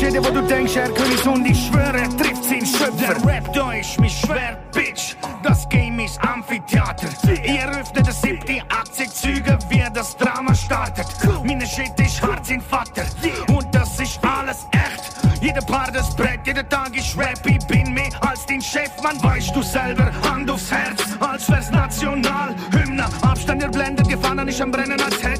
[0.08, 2.92] jeder, wo du denkst, Herr König, und ich schwöre, er trifft seinen Schöpfer.
[2.98, 5.16] Der Rap da ist mein Schwert, Bitch.
[5.42, 7.08] Das Game ist Amphitheater.
[7.44, 11.06] Ihr öffnet das siebte Aktienzüge, wie das Drama startet.
[11.44, 13.04] Meine Shit ist hart, sein Vater.
[13.48, 15.42] Und das ist alles echt.
[15.42, 19.22] Jeder Paar das Brett, jeder Tag ich rap, ich bin mehr als den Chef, man
[19.22, 24.60] weißt du selber, Hand aufs Herz, als wär's national, Hymne, Abstand ihr blendet, Gefahren ist
[24.60, 25.37] am Brennen, als hätte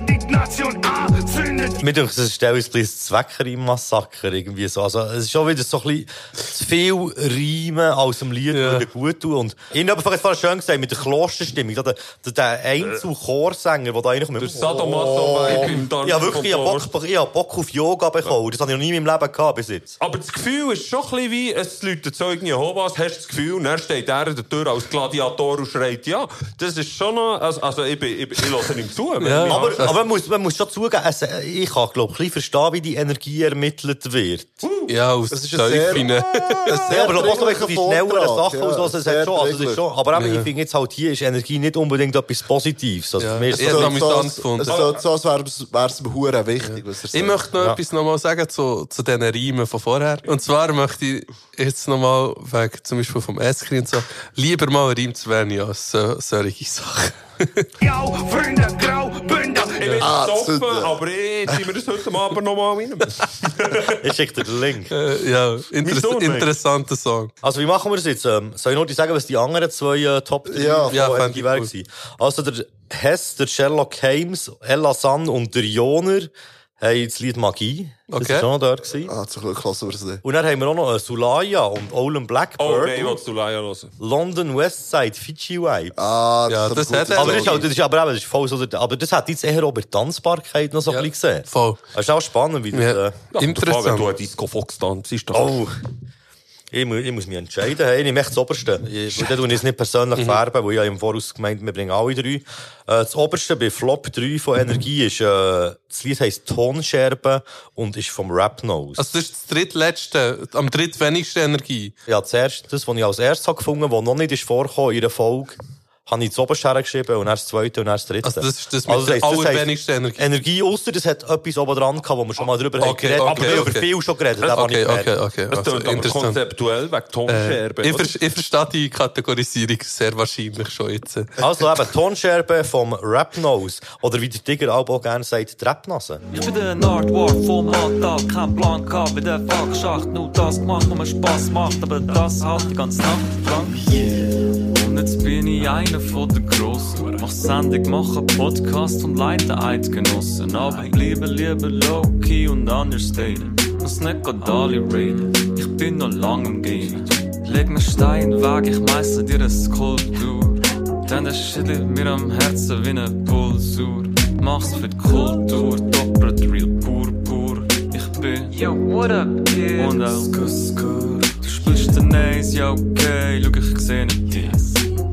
[0.49, 1.83] die Nation anzündet.
[1.83, 4.83] Mir denkt, das ist ein bisschen Zweckereien-Massaker irgendwie so.
[4.83, 8.87] Also, es ist schon wieder so ein bisschen zu viel Reimen aus dem Lied würde
[8.87, 9.35] gut tun.
[9.35, 11.83] Und ich habe vorhin schön gesagt, mit der Klosterstimmung, der,
[12.25, 14.43] der, der Einzel-Chorsänger, der da eigentlich mit...
[14.43, 18.51] Der Sadomaso-Vibe im Tanz Ja, wirklich, ich habe Bock, ich hab Bock auf Yoga bekommen.
[18.51, 20.01] Das habe ich noch nie in meinem Leben gehabt bis jetzt.
[20.01, 23.29] Aber das Gefühl ist schon ein bisschen wie, es läutet Zeugen Jehovas, hast du das
[23.29, 26.27] Gefühl, und dann steht er an der Tür als Gladiator und schreit, ja,
[26.59, 29.15] das ist schon noch, also, also ich, bin, ich, bin- ich höre ihm zu.
[29.21, 32.25] Ja, aber, aber man, muss, man muss schon zugeben, es, ich kann, glaube ich, ein
[32.25, 34.47] bisschen verstehen, wie die Energie ermittelt wird.
[34.89, 36.09] Ja, aus Das ist ein sehr- Teufel.
[36.09, 39.59] Ja, aber was noch die schnelleren Sachen ja, aus, was es sehr hat schon, also
[39.59, 39.93] das ist schon.
[39.93, 40.35] Aber eben, Ja.
[40.39, 43.15] ich finde jetzt halt hier ist Energie nicht unbedingt etwas Positives.
[43.15, 43.41] Also Ja.
[43.41, 44.65] Ich so- noch Es amüsant so, gefunden.
[44.65, 45.25] so, so als
[45.73, 47.27] wäre es ihm hure wichtig, was er Ich sagt.
[47.27, 47.73] möchte noch Ja.
[47.73, 50.19] etwas noch mal sagen zu, zu diesen Reimen von vorher.
[50.27, 51.27] Und zwar möchte ich
[51.57, 53.99] jetzt noch mal, wegen zum Beispiel vom Eskri und so,
[54.35, 57.13] lieber mal Reim zu wenig als so, solche Sachen.
[57.81, 59.11] Ja, Freunde, Grau,
[59.91, 60.85] Bin Ah, super.
[60.85, 62.95] aber jetzt ziehen wir das heute Abend noch mal rein.
[64.03, 64.91] Ich schicke dir den Link.
[64.91, 67.31] Äh, ja, interess Sohn, interessanter Song.
[67.43, 68.25] Also, wie machen wir das jetzt?
[68.25, 70.91] Ähm, soll ich noch sagen, was die anderen zwei äh, Top 3 Ja.
[70.93, 71.33] Ja, von cool.
[71.33, 71.85] gewesen?
[72.19, 76.21] Also, der Hess, der Sherlock Holmes, Ella San und der Joner
[76.81, 77.91] haben das Lied Magie.
[78.07, 78.33] Das Okay.
[78.35, 78.83] war schon noch dort.
[78.85, 79.11] Gewesen.
[79.11, 80.25] Ah, zum Glück lassen wir es nicht.
[80.25, 82.87] Und dann haben wir auch noch äh, Sulaya und Olin Oh Blackbird.
[82.87, 83.77] nein, willst du Laia hören?
[83.99, 85.99] London Westside, Fiji Vibes.
[85.99, 87.19] Ah, Ja, ist das aber hat er.
[87.21, 89.13] Aber das ist, halt, das ist aber eben, das ist voll so, der- aber das
[89.13, 90.99] hat jetzt eher auch bei Tanzbarkeit noch so Ja.
[91.01, 91.45] ein bisschen gesehen.
[91.47, 91.77] Voll.
[91.95, 92.91] Das ist auch spannend, wie das, Ja.
[92.91, 94.01] äh, Ja, Wenn du Interessant.
[94.01, 95.37] ein Disco Fox tanzt, ist das.
[95.37, 95.67] oh.
[96.71, 97.99] Ich muss, ich muss mich entscheiden.
[97.99, 98.81] Ich nehme echt das Oberste.
[98.91, 101.73] Ich, dann tue ich es nicht persönlich färben, weil ich ja im Voraus gemeint wir
[101.73, 102.29] bringen alle drei.
[102.29, 102.43] Äh,
[102.87, 107.41] das Oberste bei Flop 3 von Energie ist, äh, das Lied heisst Tonscherben
[107.75, 108.99] und ist vom Rap Nose.
[108.99, 111.95] Also, das ist das drittletzte, am drittwenigsten Energie.
[112.07, 114.99] ja, zuerst, das, was ich als erstes habe gefunden, was noch nicht ist vorgekommen in
[114.99, 115.55] einer Folge,
[116.11, 118.25] habe ich das Oberste hergeschrieben und dann das zweite und dann das dritte.
[118.27, 120.21] Also, das ist das mit der heisst, das heisst allerwenigsten Energie.
[120.23, 123.09] Energie, ausser das hat etwas oben dran gehabt, wo wir schon mal drüber haben Okay,
[123.09, 123.71] geredet okay, Aber wir haben okay.
[123.71, 124.43] über viel schon geredet.
[124.45, 125.09] Okay, ich gemerkt.
[125.09, 125.47] okay, okay.
[125.51, 126.25] Das Also, aber interessant.
[126.25, 127.85] konzeptuell wegen Äh, Tonscherben.
[127.85, 128.05] ich, oder?
[128.05, 131.21] ver ich verstehe die Kategorisierung sehr wahrscheinlich schon jetzt.
[131.43, 133.81] Also eben, Tonscherben vom Rap-Nose.
[134.01, 136.21] Oder wie der Tiger auch gerne sagt, Trapnase.
[136.33, 140.87] Ich bin der Nerdwart vom Alltag, kein Plan gehabt, wie der Fuck-Schacht, nur das gemacht,
[140.89, 143.67] was mir Spaß macht, aber das halt die ganze Nacht lang.
[143.67, 144.18] Und
[144.99, 150.83] jetzt bin ich einer von den Grossen, mach Sendung, mache Podcast und leite Eidgenossen, aber
[150.91, 153.47] bleibe lieber low-key und understated,
[153.81, 157.05] muss nicht grad alle reden, ich bin noch lang im Game.
[157.45, 160.59] Leg mir Stein weg, ich meistere dir eine Skulptur.
[161.09, 164.03] Denn das schüttelt mir am Herzen wie eine Pulsur.
[164.43, 167.63] Mach's für die Kultur, doppelt real, pur, pur.
[167.95, 169.89] Ich bin, yo, what up, kid?
[169.89, 171.19] Und auch, skur, skur.
[171.41, 174.68] Du spielst den Ace, ja, okay, schau, ich seh nicht dies.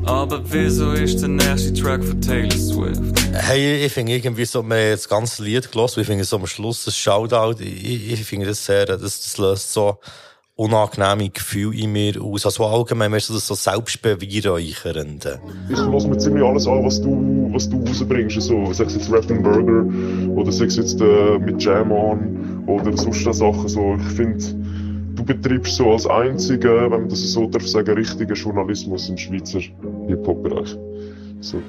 [0.06, 3.00] Aber wieso ist der nächste Track von Taylor Swift?
[3.32, 6.46] Hey, ich finde irgendwie so, wir haben das ganze Lied gelassen, ich finde so am
[6.46, 9.98] Schluss das Shoutout, ich, ich finde das sehr, das, das löst so
[10.54, 12.46] unangenehme Gefühle in mir aus.
[12.46, 15.40] Also allgemein, du, das so selbstbeweihräuchernd.
[15.68, 18.40] Ich lasse mir ziemlich alles an, was du, was du rausbringst.
[18.40, 19.84] So, sei es jetzt Rap and Burger
[20.34, 23.68] oder sei es jetzt äh, mit Jam On oder sonst Sachen.
[23.68, 24.42] So, ich finde,
[25.16, 29.60] du betreibst so als einziger, wenn man das so darf sagen, richtigen Journalismus im Schweizer
[30.08, 30.76] Hip-Hop-Bereich.
[31.40, 31.62] So,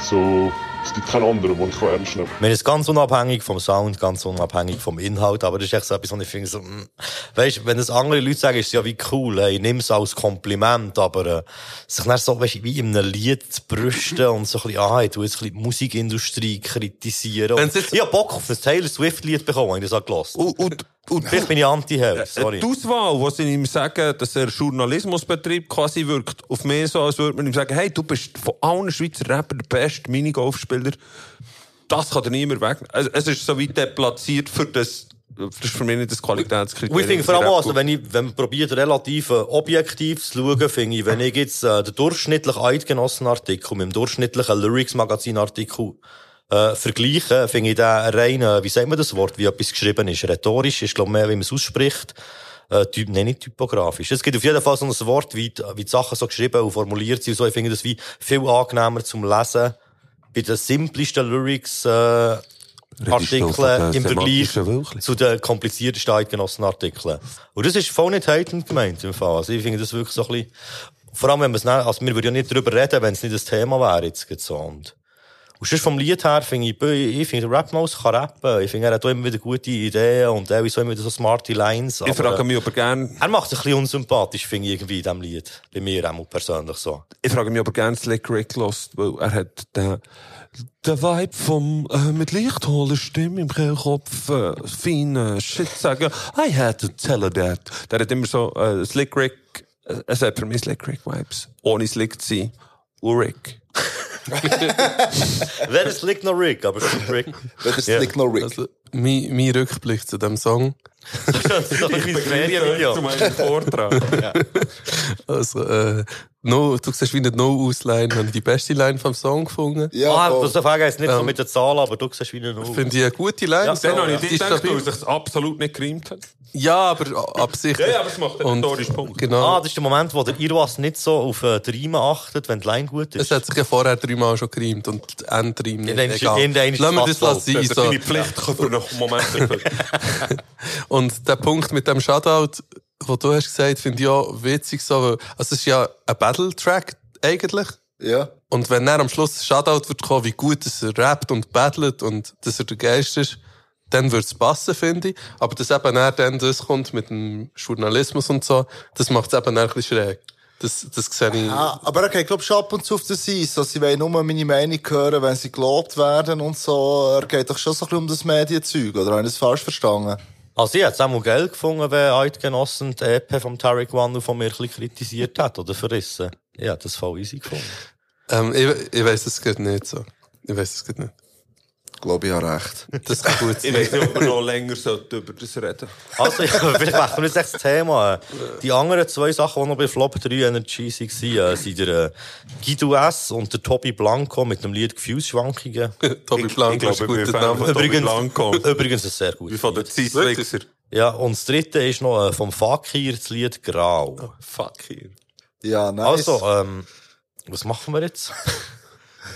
[0.00, 0.50] so,
[0.84, 2.36] es gibt keinen anderen, den ich ernst nehmen kann.
[2.40, 5.94] Man ist ganz unabhängig vom Sound, ganz unabhängig vom Inhalt, aber das ist echt so
[5.94, 6.88] etwas, was ich finde, so, mm,
[7.34, 10.14] weißt, wenn das andere Leute sagen, ist es ja wie cool, hey, nimm es als
[10.14, 11.42] Kompliment, aber, äh,
[11.86, 15.02] sich dann so, weißt, wie in einem Lied zu brüsten und so ein bisschen, ah,
[15.02, 17.58] ich tu jetzt ein bisschen die Musikindustrie kritisieren.
[17.58, 20.58] Und, ich hab Bock auf ein Taylor Swift-Lied bekommen, wenn ich das auch gelassen Und,
[20.58, 22.60] und, und Vielleicht bin ich Anti-Held, sorry.
[22.60, 27.02] Die Auswahl, wo sie ihm sagen, dass er Journalismus betreibt, quasi wirkt auf mich so,
[27.02, 30.73] als würde man ihm sagen, hey, du bist von allen Schweizer Rappern der beste Minigolfspieler.
[31.88, 32.78] Das kann dir niemand weg.
[32.92, 35.06] Also, es ist so weit deplatziert für das,
[35.36, 36.98] das ist für mich nicht das Qualitätskriterium.
[37.00, 40.68] Ich finde vor allem also, wenn, ich, wenn man probiert, relativ äh, objektiv zu schauen,
[40.68, 45.92] finde ich, wenn ich jetzt äh, den durchschnittlichen Eidgenossenartikel mit dem durchschnittlichen Lyrics-Magazin-Artikel
[46.50, 50.08] äh, vergleiche, finde ich den rein, äh, wie sagt man das Wort, wie etwas geschrieben
[50.08, 52.14] ist, rhetorisch, ist glaube mehr, wie man es ausspricht,
[52.70, 54.10] äh, typ, nein, nicht typografisch.
[54.10, 56.62] Es gibt auf jeden Fall so ein Wort, wie, die- wie die Sachen so geschrieben
[56.62, 57.46] und formuliert sind und so.
[57.46, 59.74] Ich finde das wie viel angenehmer zum Lesen
[60.34, 62.36] bei den simplesten Lyrics, äh,
[63.06, 64.50] Artikeln im Vergleich
[65.00, 67.18] zu den kompliziertesten Eidgenossenartikeln.
[67.54, 69.36] Und das ist voll nicht hatend gemeint im Fall.
[69.36, 70.52] Also ich finde das wirklich so ein bisschen,
[71.12, 73.34] vor allem wenn man es also wir würden ja nicht darüber reden, wenn es nicht
[73.34, 74.56] das Thema wäre jetzt so.
[74.56, 74.94] Und,
[75.60, 76.82] und sonst vom Lied her finde ich,
[77.20, 78.60] ich finde, Rapmaus kann rappen.
[78.62, 81.52] Ich finde, er hat immer wieder gute Ideen und er ist immer wieder so smarte
[81.52, 82.02] Lines.
[82.04, 85.02] Ich frage mich aber gern, Er macht es ein bisschen unsympathisch, finde ich, irgendwie in
[85.04, 85.62] diesem Lied.
[85.72, 87.04] Bei mir auch persönlich so.
[87.22, 89.98] ich frage mich aber gern Slick Rick lost, weil er hat den,
[90.84, 96.80] den Vibe vom, äh, mit Lichtholen Stimme im Kehlkopf, äh, feine Shit sagen, I had
[96.80, 97.60] to tell her that.
[97.90, 99.38] Der hat immer so, äh, Slick Rick,
[99.84, 101.48] äh, es hat für mich Slick Rick Vibes.
[101.62, 102.52] Ohne Slick zu sein.
[103.00, 103.60] Ulrich.
[104.26, 107.26] Wer ist Lick noch Rick, aber schon Rick.
[107.62, 107.98] Wer ist Ja.
[107.98, 108.44] Slick No Rick?
[108.44, 110.74] Also, mein, mein Rückblick zu dem Song.
[111.26, 113.94] ich zu meinem Vortrag.
[115.26, 116.04] Also, äh,
[116.44, 119.90] no, du siehst wie nicht no ausleihen, habe ich die beste Line vom Song gefunden.
[120.06, 122.54] ah, das Frage ist nicht so Ähm, mit der Zahl, aber du siehst wie eine
[122.54, 122.66] Null.
[122.66, 123.66] Finde ich eine gute Line.
[123.66, 126.20] Ja, so, Dann habe ich dir ist gedacht, weil es sich absolut nicht gereimt hat.
[126.56, 127.84] Ja, aber absichtlich.
[127.84, 129.18] Ja, ja, aber es macht einen rhetorischen Punkt.
[129.18, 129.44] Genau.
[129.44, 132.48] Ah, das ist der Moment, wo der Irwas nicht so auf äh, die Reime achtet,
[132.48, 133.22] wenn die Line gut ist.
[133.22, 135.88] Es hat sich ja vorher dreimal schon gereimt und die Endreime nicht.
[135.98, 136.72] Irgendwann ist- Egal.
[136.72, 137.54] ist Lassen wir das lassen.
[137.54, 137.82] Das ist So.
[137.82, 139.24] deine Pflicht für einen Moment.
[140.88, 142.62] Und der Punkt mit dem Shoutout,
[143.08, 146.16] wo du hast gesagt, finde ich auch witzig so, weil, also es ist ja ein
[146.18, 147.68] Battle-Track eigentlich.
[148.00, 148.28] Ja.
[148.50, 151.52] Und wenn er am Schluss ein Shoutout wird kommen, wie gut dass er rappt und
[151.52, 153.38] battlet und dass er der Geist ist,
[153.90, 155.16] dann wird's passen, finde ich.
[155.38, 159.54] Aber dass eben er dann das kommt mit dem Journalismus und so, das macht's eben
[159.54, 160.20] dann ein bisschen schräg.
[160.60, 161.46] Das, das sehe ich.
[161.46, 163.58] Ja, aber er glaub ich, schon ab und zu auf das Eis.
[163.58, 167.18] Also, sie wollen nur meine Meinung hören, wenn sie gelobt werden und so.
[167.20, 169.62] Er geht doch schon so ein bisschen um das Medienzeug, oder habe ich das falsch
[169.62, 170.16] verstanden?
[170.56, 174.20] Also ich hätte es auch mal geil gefunden, wenn Eidgenossen die EP vom Tarek One
[174.20, 176.30] von mir ein bisschen kritisiert hat oder verrissen.
[176.52, 177.64] Ich hätte das voll easy gefunden.
[178.30, 180.04] Ähm, ich, ich weiss es geht nicht so.
[180.44, 181.12] Ich weiss es geht nicht.
[182.04, 182.86] Ich glaube, ich habe recht.
[183.06, 183.74] Das kann gut Ich sein.
[183.74, 187.24] weiß nicht, ob wir noch länger sollten über das reden Also, ich, vielleicht wechseln wir
[187.24, 188.20] jetzt echt das Thema.
[188.62, 192.10] Die anderen zwei Sachen, die noch bei Flop 3 Energy waren, äh, sind der äh,
[192.62, 193.30] Guido S.
[193.30, 195.92] und der Tobi Blanco mit dem Lied Gefühlsschwankungen.
[196.26, 197.56] Tobi Blanco ist ein guter Name.
[197.56, 198.54] von Tobi Übrigens, Blanco.
[198.54, 199.52] übrigens ein sehr gut.
[199.52, 200.66] Wie von der Zeisslicker.
[200.90, 204.34] Ja, und das dritte ist noch äh, vom Fakir das Lied Grau.
[204.40, 205.08] Fuck hier.
[205.62, 206.28] Ja, nice.
[206.28, 206.86] Also, ähm,
[207.46, 208.30] was machen wir jetzt?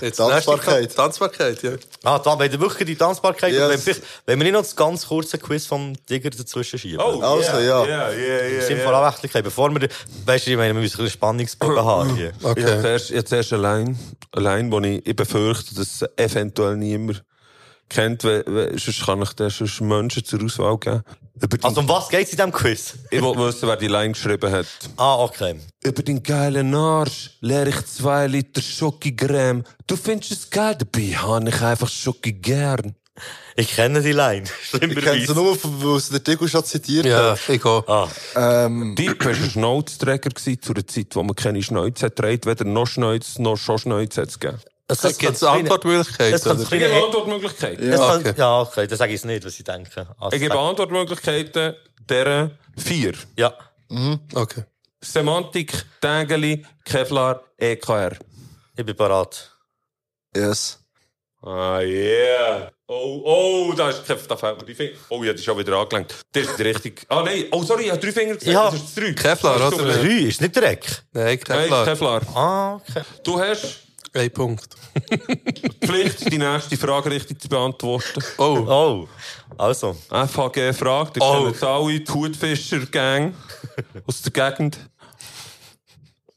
[0.00, 0.94] Jetzt Tanzbarkeit.
[0.94, 1.72] Tanzbarkeit, ja.
[2.04, 3.68] Ah, da, wenn ihr wirklich die Tanzbarkeit, Yes.
[3.70, 7.00] wenn, vielleicht, wenn wir nicht noch das ganz kurze Quiz vom Digger dazwischen schieben.
[7.00, 7.84] Oh, Also, ja.
[7.84, 8.60] Ja, ja, ja.
[8.62, 9.88] Sind vor Anwächtlichkeit, bevor wir,
[10.26, 12.32] weißt du, ich meine, wir müssen ein bisschen Spannungsbogen haben hier.
[12.38, 12.80] Ich habe Okay.
[12.80, 13.96] zuerst, ich habe zuerst eine Line,
[14.32, 17.24] eine Line, wo ich, ich befürchte, dass es eventuell niemand
[17.88, 21.02] kennt, weil, weil sonst kann ich dir sonst Menschen zur Auswahl geben.
[21.40, 22.94] Über Also, um was geht's in diesem Quiz?
[23.10, 24.66] ich wollte wissen, wer die Line geschrieben hat.
[24.96, 25.54] Ah, okay.
[25.84, 29.62] Über den geilen Arsch leer ich zwei Liter Schokigräm.
[29.86, 32.96] Du findest es geil, dabei habe ich einfach Schoki gern.
[33.56, 34.44] Ich kenne die Line.
[34.72, 37.48] Ich kenne sie nur, weil sie der Tigo schon zitiert Ja, hat.
[37.48, 37.86] ich auch.
[37.88, 38.08] Ah.
[38.66, 42.46] Ähm, Dirk, warst ein Schnauzträger gewesen zu einer Zeit, wo man keine Schnäuze hat trägt,
[42.46, 44.60] weder noch Schnäuze, noch schon Schnäuze hat es gegeben.
[44.90, 46.34] Es Gibt es Antwortmöglichkeiten?
[46.34, 47.92] Es kann das gebe kleine- Antwortmöglichkeiten.
[47.92, 48.34] Ja, okay.
[48.36, 50.06] Ja, okay, dann sage ich es nicht, was ich denke.
[50.18, 51.74] Also, Ich gebe sag- Antwortmöglichkeiten
[52.08, 53.12] dieser vier.
[53.36, 53.52] Ja.
[54.34, 54.64] Okay.
[55.02, 58.16] Semantik, Tägeli, Kevlar, EKR.
[58.76, 59.52] Ich bin parat.
[60.34, 60.78] yes.
[61.42, 62.70] Ah, yeah.
[62.88, 63.22] Oh,
[63.70, 64.96] oh, da ist Kev, da fällt mir die Finger.
[65.10, 66.14] Oh, ja, die ist schon wieder angelenkt.
[66.32, 67.02] Das ist die richtige.
[67.08, 67.44] Ah, nein.
[67.52, 68.52] Oh, sorry, ich habe drei Finger gesagt.
[68.52, 68.70] Ja.
[68.70, 69.12] Das ist drei.
[69.12, 69.92] Kevlar, Das oder?
[69.98, 71.04] Drei, ist nicht Dreck.
[71.12, 71.84] Nein, Nein, Kevlar.
[71.84, 72.22] Kevlar.
[72.34, 73.02] Ah, okay.
[73.22, 73.82] Du hast
[74.14, 74.74] Ein Punkt.
[75.10, 78.22] die Pflicht, die nächste Frage richtig zu beantworten.
[78.38, 78.64] Oh.
[78.66, 79.08] Oh,
[79.56, 79.94] also.
[80.10, 81.20] FHG-Frage.
[81.20, 81.44] Ihr Oh.
[81.44, 83.34] kennt alle die Hutfischer-Gang
[84.06, 84.78] aus der Gegend.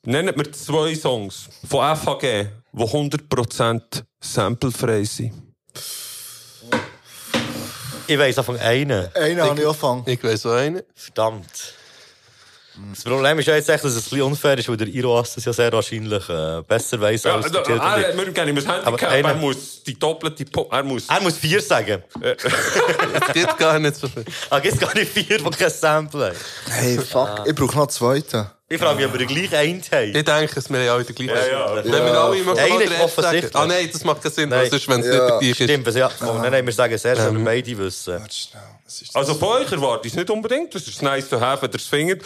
[0.03, 5.33] Nennt mir zwei Songs von FHG, die 100% samplefrei sind.
[8.07, 9.07] Ich weiss einfach einen.
[9.15, 10.03] Einen habe ich angefangen.
[10.05, 10.81] Ich weiss auch einen.
[10.95, 11.75] Verdammt.
[12.93, 15.35] Das Problem ist ja jetzt echt, dass es ein bisschen unfair ist, weil der Iroas
[15.35, 18.17] das ja sehr wahrscheinlich äh, besser weiss Ja, als der ah, Children.
[18.17, 19.09] wir geben ihm ein Aber Handicap.
[19.11, 20.45] einer- Er muss die doppelte...
[20.45, 21.07] Po er muss...
[21.09, 22.03] Er muss vier sagen.
[22.23, 24.23] Es gibt gar nicht so viel.
[24.49, 26.35] Ah, gibt's gar nicht vier, die kein Sample haben.
[26.69, 27.43] Hey, fuck.
[27.45, 28.49] Ich brauche noch einen zweiten.
[28.71, 30.15] Ich frage mich, ob wir den gleichen einen haben.
[30.15, 31.51] Ich denke, es wir haben alle den gleichen.
[31.51, 31.83] Ja, ja.
[31.83, 33.55] Wenn wir alle immer Einer mal ist offensichtlich.
[33.55, 34.65] Ah nein, das macht keinen Sinn, Nein.
[34.67, 35.69] ist, wenn es Ja, nicht der gleiche ist.
[35.69, 36.11] Stimmt, ja.
[36.21, 38.23] Oh, nein, nein, wir sagen es erst, wenn wir beide wissen.
[39.13, 40.73] Also von euch erwarte ich es nicht unbedingt.
[40.73, 42.23] Das ist nice to have, wenn ihr es findet.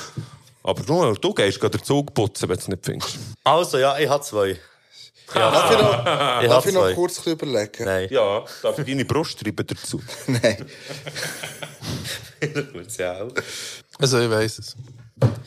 [0.61, 3.17] Aber du, du gehst gerade den Zug putzen, wenn du es nicht findest.
[3.43, 4.59] Also, ja, ich habe zwei.
[5.33, 7.85] Darf ich noch, Ich darf ich noch kurz überlegen?
[7.85, 8.07] Nein.
[8.11, 10.01] Ja, darf ich deine Brust schreiben dazu?
[10.27, 10.65] Nein.
[12.73, 13.23] Gut, ja.
[13.23, 13.31] auch.
[13.99, 14.75] Also ich weiss es.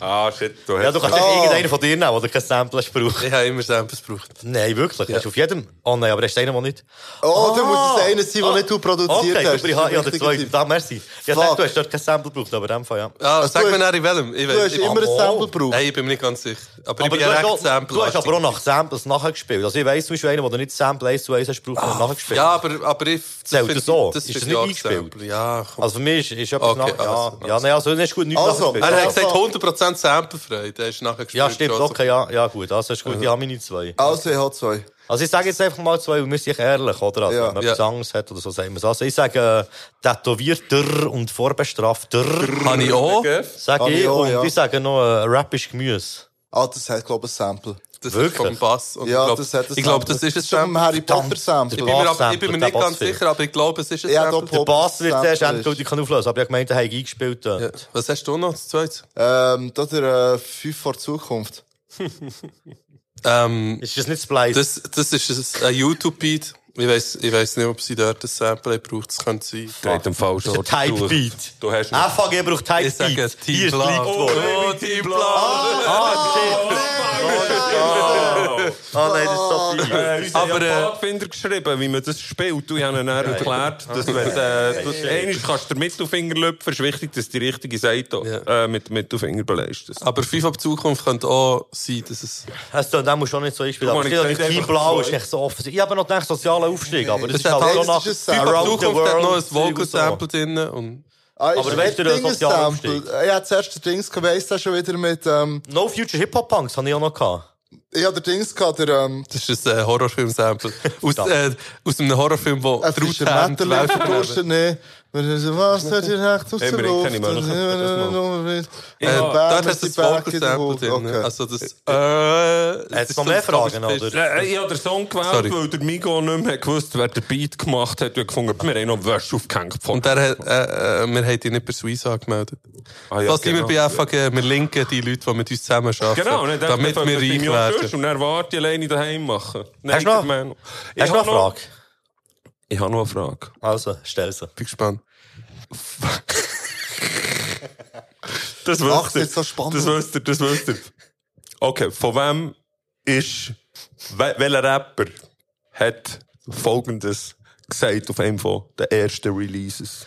[0.00, 0.54] Ah, shit.
[0.66, 1.18] Du hast Ja, du kannst Ah.
[1.18, 3.22] echt irgendeinen von dir nehmen, der kein Sample hast gebraucht.
[3.22, 4.30] Ich habe immer Samples gebraucht.
[4.42, 4.98] Nein, wirklich.
[5.14, 5.66] Hast du auf jedem?
[5.84, 6.84] Oh nein, aber hast du einen, der nicht?
[7.20, 9.60] Oh, dann muss es einer sein, den nicht du produziert Okay, hast.
[9.60, 10.50] super, ich habe den zweiten.
[10.50, 10.94] Da, merci.
[11.26, 11.42] Ich Fuck.
[11.42, 13.10] dachte, du hast dort kein Sample gebraucht, aber in dem Fall, ja.
[13.20, 14.34] Ah, sag du mir nachher in welchem.
[14.34, 15.16] Ich Du hast Ich, immer ein Oh.
[15.18, 15.70] Sample gebraucht.
[15.72, 16.60] Nein, ich bin mir nicht ganz sicher.
[16.86, 17.96] Aber, Aber ich bin du, ja recht Sample.
[17.96, 19.64] du hast aber auch nach Samples nachgespielt.
[19.64, 21.98] Also ich weiss zum Beispiel einen, der nicht Sample 1 zu 1 hast gebraucht, und
[21.98, 22.36] nachgespielt.
[22.38, 23.20] Ja, aber, aber ich...
[23.44, 24.10] Zählt find- das so?
[24.14, 24.94] Das Ist das nicht eingespielt?
[24.94, 25.26] Sample.
[25.26, 25.66] Ja.
[25.76, 26.88] Also für mich ist, etwas Okay, nach...
[27.04, 28.84] Ja, also, ja, nein, also das ist gut, nicht Also, nachgespielt.
[28.84, 29.57] er hat gesagt 100%
[29.96, 30.70] samplefrei.
[30.72, 31.44] Der ist nachher gespielt.
[31.44, 31.84] Ja, stimmt, also.
[31.84, 33.94] okay, ja, ja gut, also ist gut, ich habe meine zwei.
[33.96, 34.84] Also, ich habe zwei.
[35.08, 37.22] Also ich sage jetzt einfach mal zwei, wir sind ehrlich, oder?
[37.22, 37.46] Also, Ja.
[37.48, 37.72] wenn man Ja.
[37.72, 38.84] etwas Angst hat oder so, sagen wir es.
[38.84, 42.24] Also ich sage äh, tätowierter und vorbestrafter.
[42.64, 43.24] Habe ich auch.
[43.56, 44.42] Sage ich, ich auch, und ja.
[44.42, 46.26] ich sage noch äh, Rap ist Gemüse.
[46.50, 47.76] Ah, das hat, glaube ich, ein Sample.
[48.00, 48.32] Das Wirklich?
[48.32, 48.96] ist vom Bass.
[48.96, 50.14] Und Ja, ich glaub, das hat Ich glaube, Sample.
[50.14, 51.76] das ist ein schon Harry Potter Ich Sample.
[51.78, 54.04] bin mir, aber, ich bin mir der nicht ganz sicher, aber ich glaube, es ist
[54.04, 56.70] ein Ja, Der Bass wird Sample erst ist- endgültig können auflösen, aber ich habe gemeint,
[56.70, 57.44] er hat eingespielt.
[57.44, 57.70] Ja.
[57.92, 59.00] Was hast du noch, das zweite?
[59.16, 61.64] Ähm, da der äh, 5 vor Zukunft.
[63.24, 64.54] Ähm, Ist das nicht Splice?
[64.54, 66.54] das, das ist ein YouTube-Beat.
[66.76, 69.08] Ich weiss, ich weiss nicht, ob sie dort ein Sample braucht.
[69.08, 69.72] Das könnte sein.
[69.82, 71.10] Geht im falschen Das ist ein Ort durch.
[71.10, 71.52] Type-Beat.
[71.60, 72.10] Du hast noch...
[72.10, 73.40] FAG braucht Ich sage Type-Beat.
[73.40, 74.28] Team Blau.
[74.28, 75.16] Oh, Team Blau.
[75.16, 76.78] Ah, shit.
[78.94, 79.94] Ah, nein, das ist so viel.
[79.94, 82.70] Äh, Aber, aber, äh, Pfadfinder geschrieben, wie man das spielt.
[82.70, 86.72] Du, ich habe ihnen dann erklärt, dass wenn äh, du einmal kannst den Mittelfinger lüpfen,
[86.72, 90.02] ist wichtig, dass du die richtige Seite äh, mit dem Mittelfinger beleistest.
[90.02, 92.44] Aber 5 ab Zukunft könnte auch sein, dass es...
[92.72, 93.94] Also, da musst du auch nicht so einspielen.
[93.94, 95.68] Aber ich Team Blau, ist echt so offen.
[95.68, 98.30] Ich habe noch gedacht, sozialer Aufstieg, aber das Es ist halt so das nach ist
[98.30, 99.54] ein 5 ab Around the World noch ein.
[99.54, 101.04] Vocal-Sample drin und...
[101.36, 102.90] Ah, ist Aber weißt du, ein soziale Sample.
[102.96, 103.02] Aufstieg?
[103.24, 104.10] Ich hatte zuerst den Dings,
[104.50, 107.44] du schon wieder mit, ähm, No Future Hip-Hop-Punks hatte ich auch noch gehabt.
[107.90, 110.72] Ich hatte Dings gehabt, der, ähm, Das ist ein äh, Horrorfilm-Sample.
[111.02, 111.50] Aus, äh,
[111.84, 113.92] aus einem Horrorfilm, wo ein frischer Truthand Metal läuft.
[113.92, 114.76] verdurstet, nee.
[115.10, 117.04] Was hat direkt aus Hey, der wir Luft?
[117.10, 118.46] kennen ihn auch noch.
[118.46, 118.62] Äh,
[119.00, 120.90] Ja, Bam, hat ist das die Vocal-Sample drin.
[121.06, 121.22] Okay.
[121.24, 121.62] Also das...
[121.62, 124.36] Äh, Hat's noch mehr Fragen, oder?
[124.36, 125.50] Äh, Ich habe den Song gewählt, Sorry.
[125.50, 128.16] weil der Migo nicht mehr gewusst wer den Beat gemacht hat.
[128.16, 129.82] Und ich gefunden, wir haben noch Wäsche aufgehängt.
[129.82, 129.94] Von.
[129.94, 132.58] Und der hat, äh, äh, wir haben ihn nicht per Suisse angemeldet.
[133.08, 133.68] Ah, ja, Was sind genau.
[133.68, 134.12] wir bei FAG?
[134.12, 136.20] Wir linken die Leute, die mit uns zusammen arbeiten.
[136.22, 137.77] Genau, dann damit wir reich werden.
[137.92, 139.64] Und dann warte ich alleine daheim machen.
[139.86, 140.24] Hast du noch-
[140.98, 141.60] Hast du noch eine Frage?
[142.68, 143.50] Ich habe noch eine Frage.
[143.60, 144.46] Also, stell sie.
[144.48, 145.00] Bin gespannt.
[148.64, 148.80] Das
[149.16, 149.22] ihr.
[149.22, 149.74] ist so spannend.
[149.74, 150.78] Das wisst ihr, das wisst ihr.
[151.60, 152.54] Okay, von wem
[153.04, 153.52] ist,
[154.16, 155.06] we, welcher Rapper
[155.72, 156.18] hat
[156.50, 157.34] Folgendes
[157.68, 160.06] gesagt auf einem von den ersten Releases?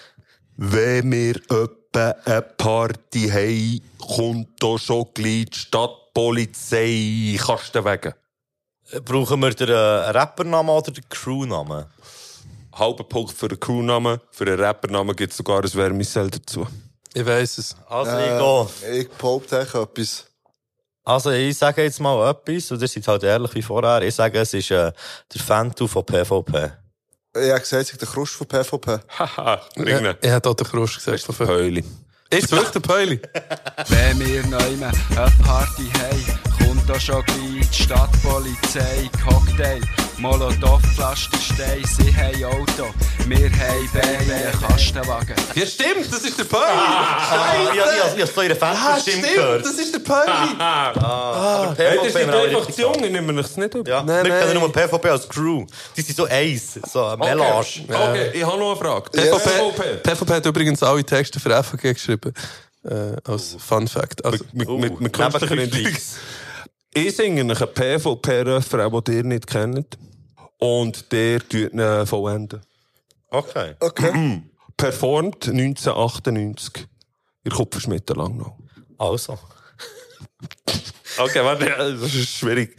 [0.58, 3.82] Wenn wir öppe eine Party haben,
[4.16, 5.60] kommt da schon gleich die
[6.12, 7.38] Stadtpolizei.
[7.40, 8.14] Kastenwegen.
[9.06, 11.86] Brauchen wir den äh, Rappernamen oder den Crewnamen?
[12.74, 16.68] Halber Punkt für den Crewnamen, für den Rappernamen gibt es sogar ein Vermicell dazu.
[17.14, 17.76] Ich weiss es.
[17.88, 19.00] Also, Äh, ich gehe.
[19.02, 20.26] ich behaupte echt etwas.
[21.04, 24.02] Also, ich sage jetzt mal etwas, und ihr seid halt ehrlich wie vorher.
[24.04, 24.92] Ich sage, es ist äh,
[25.34, 26.72] der Fantu von PvP.
[27.34, 29.00] Ich habe gesagt, es ist der Krust von PvP.
[29.18, 31.22] Haha, Ja, er hat auch den Krusch gesagt.
[31.24, 31.84] Von Peuli.
[32.32, 33.20] Ist wirklich der Peuli?
[33.90, 34.92] Wenn wir neu eine
[35.44, 36.51] Party haben,
[36.92, 39.10] da schon gleich die Stadtpolizei.
[39.24, 39.80] Cocktail,
[40.18, 42.88] Molotow-Flaschen, Stein, sie haben Auto,
[43.28, 45.36] wir haben Beine, Kastenwagen.
[45.56, 46.64] Ja, stimmt, das ist der Peuli.
[46.66, 49.66] Ah, ich, ich, ich habe so ihre Ah, Fensterstimme stimmt, gehört.
[49.66, 50.32] das ist der Peuli.
[50.60, 53.90] Ah, Hey, das wir einfach zu jung, ich nehme es nicht über.
[53.90, 54.48] Ja, Nein, wir nein.
[54.48, 55.66] kennen nur PvP als Crew.
[55.96, 57.46] Die sind so eins, so ein Melange.
[57.50, 59.10] Okay, okay, ich habe noch eine Frage.
[59.12, 59.96] PvP, PvP.
[60.04, 62.34] PvP hat übrigens alle Texte für FAG geschrieben.
[62.84, 64.26] Äh, als Fun Fact.
[64.26, 65.56] Also, Mit, mit, mit künstlicher.
[65.56, 66.16] Intelligenz.
[66.94, 69.98] Ich singe einen PvP-Refrain, den ihr nicht kennt.
[70.60, 72.62] Und der tut ihn vollenden.
[73.30, 73.76] Okay.
[73.80, 74.44] Okay.
[74.78, 76.88] Performt 1998
[77.44, 78.58] in Kupferschmidt Langnau.
[78.98, 79.38] Also.
[81.18, 82.78] Okay, warte, das ist schwierig.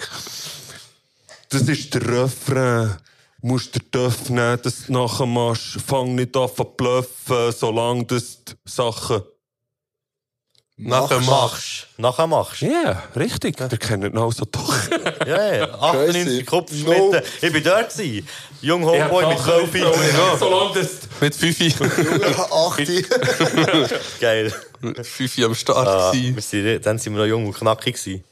[1.50, 2.96] Das ist der Refrain.
[3.42, 5.78] Du musst den Töff nehmen, dass du nachher machst.
[5.86, 9.22] Fang nicht an zu bluffen, solange das die Sachen...
[10.88, 11.86] nachher machst.
[11.96, 12.60] Nachher machst.
[12.62, 13.56] Ja, yeah, richtig.
[13.56, 14.74] Der kennt ihn also doch.
[15.26, 15.64] Ja, ja.
[15.74, 16.44] 98 Crazy.
[16.44, 17.22] Kopfschmitte.
[17.40, 18.28] Ich bin dort gewesen.
[18.60, 19.84] Jung Homeboy mit Selfie.
[20.38, 20.90] Solange das...
[21.20, 21.72] Mit Fifi.
[22.50, 23.04] Achti.
[24.20, 24.52] Geil.
[24.80, 28.24] Mit Fifi am Start Ah, wir sind, dann sind wir noch jung und knackig gewesen.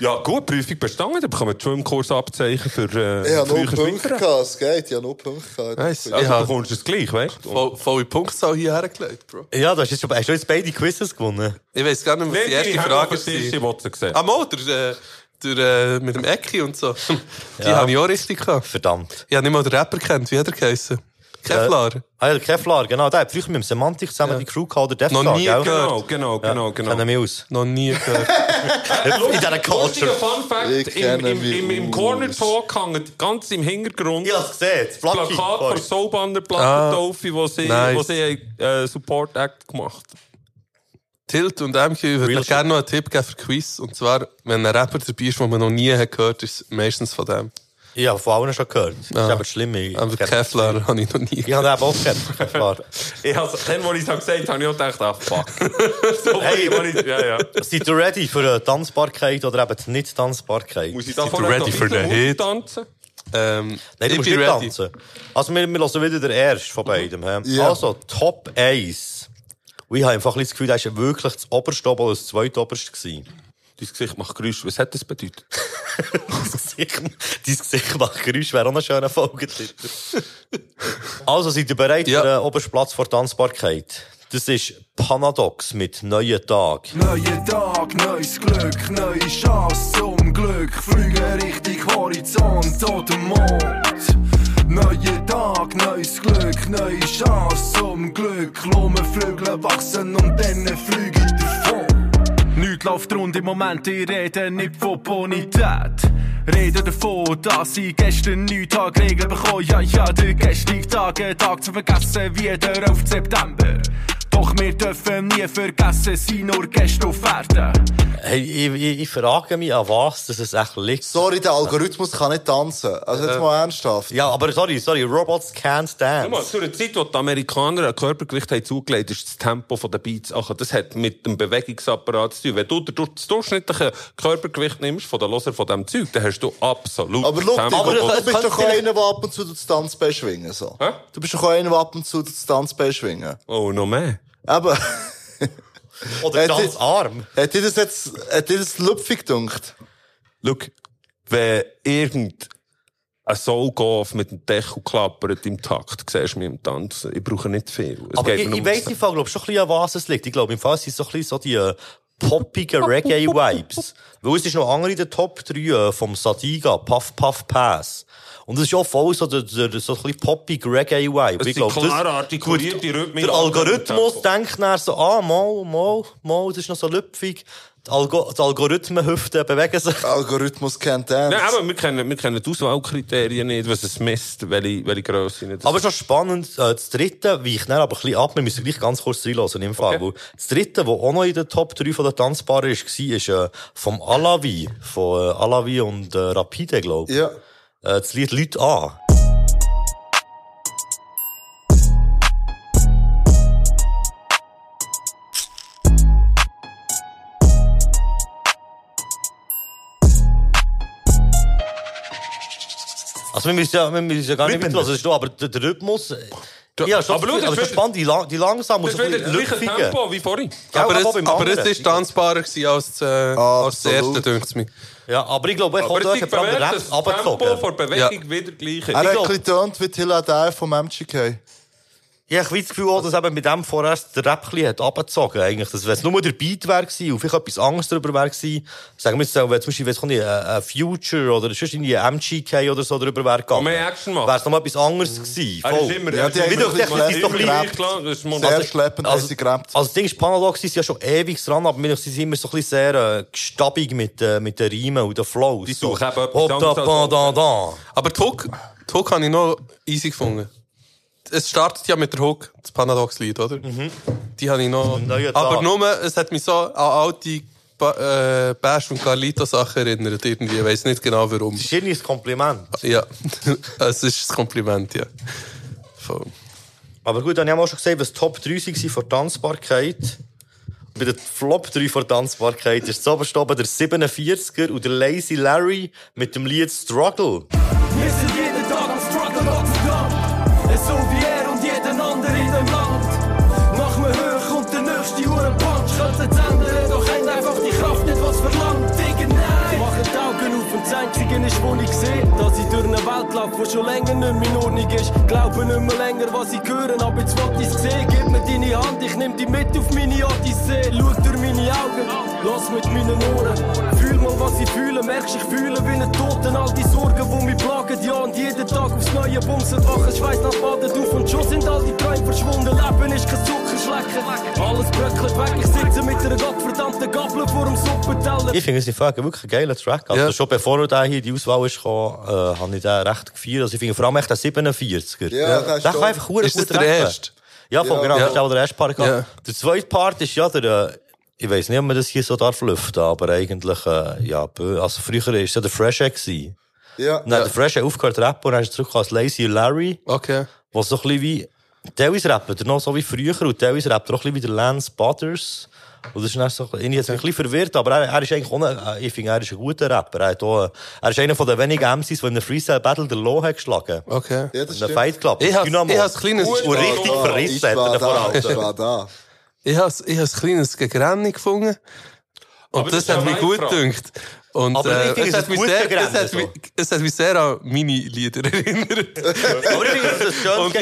[0.00, 1.20] Ja, gut, Prüfung bestanden.
[1.20, 4.86] Dann bekommen wir Schwimmkurs abzeichen für äh, Ich habe null frühe Punkte gehabt, es geht,
[4.86, 5.78] ich habe null Punkte gehabt.
[5.78, 6.12] Nice.
[6.12, 7.50] Also, du hab bekommst es gleich, weißt du?
[7.50, 9.46] voll, volle Punktzahl hierher gelegt, Bro.
[9.54, 11.54] Ja, du hast jetzt, schon, hast du jetzt beide Quizzes gewonnen.
[11.72, 13.28] Ich weiß gar nicht, was die erste Frage ist.
[13.28, 13.62] Ich war.
[13.62, 14.12] wollte sie sehen.
[14.14, 14.94] Ah, Mo, der, äh,
[15.42, 15.58] der,
[15.96, 16.94] äh, mit dem Ecki und so.
[17.58, 17.76] Die Ja.
[17.76, 18.66] habe ich auch richtig gehabt.
[18.66, 19.26] Verdammt.
[19.28, 20.30] Ich habe nicht mal den Rapper kennt.
[20.30, 20.98] Wie hat er geheißen?
[21.46, 21.90] Kevlar.
[22.18, 23.10] Ah ja, Kevlar, genau.
[23.10, 25.62] Der hat früher mit dem Semantik zusammen die Crew gehabt, der Defcon, Noch nie gell?
[25.62, 26.08] gehört.
[26.08, 26.90] Genau, genau, genau, genau.
[26.90, 27.46] Kennen wir aus.
[27.50, 28.28] Noch nie gehört.
[29.04, 30.12] In dieser Culture.
[30.12, 32.30] Fun Fact, im, im, im, Corner.
[32.30, 34.88] Talk hängt ganz im Hintergrund Ich hab's gesehen.
[34.88, 35.00] Das.
[35.00, 37.96] Plakat von Soulbander Ah, Plattentaufe, wo sie, nice.
[37.96, 40.04] wo sie äh, Support Act gemacht
[41.26, 43.80] Tilt und MQ würde ich gerne noch einen Tipp geben für Quiz.
[43.80, 46.70] Und zwar, wenn ein Rapper dabei ist, den man noch nie hat gehört, ist es
[46.70, 47.50] meistens von dem.
[47.96, 48.94] Habe von allen schon gehört.
[48.98, 49.32] Das ist Ah.
[49.32, 49.74] aber schlimm.
[49.74, 52.76] Ich Aber Kevlar habe ich noch nie Ich habe eben auch gekannt, Kevlar.
[53.22, 55.46] Ich also, dann, wo ich es gesagt habe, habe ich auch gedacht, ah, fuck.
[56.24, 56.68] so, Hey.
[56.90, 57.38] ich, ja, ja.
[57.62, 60.92] Seid ihr ready für eine Tanzbarkeit oder eben die Nicht-Tanzbarkeit?
[60.92, 62.38] Muss ich da vorne ready für den Hit?
[62.38, 62.84] tanzen?
[63.32, 64.60] Ähm, Nein, du ich musst bin nicht ready.
[64.66, 64.90] tanzen.
[65.34, 67.22] Also, wir, wir hören wieder den ersten von beiden.
[67.22, 67.40] hä?
[67.44, 67.68] Ja.
[67.70, 69.28] Also, Top 1.
[69.88, 72.26] Und ich habe einfach ein bisschen das Gefühl, das war wirklich das oberste oder das
[72.26, 72.92] zweitoberste.
[72.92, 73.26] gewesen.
[73.78, 74.66] Dein Gesicht macht Geräusche.
[74.66, 75.44] Was hat das bedeutet?
[76.76, 76.86] Dein
[77.44, 79.74] Gesicht, macht Geräusch, wäre auch ein schöner Folgetitel.
[81.26, 82.22] also, seid ihr bereit Ja.
[82.22, 84.02] für den obersten Platz vor Tanzbarkeit?
[84.32, 86.94] Das ist Panadox mit Neuen Tag.
[86.94, 90.72] Neuer Tag, neues Glück, neue Chance zum Glück.
[90.72, 94.16] Fliegen Richtung Horizont oder Mond.
[94.68, 98.60] Neuer Tag, neues Glück, neue Chance zum Glück.
[98.62, 102.05] Blumenflügel wachsen und dann fliege ich davon.
[102.56, 106.15] Nichts läuft rund im Moment, ich rede nicht von Bonität.
[106.54, 109.64] Rede davon, dass ich gestern nichts habe geregelt bekommen.
[109.66, 113.02] Ja, ja, der gestrige Tag, ein Tag zu vergessen, wie der 11.
[113.04, 113.78] September.
[114.30, 117.72] Doch wir dürfen nie vergessen, sind nur Gäste auf Erden.
[118.20, 121.04] Hey, ich, ich, ich frage mich, an was das es echt liegt.
[121.04, 122.92] Sorry, der Algorithmus kann nicht tanzen.
[123.06, 124.10] Also jetzt mal ernsthaft.
[124.10, 126.50] Ja, aber sorry, sorry, Robots can't Schau mal, dance.
[126.50, 130.32] zu einer Zeit, wo die Amerikaner ein Körpergewicht haben zugelegt ist das Tempo der Beats.
[130.32, 132.56] Ach, das hat mit dem Bewegungsapparat zu tun.
[132.56, 136.52] Wenn du das durchschnittliche Körpergewicht nimmst von den Loser von diesem Zeug, dann hast du
[136.60, 137.76] absolut Aber schau, Tempo.
[137.76, 140.76] aber du bist doch einer, der ab und zu das Tanzbein schwingen so.
[140.80, 140.90] Hä?
[141.12, 143.36] Du bist doch auch einer, der ab und zu das Tanzbein schwingen.
[143.46, 144.20] Oh, noch mehr.
[144.48, 144.78] Eben.
[146.22, 147.26] Oder ganz arm.
[147.36, 149.74] Hat dir das jetzt, hat dir das lupfig gedunkt?
[150.44, 150.56] Schau,
[151.28, 152.48] wenn irgend
[153.24, 157.12] ein Soul-Golf mit dem Deckel klappert im Takt, siehst du mich im Tanzen.
[157.14, 158.00] Ich brauche nicht viel.
[158.12, 160.06] Es Aber geht ich, ich weiss im Fall, glaub, schon ein bisschen, an was es
[160.06, 160.26] liegt.
[160.26, 161.72] Ich glaube, im Fall sind es so ein bisschen so die
[162.18, 163.94] poppigen Reggae-Vibes.
[164.22, 168.06] Weil es ist noch andere in den Top 3 äh, vom Sadiga, Puff Puff Pass.
[168.46, 171.38] Und es ist auch voll so, der, der, so ein bisschen poppig Reggae-Vibe.
[171.40, 172.92] Ich sind glaub, das- klar artikulierte.
[173.12, 177.44] Der Algorithmus denkt dann so, ah, mal, mal, mal, das ist noch so lüpfig.
[177.86, 180.04] Die, Algo die Algorithmenhüften bewegen sich.
[180.04, 181.36] Algorithmus kennt dance.
[181.36, 185.46] Nein, aber wir kennen, wir kennen die Auswahlkriterien nicht, was es misst, welche, welche Grösse
[185.46, 185.64] nicht.
[185.64, 188.34] Aber noch spannend, äh, das dritte weicht dann aber ein bisschen ab.
[188.34, 189.96] Wir müssen gleich ganz kurz reinlassen im Fall.
[189.96, 190.04] Okay.
[190.04, 193.28] Weil das dritte, das auch noch in den Top 3 von der Tanzbaren war, ist
[193.28, 194.68] äh, vom Alavi.
[194.80, 197.18] Von äh, Alavi und äh, Rapide, glaube ich.
[197.18, 197.26] Ja.
[197.26, 199.05] Äh, das Lied Leute an.
[213.46, 215.62] Also wir müssen ja, wir müssen ja gar nicht mitlassen, das ist aber der, der
[215.62, 216.16] Rhythmus, äh,
[216.86, 219.60] ja, schon, aber schau, das ist spannend, die, lang, die langsam ist ein bisschen.
[219.60, 220.50] Tempo wie vorhin.
[220.74, 224.56] Ja, aber, aber es, aber es ist tanzbarer gewesen als, äh, als das erste, denkt
[224.56, 224.66] mir.
[225.06, 228.88] Ja, aber ich glaube, ich habe den verwehrt, Rap das Tempo vor Bewegung wieder gleich.
[228.88, 231.38] Er hat ein bisschen getönt wie Tilla Dave vom MGK.
[232.28, 235.40] Ja, ich habe das Gefühl, auch, dass eben mit dem vorerst der Rap hat runtergezogen
[235.40, 235.70] eigentlich.
[235.70, 238.66] Dass, wenn es nur der Beat wäre gewesen und vielleicht etwas anderes darüber wäre gewesen,
[238.96, 241.96] sagen wir jetzt, wenn zum Beispiel, weiss ich nicht, ein, ein Future oder sonst irgendwie
[241.96, 243.62] ein MGK oder so darüber wäre gegangen.
[243.62, 244.26] mehr Action machen.
[244.26, 245.60] Wäre es noch etwas anderes gewesen.
[245.62, 247.38] Er ist immer, Ja, die ist haben immer gerappt.
[247.38, 249.70] gleich, klar, das ist Sehr schleppend haben sie gerappt.
[249.76, 252.48] Also das Ding ist, Panadol sind ja schon ewig dran, aber wir sind immer so
[252.48, 255.66] ein bisschen sehr äh, gestabig mit, äh, mit den Riemen und den Flows.
[255.66, 256.06] Die suchen so.
[256.06, 257.72] eben etwas anderes als- da, da, da.
[257.94, 260.48] Aber die Hook habe ich noch easy gefunden.
[261.30, 263.58] Es startet ja mit der Hook, das Panadox-Lied, oder?
[264.38, 265.00] Die habe ich noch...
[265.34, 267.42] Aber nur, es hat mich so an alte
[267.78, 270.56] ba äh, Bash und Carlito-Sachen erinnert, irgendwie.
[270.56, 271.54] Ich weiß nicht genau warum.
[271.54, 272.60] Das ist irgendwie ein Kompliment.
[272.82, 273.04] Ja,
[273.78, 275.04] es ist ein Kompliment, ja.
[275.96, 276.26] Voll.
[277.04, 280.18] Aber gut, dann haben wir auch schon gesehen, was Top 3 waren von Tanzbarkeit.
[280.98, 285.92] Bei der Flop 3 von Tanzbarkeit ist zuoberst oben der 47er und der Lazy Larry
[286.14, 287.44] mit dem Lied Struggle.
[303.58, 305.12] Die schon länger nicht mehr in Ordnung ist.
[305.26, 308.06] Glaube nicht mehr länger, was ich höre, aber jetzt will ich sehen.
[308.10, 310.92] Gib mir deine Hand, ich nehm dich mit auf meine Odyssee.
[310.92, 313.56] Schau durch meine Augen, lass mit meinen Ohren.
[313.98, 316.56] Fühl mal, was ich fühle, merkst, ich fühle wie ein Toten.
[316.56, 319.84] All die Sorgen, die mich plagen, ja, und jeden Tag aufs Neue bumsen.
[319.86, 322.66] Wachen, Schweiß nach Baden auf und schon sind all die Träume verschwunden.
[322.66, 324.62] Leben ist kein Zuckerschlecken.
[324.62, 328.54] Alles bröckelt weg, ich sitze mit einer gottverdammten Gabel vor dem Suppenteller.
[328.54, 330.04] Ich finde es nicht wirklich ein geiler Track.
[330.08, 330.32] Also Ja.
[330.32, 333.62] schon bevor da hier in die Auswahl ist gekommen, äh, habe ich den recht gefeiert.
[333.62, 335.28] Also ich finde vor allem echt den 47er.
[335.34, 337.30] Ja, ist der kann einfach verdammt Ist das gut der erste?
[337.68, 338.02] Ja, voll, Ja.
[338.02, 338.14] genau.
[338.16, 338.22] Ja.
[338.24, 338.98] Das ist auch der erste Part.
[338.98, 339.24] Ja.
[339.46, 340.92] Der zweite Part ist ja der, äh,
[341.38, 345.00] ich weiß nicht, ob man das hier so darf lüften, aber eigentlich, äh, ja, also
[345.02, 346.56] früher war es ja der Fresh Egg gewesen.
[346.98, 347.18] Ja.
[347.18, 349.98] Und dann hat der Fresh Egg aufgehört rappen und dann ist zurück als Lazy Larry,
[350.06, 350.46] Okay.
[350.72, 351.48] was so ein bisschen wie,
[351.94, 354.40] teilweise rappt er noch so wie früher und teilweise rappt er auch ein bisschen wie
[354.40, 355.68] der Lance Butters.
[356.14, 358.50] Und das ist dann so, hat mich ein bisschen verwirrt, aber er, er ist eigentlich
[358.52, 360.20] auch, ein- äh, ich finde, er ist ein guter Rapper.
[360.20, 360.70] Er, hat auch,
[361.02, 363.56] er ist einer von den wenigen MCs, die in der Freestyle Battle der Low hat
[363.56, 364.02] geschlagen.
[364.06, 364.48] Okay.
[364.54, 364.90] Ja, das In der.
[364.90, 365.42] Fight Club.
[365.42, 365.92] Ich Dynamo.
[365.92, 368.56] ich has kleines- Und richtig Ah, verrissen ich hat er war den vor da, ich
[368.56, 369.08] war da.
[369.66, 371.76] Ich habe ich has ein kleines Gegrenni gefunden.
[372.70, 374.12] Und Aber das, das hat ja mich gut gedacht.
[374.52, 376.36] Und, Aber ich äh, es, hat mich sehr, es, hat so.
[376.36, 379.18] mich, es hat mich sehr an meine Lieder erinnert.
[379.18, 380.74] Aber ich finde, das ist ein schönes Und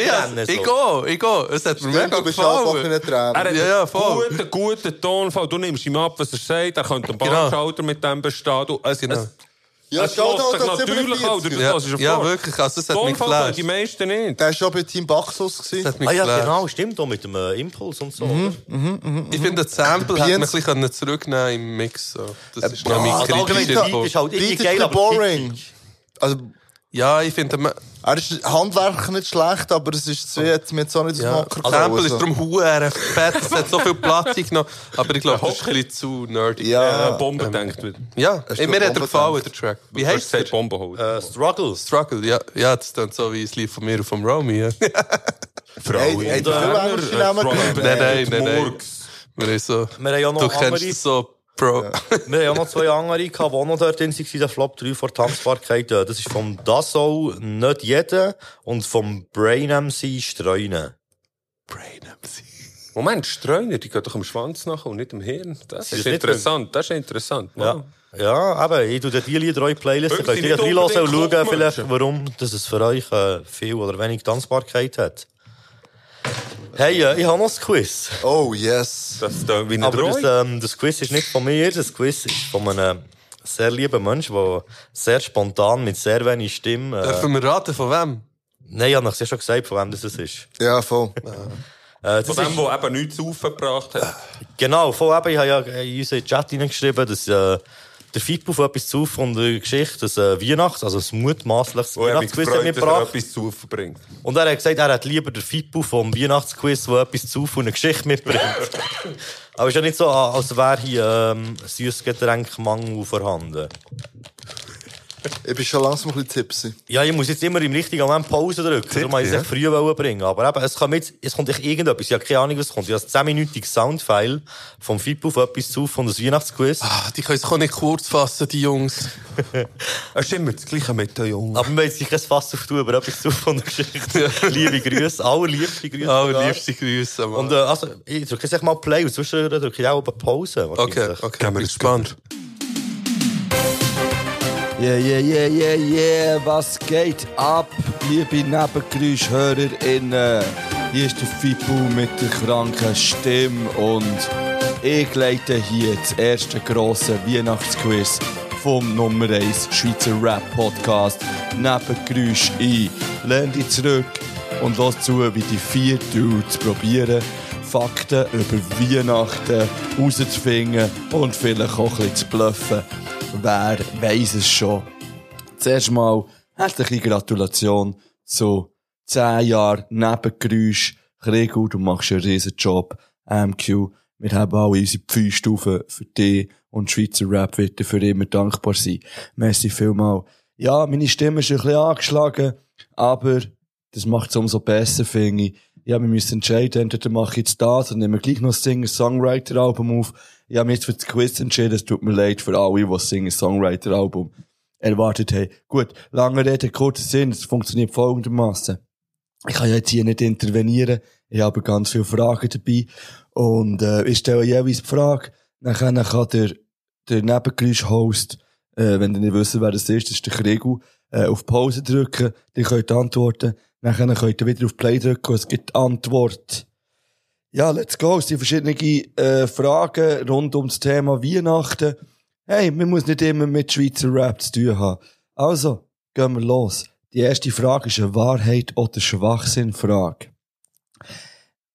[0.51, 1.49] ich, gehe, ich gehe.
[1.51, 2.93] Es hat mir Stimmt, mega du bist auch gefallen.
[2.93, 4.29] Er hat Ja, ja, einen voll.
[4.29, 5.49] guten, guten Tonfall.
[5.49, 6.77] Du nimmst ihm ab, was er sagt.
[6.77, 7.31] Er könnte einen Genau.
[7.33, 8.67] Bahnschalter mit dem bestehen.
[8.67, 9.15] Du, es, Genau.
[9.15, 9.29] es,
[9.95, 11.41] Ja, es da, sich das natürlich auch.
[11.41, 11.51] 47er.
[11.51, 12.59] Das Ja, ist ja, ja wirklich.
[12.59, 13.57] Also, es hat mich geflasht.
[13.59, 14.41] die meisten nicht.
[14.41, 15.59] Der war schon bei Team Baxus.
[15.85, 16.41] Hat mich Ah ja, geflasht.
[16.45, 18.25] genau, stimmt, auch mit dem äh, Impuls und so.
[18.25, 18.53] oder?
[19.31, 22.13] Ich finde, das Sample hätte man ein Bienz- bisschen können zurücknehmen im Mix.
[22.13, 22.27] So.
[22.55, 24.83] Das ist noch ja, mein allgemein kritischer Beat ist halt irgendwie Beat ist geil, ein
[24.83, 25.49] aber boring.
[25.51, 25.73] kitschig.
[26.21, 26.37] Also,
[26.95, 31.21] Ja, ich finde, er ist handwerklich nicht schlecht, aber es ist zu, jetzt auch nicht
[31.21, 33.35] ja, das Hocker Sample ist darum huere fett.
[33.43, 34.69] Es hat so viel Platz genommen.
[34.97, 36.71] Aber ich glaube, das ist ein bisschen zu nerdy.
[36.71, 36.83] Ja.
[36.83, 37.11] Ja.
[37.17, 37.99] Bombe denkt wieder.
[38.15, 39.79] Ja, du mir hat er gefallen, der Track.
[39.91, 40.45] Wie heißt der?
[40.45, 41.01] Bombe holen.
[41.01, 41.75] Äh, Struggle.
[41.75, 42.39] Struggle, ja.
[42.55, 44.61] Ja, das klingt so wie ein Lied von mir und vom Romy.
[44.61, 44.69] Ja.
[45.83, 47.77] Frau Hey, hey, Namen gehabt?
[47.83, 48.75] nein, nein, nein, nein.
[49.37, 51.83] Wir haben so, Wir haben ja noch du kennst andere- so, Bro.
[52.27, 54.77] Wir haben ja noch zwei andere gehabt, die auch noch dort drin waren, der Flop
[54.77, 55.91] 3 vor Tanzbarkeit.
[55.93, 60.95] Äh, Das ist vom Dasso nicht jeder und vom Brain MC Streunen.
[61.67, 62.43] Brain MC.
[62.97, 65.59] Moment, Streuner, die gehen doch am Schwanz nach und nicht am Hirn.
[65.69, 67.51] Das ist ist interessant, das ist interessant.
[67.57, 67.85] Ja.
[68.17, 71.47] Ja, eben, ich tue dir die Lieder eure Playlist, könnt ihr nicht reinhören und schauen,
[71.49, 75.27] vielleicht, warum dass es für euch äh, viel oder wenig Tanzbarkeit hat.
[76.77, 78.11] Hey, äh, ich habe noch ein Quiz.
[78.23, 79.19] Oh, yes.
[79.21, 81.93] Das ist da wie ein Aber das, ähm, das Quiz ist nicht von mir, das
[81.93, 83.03] Quiz ist von einem
[83.45, 87.01] sehr lieben Menschen, der sehr spontan mit sehr wenig Stimme...
[87.01, 88.21] Äh, Dürfen wir raten, von wem?
[88.67, 90.49] Nein, ich habe es ja schon gesagt, von wem das es ist.
[90.61, 91.13] Ja, voll.
[92.05, 94.17] Äh, das Von dem, ist der eben nichts aufgebracht hat.
[94.59, 97.59] genau, von eben, ich habe ja in unseren Chat hineingeschrieben, dass äh,
[98.15, 102.07] der Fippo von etwas zu von der Geschichte, das äh, Weihnachts-, also das mutmaßliches mich
[102.07, 103.09] Weihnachtsquiz gefreut, dass er mitgebracht.
[103.09, 103.99] etwas zu verbringt.
[104.23, 107.65] Und er hat gesagt, er hat lieber den Fippo vom Weihnachtsquiz, der etwas zu von
[107.65, 108.41] einer Geschichte mitbringt.
[109.57, 113.69] Aber es ist ja nicht so, als wäre hier ähm, Süßgetränkmangel vorhanden.
[115.45, 116.75] Ich bin schon langsam ein bisschen tipsy.
[116.89, 118.89] Ja, ich muss jetzt immer im richtigen Moment Pause drücken.
[118.93, 119.41] Darum wollte ich es ja.
[119.41, 120.23] echt früh bringen.
[120.23, 122.07] Aber eben, es, kommt jetzt, es kommt echt irgendetwas.
[122.07, 122.89] Ich habe keine Ahnung, was kommt.
[122.89, 124.43] Ich habe ein 10-minütiges Soundfile
[124.79, 126.81] vom Fippo auf etwas zu, von das Weihnachtsquiz.
[126.83, 129.09] Ah, die können sich auch nicht kurz fassen, die Jungs.
[130.15, 131.57] Es ist immer das Gleiche mit den Jungen.
[131.57, 134.31] Aber wir wollen sich kein Fass auftun, aber etwas zu von der Geschichte.
[134.49, 136.13] Liebe Grüße, allerliebste Grüße.
[136.13, 137.47] Allerliebste Grüße, Mann.
[137.47, 140.71] Und, äh, also, ich drücke jetzt mal Play und zwischen drücke ich auch Pause.
[140.71, 142.17] Okay, okay, bin gespannt.
[144.85, 147.71] Yeah, yeah, yeah, yeah, yeah, was geht ab,
[148.11, 150.45] liebe NebengeräuschhörerInnen?
[150.93, 154.29] Hier ist der Fipu mit der kranken Stimme und
[154.83, 158.19] ich leite hier das erste grosse Weihnachtsquiz
[158.63, 161.25] vom Nummer 1 Schweizer Rap-Podcast
[161.57, 162.91] Nebengeräusch ein.
[163.25, 164.05] Lehn dich zurück
[164.61, 167.23] und lass zu, wie die vier Dudes probieren,
[167.63, 169.67] Fakten über Weihnachten
[169.99, 172.83] rauszufinden und vielleicht auch ein bisschen zu bluffen.
[173.43, 174.83] Wer weiss es schon?
[175.59, 176.25] Zuerst mal
[176.55, 178.73] herzliche Gratulation zu
[179.07, 180.97] 10 Jahren Nebengeräusch.
[181.19, 182.97] Gregor, du machst einen riesen Job.
[183.29, 183.89] MQ,
[184.19, 188.75] wir haben alle unsere Pfeilstufen für dich und Schweizer Rap wird dir für immer dankbar
[188.75, 189.01] sein.
[189.37, 190.23] Merci vielmal.
[190.57, 192.53] Ja, meine Stimme ist ein bisschen angeschlagen,
[192.95, 193.41] aber
[193.91, 195.61] das macht es umso besser, finde ich.
[195.85, 199.99] Ja, wir müssen entscheiden, entweder mache ich jetzt das und nehme gleich noch ein Singer-Songwriter-Album
[199.99, 200.15] auf.
[200.47, 202.99] Ich habe mich jetzt für das Quiz entschieden, es tut mir leid für alle, die
[202.99, 204.33] Singer-Songwriter-Album
[204.79, 205.49] erwartet haben.
[205.69, 208.77] Gut, lange Rede, kurzer Sinn, es funktioniert folgendermaßen.
[209.49, 212.87] Ich kann ja jetzt hier nicht intervenieren, ich habe ganz viele Fragen dabei.
[213.31, 216.55] Und äh, ich stelle jeweils die Frage, nachher kann der,
[217.09, 218.39] der Nebengeräusch-Host,
[218.77, 220.81] äh, wenn ihr nicht wisst, wer das ist, das ist der Krigu,
[221.11, 225.33] äh, auf Pause drücken, die könnt antworten, nachher könnt ihr wieder auf Play drücken.
[225.33, 226.67] Und es gibt Antwort.
[227.57, 228.19] Ja, let's go.
[228.19, 228.75] Es sind verschiedene
[229.17, 231.95] äh, Fragen rund um das Thema Weihnachten.
[232.47, 235.01] Hey, man muss nicht immer mit Schweizer Rap zu tun haben.
[235.37, 236.85] Also, gehen wir los.
[237.13, 240.31] Die erste Frage ist eine Wahrheit oder Schwachsinn-Frage.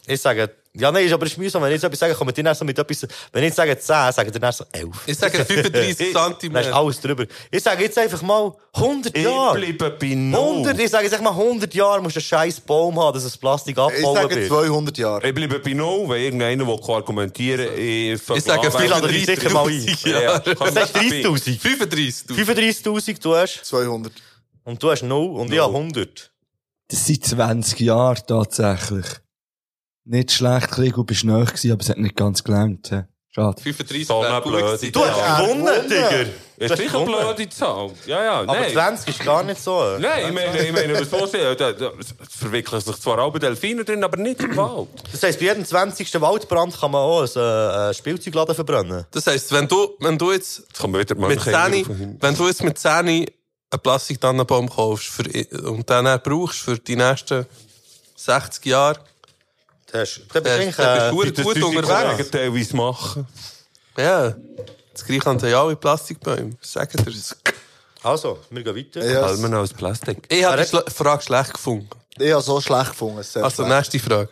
[0.07, 2.37] ich sage, ja, nein, ist aber es ist mühsam, wenn ich jetzt etwas sage, kommt
[2.37, 4.87] ihr dann so mit etwas, wenn ich jetzt sage 10, sagt ihr dann so 11.
[5.05, 7.25] Ich sage 35 Dann ist alles drüber.
[7.51, 9.59] Ich sage jetzt einfach mal 100 Ich Jahre.
[9.59, 10.59] bleibe bei null.
[10.67, 13.23] 100, ich sage jetzt einfach mal 100 Jahre musst du einen scheiß Baum haben, dass
[13.25, 14.47] das Plastik Ich abbauen sage wird.
[14.47, 15.27] 200 Jahre.
[15.27, 19.49] Ich bleibe bei null, wenn irgendeiner will argumentieren ich Ich sage Ich lade dich sicher
[19.49, 19.81] mal ein.
[19.81, 21.05] 35 Ja, Das heißt dabei.
[21.07, 21.59] 30'000.
[21.59, 22.45] 35'000.
[22.45, 23.65] 35'000 du hast.
[23.65, 24.13] 200.
[24.63, 26.31] Und du hast 0 und ich habe 100.
[26.89, 29.05] Das sind 20 Jahre tatsächlich.
[30.03, 32.91] Nicht schlecht, Krieg, du bist nahe gewesen, aber es hat nicht ganz gelangt.
[33.33, 33.61] Schade.
[33.61, 34.91] 35 So wäre eine gut blöde gewesen.
[34.91, 35.39] Du hast Ja.
[35.41, 36.09] gewonnen, Digga.
[36.09, 37.91] Ist Du hast sicher eine blöde Zahl.
[38.05, 38.73] Ja, ja, Aber nein.
[38.73, 39.97] 20 ist gar nicht so.
[39.99, 43.85] Nein, ich meine, ich meine, was vorstellen, da, da es verwickeln sich zwar alle Delfine
[43.85, 44.89] drin, aber nicht im Wald.
[45.13, 46.19] Das heisst, bei jedem 20.
[46.19, 49.05] Waldbrand kann man auch ein äh, Spielzeugladen verbrennen.
[49.11, 51.51] Das heisst, wenn du, wenn du jetzt Jetzt kommen wieder mit Mönche
[51.85, 53.27] 10, wenn du jetzt mit 10
[53.71, 55.23] einen Plastiktannenbaum kaufst für,
[55.63, 57.45] und den dann brauchst für die nächsten
[58.15, 58.99] 60 Jahre,
[59.91, 62.31] Das hast, dann bist du eigentlich, bist äh, gut, Das gut unterwegs.
[62.31, 63.27] Teilweise machen.
[63.97, 64.35] Ja.
[64.93, 66.51] Das gleiche haben ja alle Plastikbäume.
[66.61, 67.35] Sagen dir das.
[68.03, 69.05] Also, wir gehen weiter.
[69.05, 70.17] Ja, Weil man aus Plastik.
[70.29, 71.89] Ich habe die Schle- Frage schlecht gefunden.
[72.19, 73.19] ich habe so schlecht gefunden.
[73.19, 73.69] Also, schlecht.
[73.69, 74.29] nächste Frage.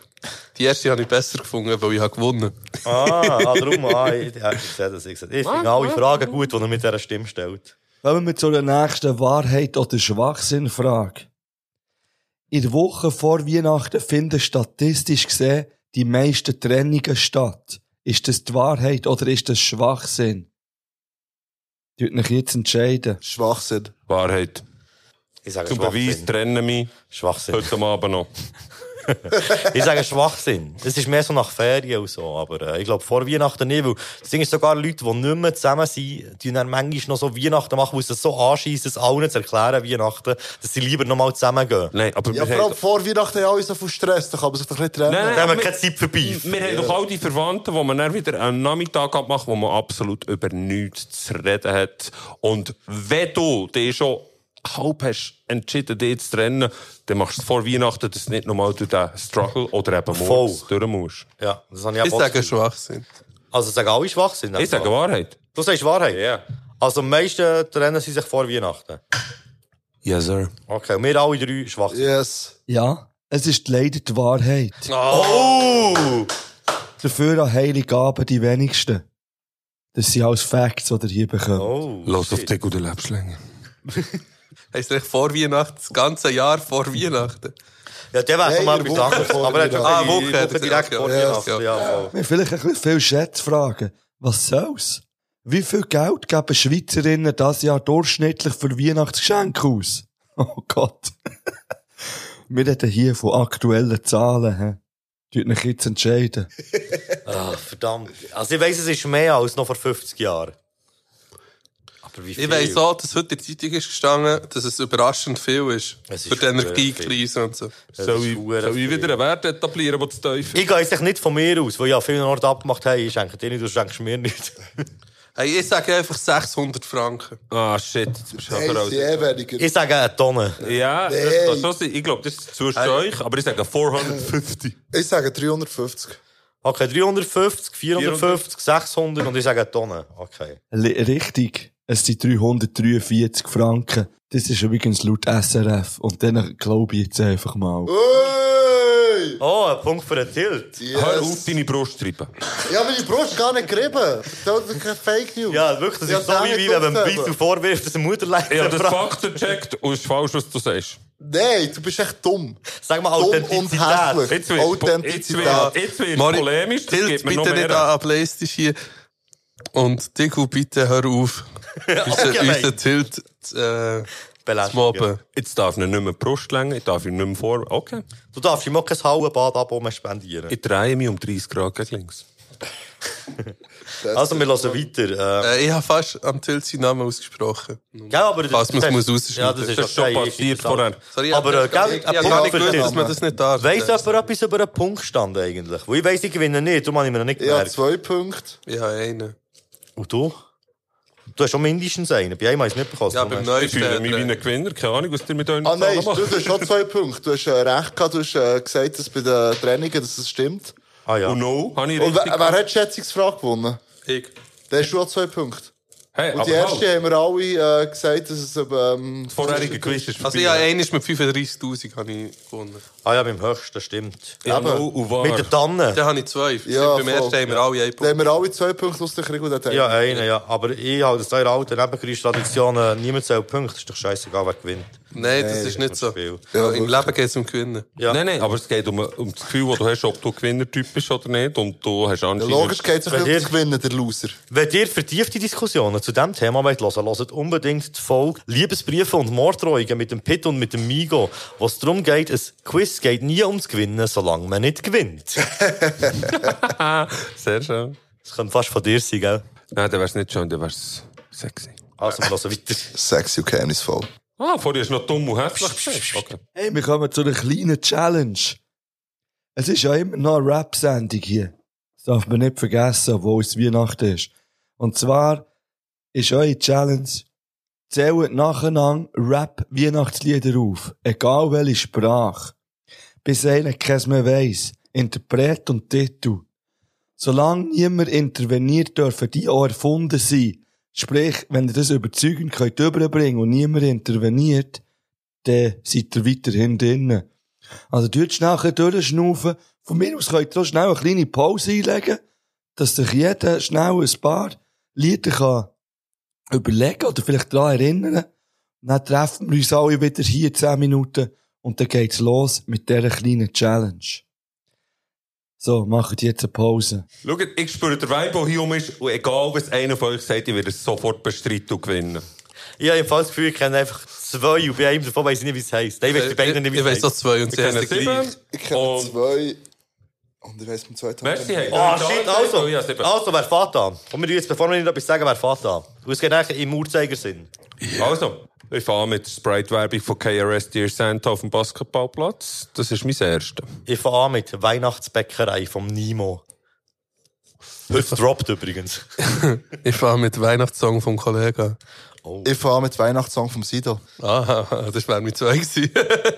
[0.58, 2.52] Die erste habe ich besser gefunden, weil ich habe gewonnen.
[2.84, 5.06] Ah, ah darum, ah, ich, ja, ich sehe das.
[5.06, 7.76] Ich, ich finde alle Fragen gut, die er mit dieser Stimme stellt.
[8.02, 11.26] Kommen wir zu der nächsten Wahrheit- oder Schwachsinn-Frage.
[12.48, 17.80] In der Woche vor Weihnachten finden statistisch gesehen die meisten Trennungen statt.
[18.02, 20.50] Ist das die Wahrheit oder ist das Schwachsinn?
[21.98, 23.18] Tut mich jetzt entscheiden.
[23.20, 23.90] Schwachsinn.
[24.06, 24.64] Wahrheit.
[25.44, 27.54] Ich sage Zum Beweis trennen mich Schwachsinn.
[27.54, 28.26] heute am Abend noch.
[29.74, 30.74] Ich sage Schwachsinn.
[30.84, 32.36] Es ist mehr so nach Ferien und so.
[32.36, 33.84] Aber äh, ich glaube, vor Weihnachten nicht.
[33.84, 37.16] Weil das Ding ist sogar Leute, die nicht mehr zusammen sind, die dann manchmal noch
[37.16, 40.80] so Weihnachten machen, weil es das so anschießt, es allen zu erklären, Weihnachten, dass sie
[40.80, 41.88] lieber noch mal zusammen gehen.
[41.92, 42.74] Nein, aber Ja, vor allem haben...
[42.74, 45.12] vor Weihnachten haben alle so viel Stress, da kann man sich doch nicht trennen.
[45.12, 46.44] Nein, nein, Da haben wir keine Zeit Beef.
[46.44, 49.70] Wir haben doch all die Verwandten, wo man dann wieder einen Nachmittag abmacht, wo man
[49.70, 52.10] absolut über nichts zu reden hat.
[52.40, 54.18] Und wenn du dich schon
[54.66, 56.70] halb hast entschieden, dich zu trennen,
[57.06, 60.14] dann machst du es vor Weihnachten, dass du nicht nochmal durch den Struggle oder eben
[60.14, 60.26] Voll.
[60.26, 61.26] morgens durch musst.
[61.40, 63.06] Ja, das habe ich Ich auch sage sage Schwachsinn.
[63.50, 64.54] Also sagen alle Schwachsinn.
[64.56, 65.38] Ich sage Wahrheit.
[65.54, 66.16] Du sagst Wahrheit?
[66.16, 66.42] Ja.
[66.78, 69.00] Also am meisten trennen sie sich vor Weihnachten.
[70.02, 70.48] Yes, sir.
[70.66, 72.00] Okay, und wir alle drei Schwachsinn.
[72.00, 72.60] Yes.
[72.66, 74.72] Ja, es ist leider die Wahrheit.
[74.90, 76.26] Oh!
[77.02, 79.02] Dafür an Heiligabend die wenigsten.
[79.92, 81.60] Das sind alles Facts, die ihr hier bekommt.
[81.60, 82.02] Oh!
[82.06, 83.10] Los auf dich, du lebst
[84.74, 87.54] Heisst eigentlich vor Weihnachten, das ganze Jahr vor Weihnachten.
[88.12, 89.30] Ja, der wäre schon mal etwas anderes.
[89.30, 91.62] Aber er hat schon gesagt, Ah, Woche, direkt ja, vor ja, Weihnachten.
[91.62, 92.10] ja.
[92.12, 93.92] Ja, vielleicht ein bisschen viele Schätzfragen.
[94.18, 95.02] Was soll's?
[95.44, 100.04] Wie viel Geld geben Schweizerinnen das Jahr durchschnittlich für Weihnachtsgeschenke aus?
[100.36, 101.08] Oh Gott.
[102.48, 104.56] Wir reden hier von aktuellen Zahlen.
[104.58, 104.76] Hä?
[105.32, 106.46] Tut euch jetzt entscheiden.
[107.26, 108.10] Ah, verdammt.
[108.32, 110.52] Also ich weiss, es ist mehr als noch vor 50 Jahren.
[112.12, 112.44] Aber wie viel?
[112.44, 115.96] Ich weiss auch, dass heute in der Zeitung ist gestanden, dass es überraschend viel ist.
[116.08, 117.70] Es ist für die Energiekrise und so.
[117.92, 121.18] Soll ich, soll ich wieder einen Wert etablieren, der zu tief Ich gehe jetzt nicht
[121.18, 123.00] von mir aus, weil ich ja viele Orte abgemacht habe.
[123.00, 124.52] Ich schenke dir nicht, du schenkst mir nicht.
[125.36, 127.38] Hey, ich sage einfach 600 Franken.
[127.50, 128.08] Ah, shit.
[128.08, 129.64] Jetzt bist du Hey.
[129.64, 130.52] Ich sage eine Tonne.
[130.68, 131.60] Ja, Nee.
[131.62, 131.94] das sein.
[131.94, 134.76] Ich glaube, das ist zwischen euch, aber ich sage 450.
[134.92, 136.10] Ich sage 350.
[136.62, 140.06] Okay, 350, 450, 600 und ich sage eine Tonne.
[140.16, 140.58] Okay.
[140.72, 141.72] Richtig.
[141.92, 144.06] Es sind 343 Franken.
[144.30, 145.98] Das ist übrigens laut SRF.
[145.98, 147.84] Und dann glaube ich jetzt einfach mal.
[147.88, 149.36] Hey!
[149.40, 150.76] Oh, ein Punkt für den Tilt.
[150.94, 152.28] Hör auf, deine Brust zu treiben.
[152.72, 154.22] Ja, meine Brust gar nicht gerieben.
[154.44, 155.52] Das ist keine Fake News.
[155.52, 157.34] Ja, wirklich, das Ja, ist so wie, ich wenn man aber.
[157.34, 160.60] vorwirft, dass er Mutterleid Ich habe das Fakten gecheckt und es ist falsch, was du
[160.60, 160.96] sagst.
[161.18, 162.56] Nein, du bist echt dumm.
[162.80, 163.80] Sag mal Dumm und Authentizität.
[163.80, 164.30] hässlich.
[164.30, 165.44] Jetzt wird Authentizität.
[165.74, 168.74] jetzt wird- jetzt wird polemisch, das Tilt, bitte noch nicht an Playstation hier.
[169.72, 171.44] Und Diku, bitte hör auf.
[172.06, 173.18] unser, Tilt
[173.54, 175.18] äh, zu mobben.
[175.36, 177.64] Jetzt darf ich nicht mehr die Brust längen, ich darf ihn nicht mehr vor...
[177.70, 178.02] Okay.
[178.32, 180.50] Du darfst ihm auch kein Hallenbad ab spendieren.
[180.50, 182.24] Ich drehe mich um 30 Grad gegen links.
[184.14, 185.44] Also, wir hören weiter.
[185.44, 187.78] Äh, Äh, ich habe fast am Tilt seinen Namen ausgesprochen.
[188.10, 189.42] ja, aber Falls man muss rausschneiden.
[189.42, 190.96] Ja, das ist, Das ist schon passiert vorher.
[191.14, 193.40] Sorry, Aber, äh, ich, gell, ich, ich, Punkt gar nicht gewusst, dass man das nicht
[193.40, 193.62] darf.
[193.62, 195.88] Weiss jemand etwas über einen Punktstand eigentlich?
[195.88, 197.72] Weil ich weiss, ich gewinne nicht, darum habe ich mir noch nicht Ich habe gemerkt.
[197.72, 198.52] zwei Punkte.
[198.66, 199.36] Ich habe einen.
[200.00, 200.32] Und du?
[201.36, 202.36] Du hast schon mindestens einen.
[202.38, 203.10] Bei einem habe ich es nicht bekommen.
[203.12, 204.30] Ja, beim Ich fühle mich wie neuesten.
[204.30, 207.20] ein Gewinner, keine Ahnung, was ihr mit euren Ah nein, du hast schon zwei Punkte.
[207.20, 210.26] Du hast äh, recht gehabt, du hast äh, gesagt, dass bei den Trainingen dass es
[210.26, 210.74] stimmt.
[211.04, 211.28] Ah ja.
[211.28, 213.78] Und no, habe ich Und richtig wer, wer hat die Schätzungsfrage gewonnen?
[214.06, 214.26] Ich.
[214.70, 215.64] Der hast du auch zwei Punkte.
[216.12, 219.78] Hey, Und aber die erste halt, haben wir alle äh, gesagt, dass es ähm, vorherige
[219.78, 222.74] Quiz ist Also ich habe einen ist mit 35'000 habe ich gewonnen.
[223.04, 224.38] Ah ja, beim höchsten, stimmt.
[224.44, 224.66] Ja, Eben.
[224.68, 225.22] no und wahr.
[225.26, 225.92] Mit der Tanne.
[225.94, 226.60] Dann habe ich zwei.
[226.66, 227.12] Ja, beim voll.
[227.14, 228.24] ersten haben wir alle einen Da haben Punkt.
[228.24, 230.42] wir alle zwei Punkte aus der Krieg und Ja, einen, ja.
[230.46, 233.76] Aber ich halte das in der alten Nebenkreis-Tradition, äh, niemand zählt Punkte.
[233.76, 234.84] ist doch scheißegal, wer gewinnt.
[235.12, 236.14] Nein, das ist nicht so.
[236.52, 237.82] Ja, Im Leben geht es um Gewinnen.
[237.98, 238.12] Ja.
[238.12, 240.86] Nein, nein, aber es geht um, um das Gefühl, das du hast, ob du Gewinnertyp
[240.94, 241.58] bist oder nicht.
[241.58, 242.52] Und du hast Ja, anscheinend...
[242.54, 244.28] logisch geht es ihr- ums Gewinnen, der Loser.
[244.50, 249.16] Wenn ihr vertiefte Diskussionen zu diesem Thema wollt hören wollt, hört unbedingt die Folge Liebesbriefe
[249.16, 251.28] und Morddrohungen mit dem Pitt und mit dem Migo,
[251.58, 255.28] wo es darum geht, ein Quiz geht nie ums Gewinnen, solange man nicht gewinnt.
[257.36, 257.96] Sehr schön.
[258.22, 259.42] Das könnte fast von dir sein, gell?
[259.72, 261.70] Nein, dann wär's nicht schön, dann wär's sexy.
[261.96, 262.74] Also, wir hören weiter.
[262.74, 264.06] Sexy und geheimnisvoll.
[264.38, 266.14] Ah, vorher ist noch dumm und hässlich.
[266.16, 266.36] Okay.
[266.54, 268.38] Hey, wir kommen zu einer kleinen Challenge.
[269.54, 271.52] Es ist ja immer noch eine Rap-Sendung hier.
[271.96, 274.30] Das darf man nicht vergessen, obwohl es Weihnachten ist.
[274.78, 275.46] Und zwar
[276.14, 277.08] ist eure Challenge,
[277.90, 280.94] zählt nacheinander Rap-Weihnachtslieder auf.
[281.04, 282.54] Egal welche Sprache.
[283.22, 284.72] Bis einer keins mehr weiss.
[284.92, 286.40] Interpret und Titel.
[287.16, 290.64] Solange niemand interveniert, dürfen die auch erfunden sein.
[290.92, 294.82] Sprich, wenn ihr das überzeugend könnt überbringen und niemand interveniert,
[295.44, 297.22] dann seid ihr weiterhin drinnen.
[297.90, 299.54] Also, tut schnell durchschnaufen.
[299.82, 302.18] Von mir aus könnt ihr auch schnell eine kleine Pause einlegen,
[302.74, 304.50] dass sich jeder schnell ein paar
[304.94, 305.68] Lieder kann
[306.52, 308.24] überlegen oder vielleicht daran erinnern.
[308.82, 311.30] Und dann treffen wir uns alle wieder hier 10 Minuten
[311.62, 314.00] und dann geht's los mit dieser kleinen Challenge.
[315.62, 317.04] So, macht jetzt eine Pause.
[317.22, 318.98] Schaut, ich spüre den Vibe, der hier um ist.
[319.00, 322.22] Und egal, was einer von euch sagt, ich werde es sofort bestreiten und gewinnen.
[322.78, 325.54] Ich habe das Gefühl, ich kenne einfach zwei und bei einem davon weiss ich nicht,
[325.54, 326.02] wie es heisst.
[326.02, 327.18] Ich weiss die beiden nicht, wie Ich es weiss auch heisst.
[327.20, 328.04] zwei und Ich sie kenne heißen sieben.
[328.04, 328.28] gleich.
[328.52, 329.56] Ich kenne Und- zwei.
[330.42, 331.68] Und ich weiss beim zweiten Merci, hey.
[331.70, 332.60] Ah, shit, also.
[332.62, 333.98] Also, wer fährt an?
[334.10, 335.82] Komm, wir jetzt, bevor wir nicht etwas sagen, wer fährt an?
[336.02, 337.46] Du, es geht eigentlich im Uhrzeigersinn.
[338.00, 342.68] Also, ich fahre mit Sprite-Werbung von KRS Dear Santa auf dem Basketballplatz.
[342.74, 343.64] Das ist mein erster.
[343.84, 346.42] Ich an mit Weihnachtsbäckerei vom Nimo.
[347.92, 349.00] Heute droppt übrigens.
[349.84, 351.76] Ich fahre mit Weihnachtssong vom Kollegen.
[352.46, 354.00] Ich fahre mit Weihnachtssong vom Sido.
[354.22, 355.90] Ah, das wäre mit zwei gewesen.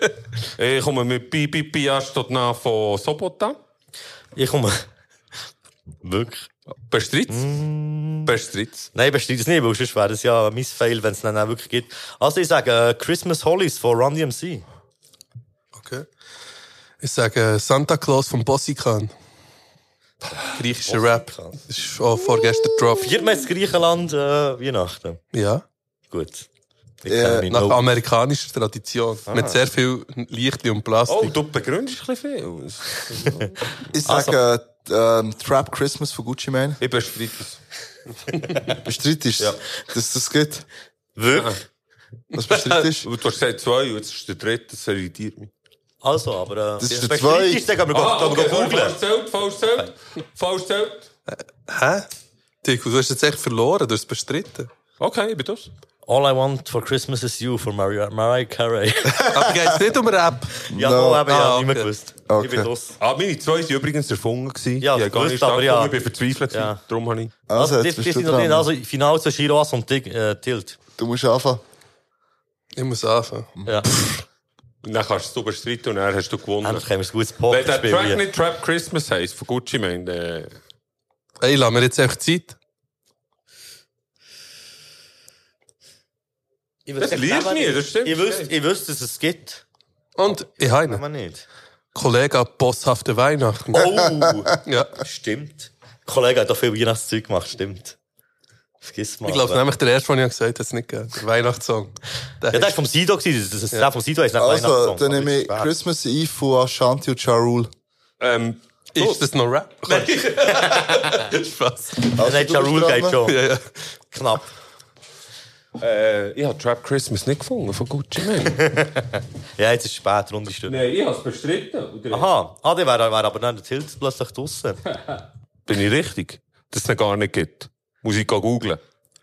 [0.58, 3.54] Ich komme mit Bibi Piast dort nach von Sobota.
[4.34, 4.72] Ich komme.
[6.02, 6.51] Wirklich?
[6.90, 7.34] Bestritz?
[8.24, 8.90] Bestritz.
[8.94, 11.48] Nein, bestreite es nicht, weil sonst wäre es ja ein Missfail, wenn es dann auch
[11.48, 11.92] wirklich gibt.
[12.20, 14.62] Also, ich sage äh, Christmas Hollies von Run DMC.
[15.72, 16.04] Okay.
[17.00, 19.10] Ich sage Santa Claus von Bossikan.
[20.60, 21.32] Griechischer Rap.
[21.66, 23.04] Das ist auch vorgestern gedroppt.
[23.04, 25.18] Viermal Griechenland äh, Weihnachten.
[25.32, 25.62] Ja.
[26.10, 26.48] Gut.
[27.02, 27.72] Ich Äh, Nach noch.
[27.72, 29.18] amerikanischer Tradition.
[29.34, 31.18] Mit sehr viel Licht und Plastik.
[31.20, 33.52] Oh, du begründest ein bisschen viel.
[33.92, 36.76] Ich sage ähm, Trap Christmas von Gucci Mane.
[36.80, 37.58] Ich bestreite es.
[38.84, 39.54] Bestreitest du, Ja.
[39.94, 40.66] dass das geht?
[41.14, 41.54] Wirklich?
[42.30, 45.50] Was bestreitest Du hast gesagt zwei und jetzt ist der dritte, das irritiert mich.
[46.00, 46.52] Also, aber...
[46.76, 47.88] Äh, Das ist der zweite.
[47.88, 49.92] wir, Ah, okay, falsch zählt, falsch zählt.
[50.34, 51.10] Falsch zählt.
[51.78, 52.02] Hä?
[52.64, 54.68] Tico, du hast jetzt echt verloren, du hast es bestritten.
[54.98, 55.70] Okay, ich bin das.
[56.08, 58.92] All I want for Christmas is you von Mariah, Mariah Carey.
[59.36, 60.44] Aber geht es nicht um Rap?
[60.76, 61.10] ja, No.
[61.12, 61.20] no.
[61.20, 61.82] eben, ja, Ah, nicht mehr okay.
[61.84, 62.14] gewusst.
[62.26, 62.44] Okay.
[62.46, 62.88] Ich bin das.
[62.98, 64.48] Ah, meine zwei waren übrigens erfunden.
[64.48, 64.80] gewesen.
[64.82, 65.84] Ja, ich habe gar nicht aber ja.
[65.84, 66.54] Ich bin verzweifelt.
[66.54, 66.80] Ja.
[66.88, 67.30] Darum habe ich...
[67.46, 68.50] Also, Also, die du sind noch drin.
[68.52, 70.78] Also, Finale zwischen Giroas und äh, Tilt.
[70.96, 71.60] Du musst anfangen.
[72.74, 73.46] Ich muss anfangen.
[73.66, 73.80] Ja.
[74.84, 76.66] Und dann kannst du es bestreiten und dann hast du gewonnen.
[76.66, 80.08] Endlich haben wir ein gutes Wenn der Track nicht Trap Christmas heisst, von Gucci meint,
[80.08, 80.46] äh,
[81.40, 82.56] Ey, lass mir jetzt echt Zeit.
[86.84, 88.08] Ich Das selber nie, das stimmt.
[88.08, 89.66] Ich wüsste, ich wüsste, dass es gibt.
[90.14, 91.48] Und ich habe Aber nicht.
[91.94, 93.74] Kollege bosshafte Weihnachten.
[93.74, 94.44] Oh!
[94.66, 94.86] Ja.
[95.04, 95.72] Stimmt.
[96.06, 97.98] Der Kollege hat da viel Weihnachtszeug gemacht, stimmt.
[98.80, 99.28] Vergiss mal.
[99.28, 101.10] Ich glaube, nämlich der erste, den ich gesagt habe, hat es nicht gegeben.
[101.14, 101.92] Der Weihnachtssong.
[102.42, 103.48] Der Ja, der ist vom Sido gewesen.
[103.52, 104.96] Das ist der vom Sido ist nicht Also, Weihnachtssong.
[104.96, 107.68] dann aber nehme ich das ist Christmas Eve von Ashanti und Ja Rule.
[108.20, 108.60] ähm,
[108.94, 109.72] ist das noch Rap?
[109.84, 110.02] Spaß.
[111.94, 112.30] schwer.
[112.30, 113.32] Nein, Ja Rule dran, geht schon.
[113.32, 113.58] Ja, ja.
[114.10, 114.42] Knapp.
[115.80, 118.42] Äh, ich habe Trap Christmas nicht gefunden von Gucci Mane.
[119.56, 120.78] Ja, jetzt ist es spät, runde Stunde.
[120.78, 122.12] Nein, ich habe es bestritten.
[122.12, 122.56] Aha.
[122.62, 124.74] Ah, der wäre wär aber dann der Tilt plötzlich draussen.
[125.66, 126.40] Bin ich richtig?
[126.70, 127.70] Dass es ihn gar nicht gibt.
[128.02, 128.78] Muss ich googeln.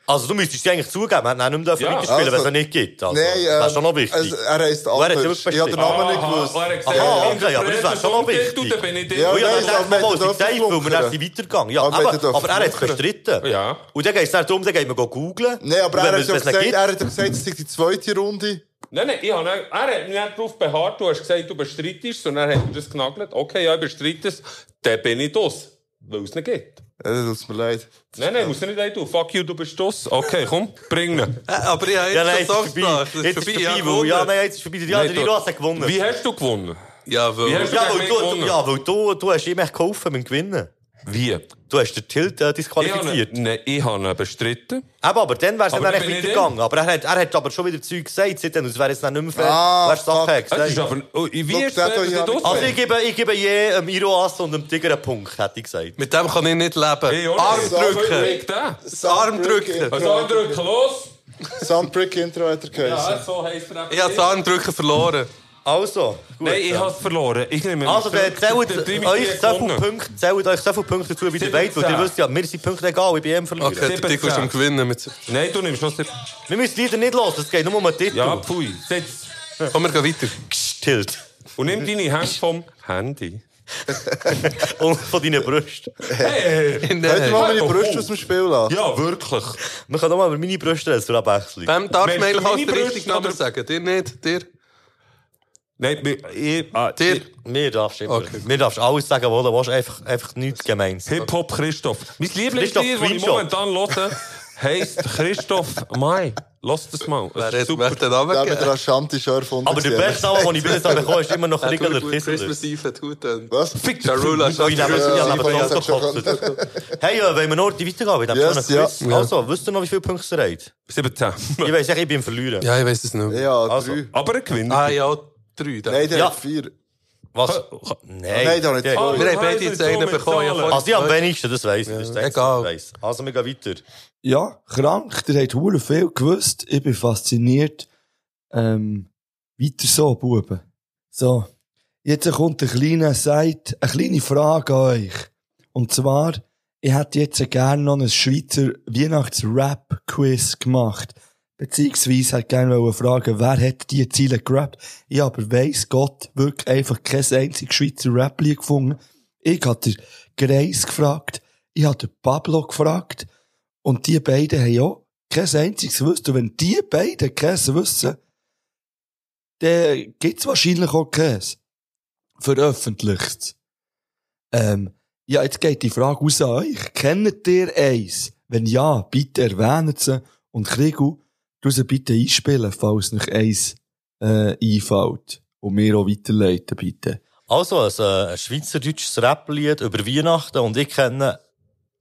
[0.10, 1.22] Also, du müsstest sie eigentlich zugeben.
[1.24, 3.04] Wir hätten nicht mehr Ja, weiterspielen, wenn es also- ihn nicht gibt.
[3.04, 4.16] Also, Nein, das wäre ähm, schon noch wichtig.
[4.16, 5.46] Also, er heisst er hat anders.
[5.46, 6.56] Ich habe den Namen nicht gewusst.
[6.56, 9.18] er hat Aha, er okay, aber das wäre schon noch wichtig.
[9.18, 11.70] Ja, ja, aber denkt man wir mal, gesagt, weil wir dann weitergegangen.
[11.76, 13.46] Ja, Aber aber, er hat es bestritten.
[13.46, 13.78] Ja.
[13.94, 15.60] Und dann geht es darum, dann geht man googeln.
[15.62, 17.68] Nein, aber er wenn hat ja es gesagt, er hat ja gesagt, es sei die
[17.68, 18.62] zweite Runde.
[18.90, 22.26] Nein, nein, ich habe nicht, er hat nicht darauf beharrt, du hast gesagt, du bestreitest,
[22.26, 23.30] und dann hat er das genagelt.
[23.32, 24.42] Okay, ja, ich bestreite es,
[24.82, 25.68] dann bin ich das,
[26.00, 26.82] weil es nicht gibt.
[27.06, 27.88] Ja, das tut mir leid.
[28.18, 29.08] Nein, nein, muss nicht leid tun.
[29.08, 30.12] Fuck you, du bist das.
[30.12, 31.20] Okay, komm, bring ihn.
[31.48, 32.82] Äh, Aber ich habe Ja, nein, jetzt schon vorbei.
[32.82, 33.08] gemacht.
[33.16, 33.62] Jetzt ist vorbei.
[33.62, 34.80] Ja, ja, nein, jetzt ist vorbei.
[34.80, 35.88] Der du- Riros hat gewonnen.
[35.88, 36.76] Wie hast du gewonnen?
[37.06, 37.46] Ja, weil...
[37.66, 40.68] Du Ja, du, du, ja, du, du hast ihm echt geholfen beim Gewinnen.
[41.06, 41.38] Wie?
[41.70, 43.38] Du hast den Tilt äh, disqualifiziert.
[43.38, 44.78] nein, ich habe ihn bestritten.
[44.78, 46.60] Eben, aber dann wäre es Aber dann dann echt bin ich weitergegangen.
[46.60, 49.14] Aber er hat, er hat aber schon wieder Zeug gesagt, seitdem, es wäre jetzt dann
[49.14, 49.52] nicht mehr fair.
[49.52, 50.30] Ah, Weißt du, Sachen fuck.
[50.30, 50.92] hat Es ist gesagt.
[50.92, 53.16] aber, oh, wie Schau, ist der es hat euch ja nicht Also ich gebe, ich
[53.16, 55.98] gebe je einem Iroas und einem Tiger einen Punkt, hätte ich gesagt.
[55.98, 57.10] Mit dem kann ich nicht leben.
[57.10, 57.42] Hey, oder?
[57.42, 58.76] Arm drücken.
[58.84, 59.94] Das Arm drücken.
[59.94, 61.10] Also andrücken, los!
[61.64, 63.10] Soundbrick Intro hat er geheißen.
[63.12, 65.26] Ja, so heisst er Ich habe das Arm drücken verloren.
[65.64, 66.48] Also, gut.
[66.48, 67.46] Nein, ich habe verloren.
[67.50, 68.84] Ich nehme Also, dann zählt euch so
[69.60, 69.76] viele.
[69.76, 71.54] Punkte, zählt euch so viele Punkte dazu, wie ihr 17.
[71.54, 73.74] wollt, weil ihr wisst ja, mir sind Punkte egal, ich bin eben verlieren.
[73.74, 74.88] Okay, der Tico ist am Gewinnen.
[74.88, 75.10] Mit...
[75.28, 75.98] Nein, du nimmst was.
[75.98, 78.18] Wir müssen leider nicht los, es geht nur um den Titel.
[78.18, 78.74] Ja, pfui.
[78.88, 79.28] Setz.
[79.72, 80.28] Komm, wir gehen weiter.
[80.82, 81.20] Tilt.
[81.58, 83.42] Und nimm deine Hände vom Handy.
[84.80, 85.94] Und von deinen Brüsten.
[86.10, 86.80] Hey!
[86.80, 88.00] Könnt ihr mal meine Oh, Brüste oh.
[88.00, 88.74] aus dem Spiel lassen?
[88.74, 89.44] Ja, wirklich.
[89.88, 91.66] Wir können auch mal über meine Brüste reden, zur Abwechslung.
[91.66, 93.66] Dem darf man eigentlich du als den Brüste richtigen Namen sagen.
[93.66, 94.42] Dir nicht, dir.
[95.82, 97.22] Nein, mir- ich, ah, Dir.
[97.46, 98.16] Mir darfst du immer.
[98.18, 98.42] Okay.
[98.46, 101.08] Mir darfst du alles sagen, was du willst, einfach, einfach nichts gemeins.
[101.08, 101.98] Hip-Hop Christoph.
[102.20, 104.12] Mein Christoph Lieblingslied, das ich momentan höre,
[104.62, 106.34] heisst Christoph Mai.
[106.62, 107.32] Lass das mal.
[107.34, 107.90] Wer mir super.
[107.92, 108.72] den Namen Der mit der gegeben?
[108.72, 109.70] Ashanti schon erfunden.
[109.70, 112.02] Aber der beste Name, den ich bis jetzt habe bekommen ist immer noch Ja, Riegler
[112.02, 112.62] gut, Christmas.
[112.66, 113.48] Eve hat gut getan.
[113.50, 113.72] Was?
[113.82, 116.40] Fick Ja, Rula, Oh, ich nehme es Ja, ja, ja, ja, ja, Auto gekostet.
[117.00, 118.34] Hey, äh, wollen wir noch die weitergehen?
[118.34, 118.36] Ich
[118.70, 119.08] Yes, ja.
[119.10, 119.16] ja.
[119.16, 120.74] Also, wisst ihr noch, wie viele Punkte ihr habt?
[120.90, 121.34] 17.
[121.66, 122.62] Ich weiss, ich bin Verlieren.
[122.62, 123.40] Ja, ich weiß es nicht.
[123.40, 123.94] Ja, Also.
[123.94, 124.08] drei.
[124.12, 124.74] Aber er gewinnt.
[124.74, 125.16] Ah, ja,
[125.64, 125.82] drei.
[125.82, 125.94] dann.
[125.94, 126.26] Nein, der Ja.
[126.28, 126.72] hat vier.
[127.34, 127.62] Was?
[128.06, 128.62] Nein, Nein.
[128.62, 128.96] da nicht Okay.
[128.96, 129.20] zwei.
[129.20, 130.46] Wir haben beide jetzt einen bekommen.
[130.46, 131.94] Ja, Also, ich am wenigsten, das weiss ich.
[131.96, 132.64] Das das egal.
[132.64, 132.92] Weiss.
[133.02, 133.80] Also, wir gehen weiter.
[134.22, 135.26] Ja, krank.
[135.26, 136.66] Der hat hure viel gewusst.
[136.68, 137.88] Ich bin fasziniert.
[138.52, 139.10] Ähm,
[139.60, 140.60] weiter so, Buben.
[141.12, 141.46] So.
[142.04, 145.14] Jetzt kommt eine kleine Seite, eine kleine Frage an euch.
[145.74, 146.34] Und zwar,
[146.82, 151.14] ich hätte jetzt gerne noch ein Schweizer Weihnachts-Rap-Quiz gemacht.
[151.60, 154.78] Beziehungsweise hätte gerne fragen, wer hat die Ziele gerappt?
[155.10, 158.98] Ich aber weiss Gott wirklich einfach kein einziges Schweizer Rap-Lied gefunden.
[159.42, 159.98] Ich habe den
[160.38, 161.42] Greis gefragt,
[161.74, 163.28] ich habe den Pablo gefragt
[163.82, 166.30] und die beiden haben auch kein einziges gewusst.
[166.30, 168.16] Und wenn die beiden keins wissen,
[169.60, 171.58] dann gibt's wahrscheinlich auch keins.
[172.40, 173.58] Veröffentlicht.
[174.54, 174.92] Ähm,
[175.26, 176.94] ja, jetzt geht die Frage aus an euch.
[176.94, 178.32] Kennt ihr eins?
[178.48, 180.24] Wenn ja, bitte erwähnt sie.
[180.52, 181.20] Und Krigu,
[181.62, 183.76] du sie bitte einspielen, falls euch eins
[184.20, 185.42] äh, einfällt.
[185.62, 187.22] Und mir auch weiterleiten, bitte.
[187.48, 191.40] Also, ein, äh, ein schweizerdeutsches Rap-Lied über Weihnachten und ich kenne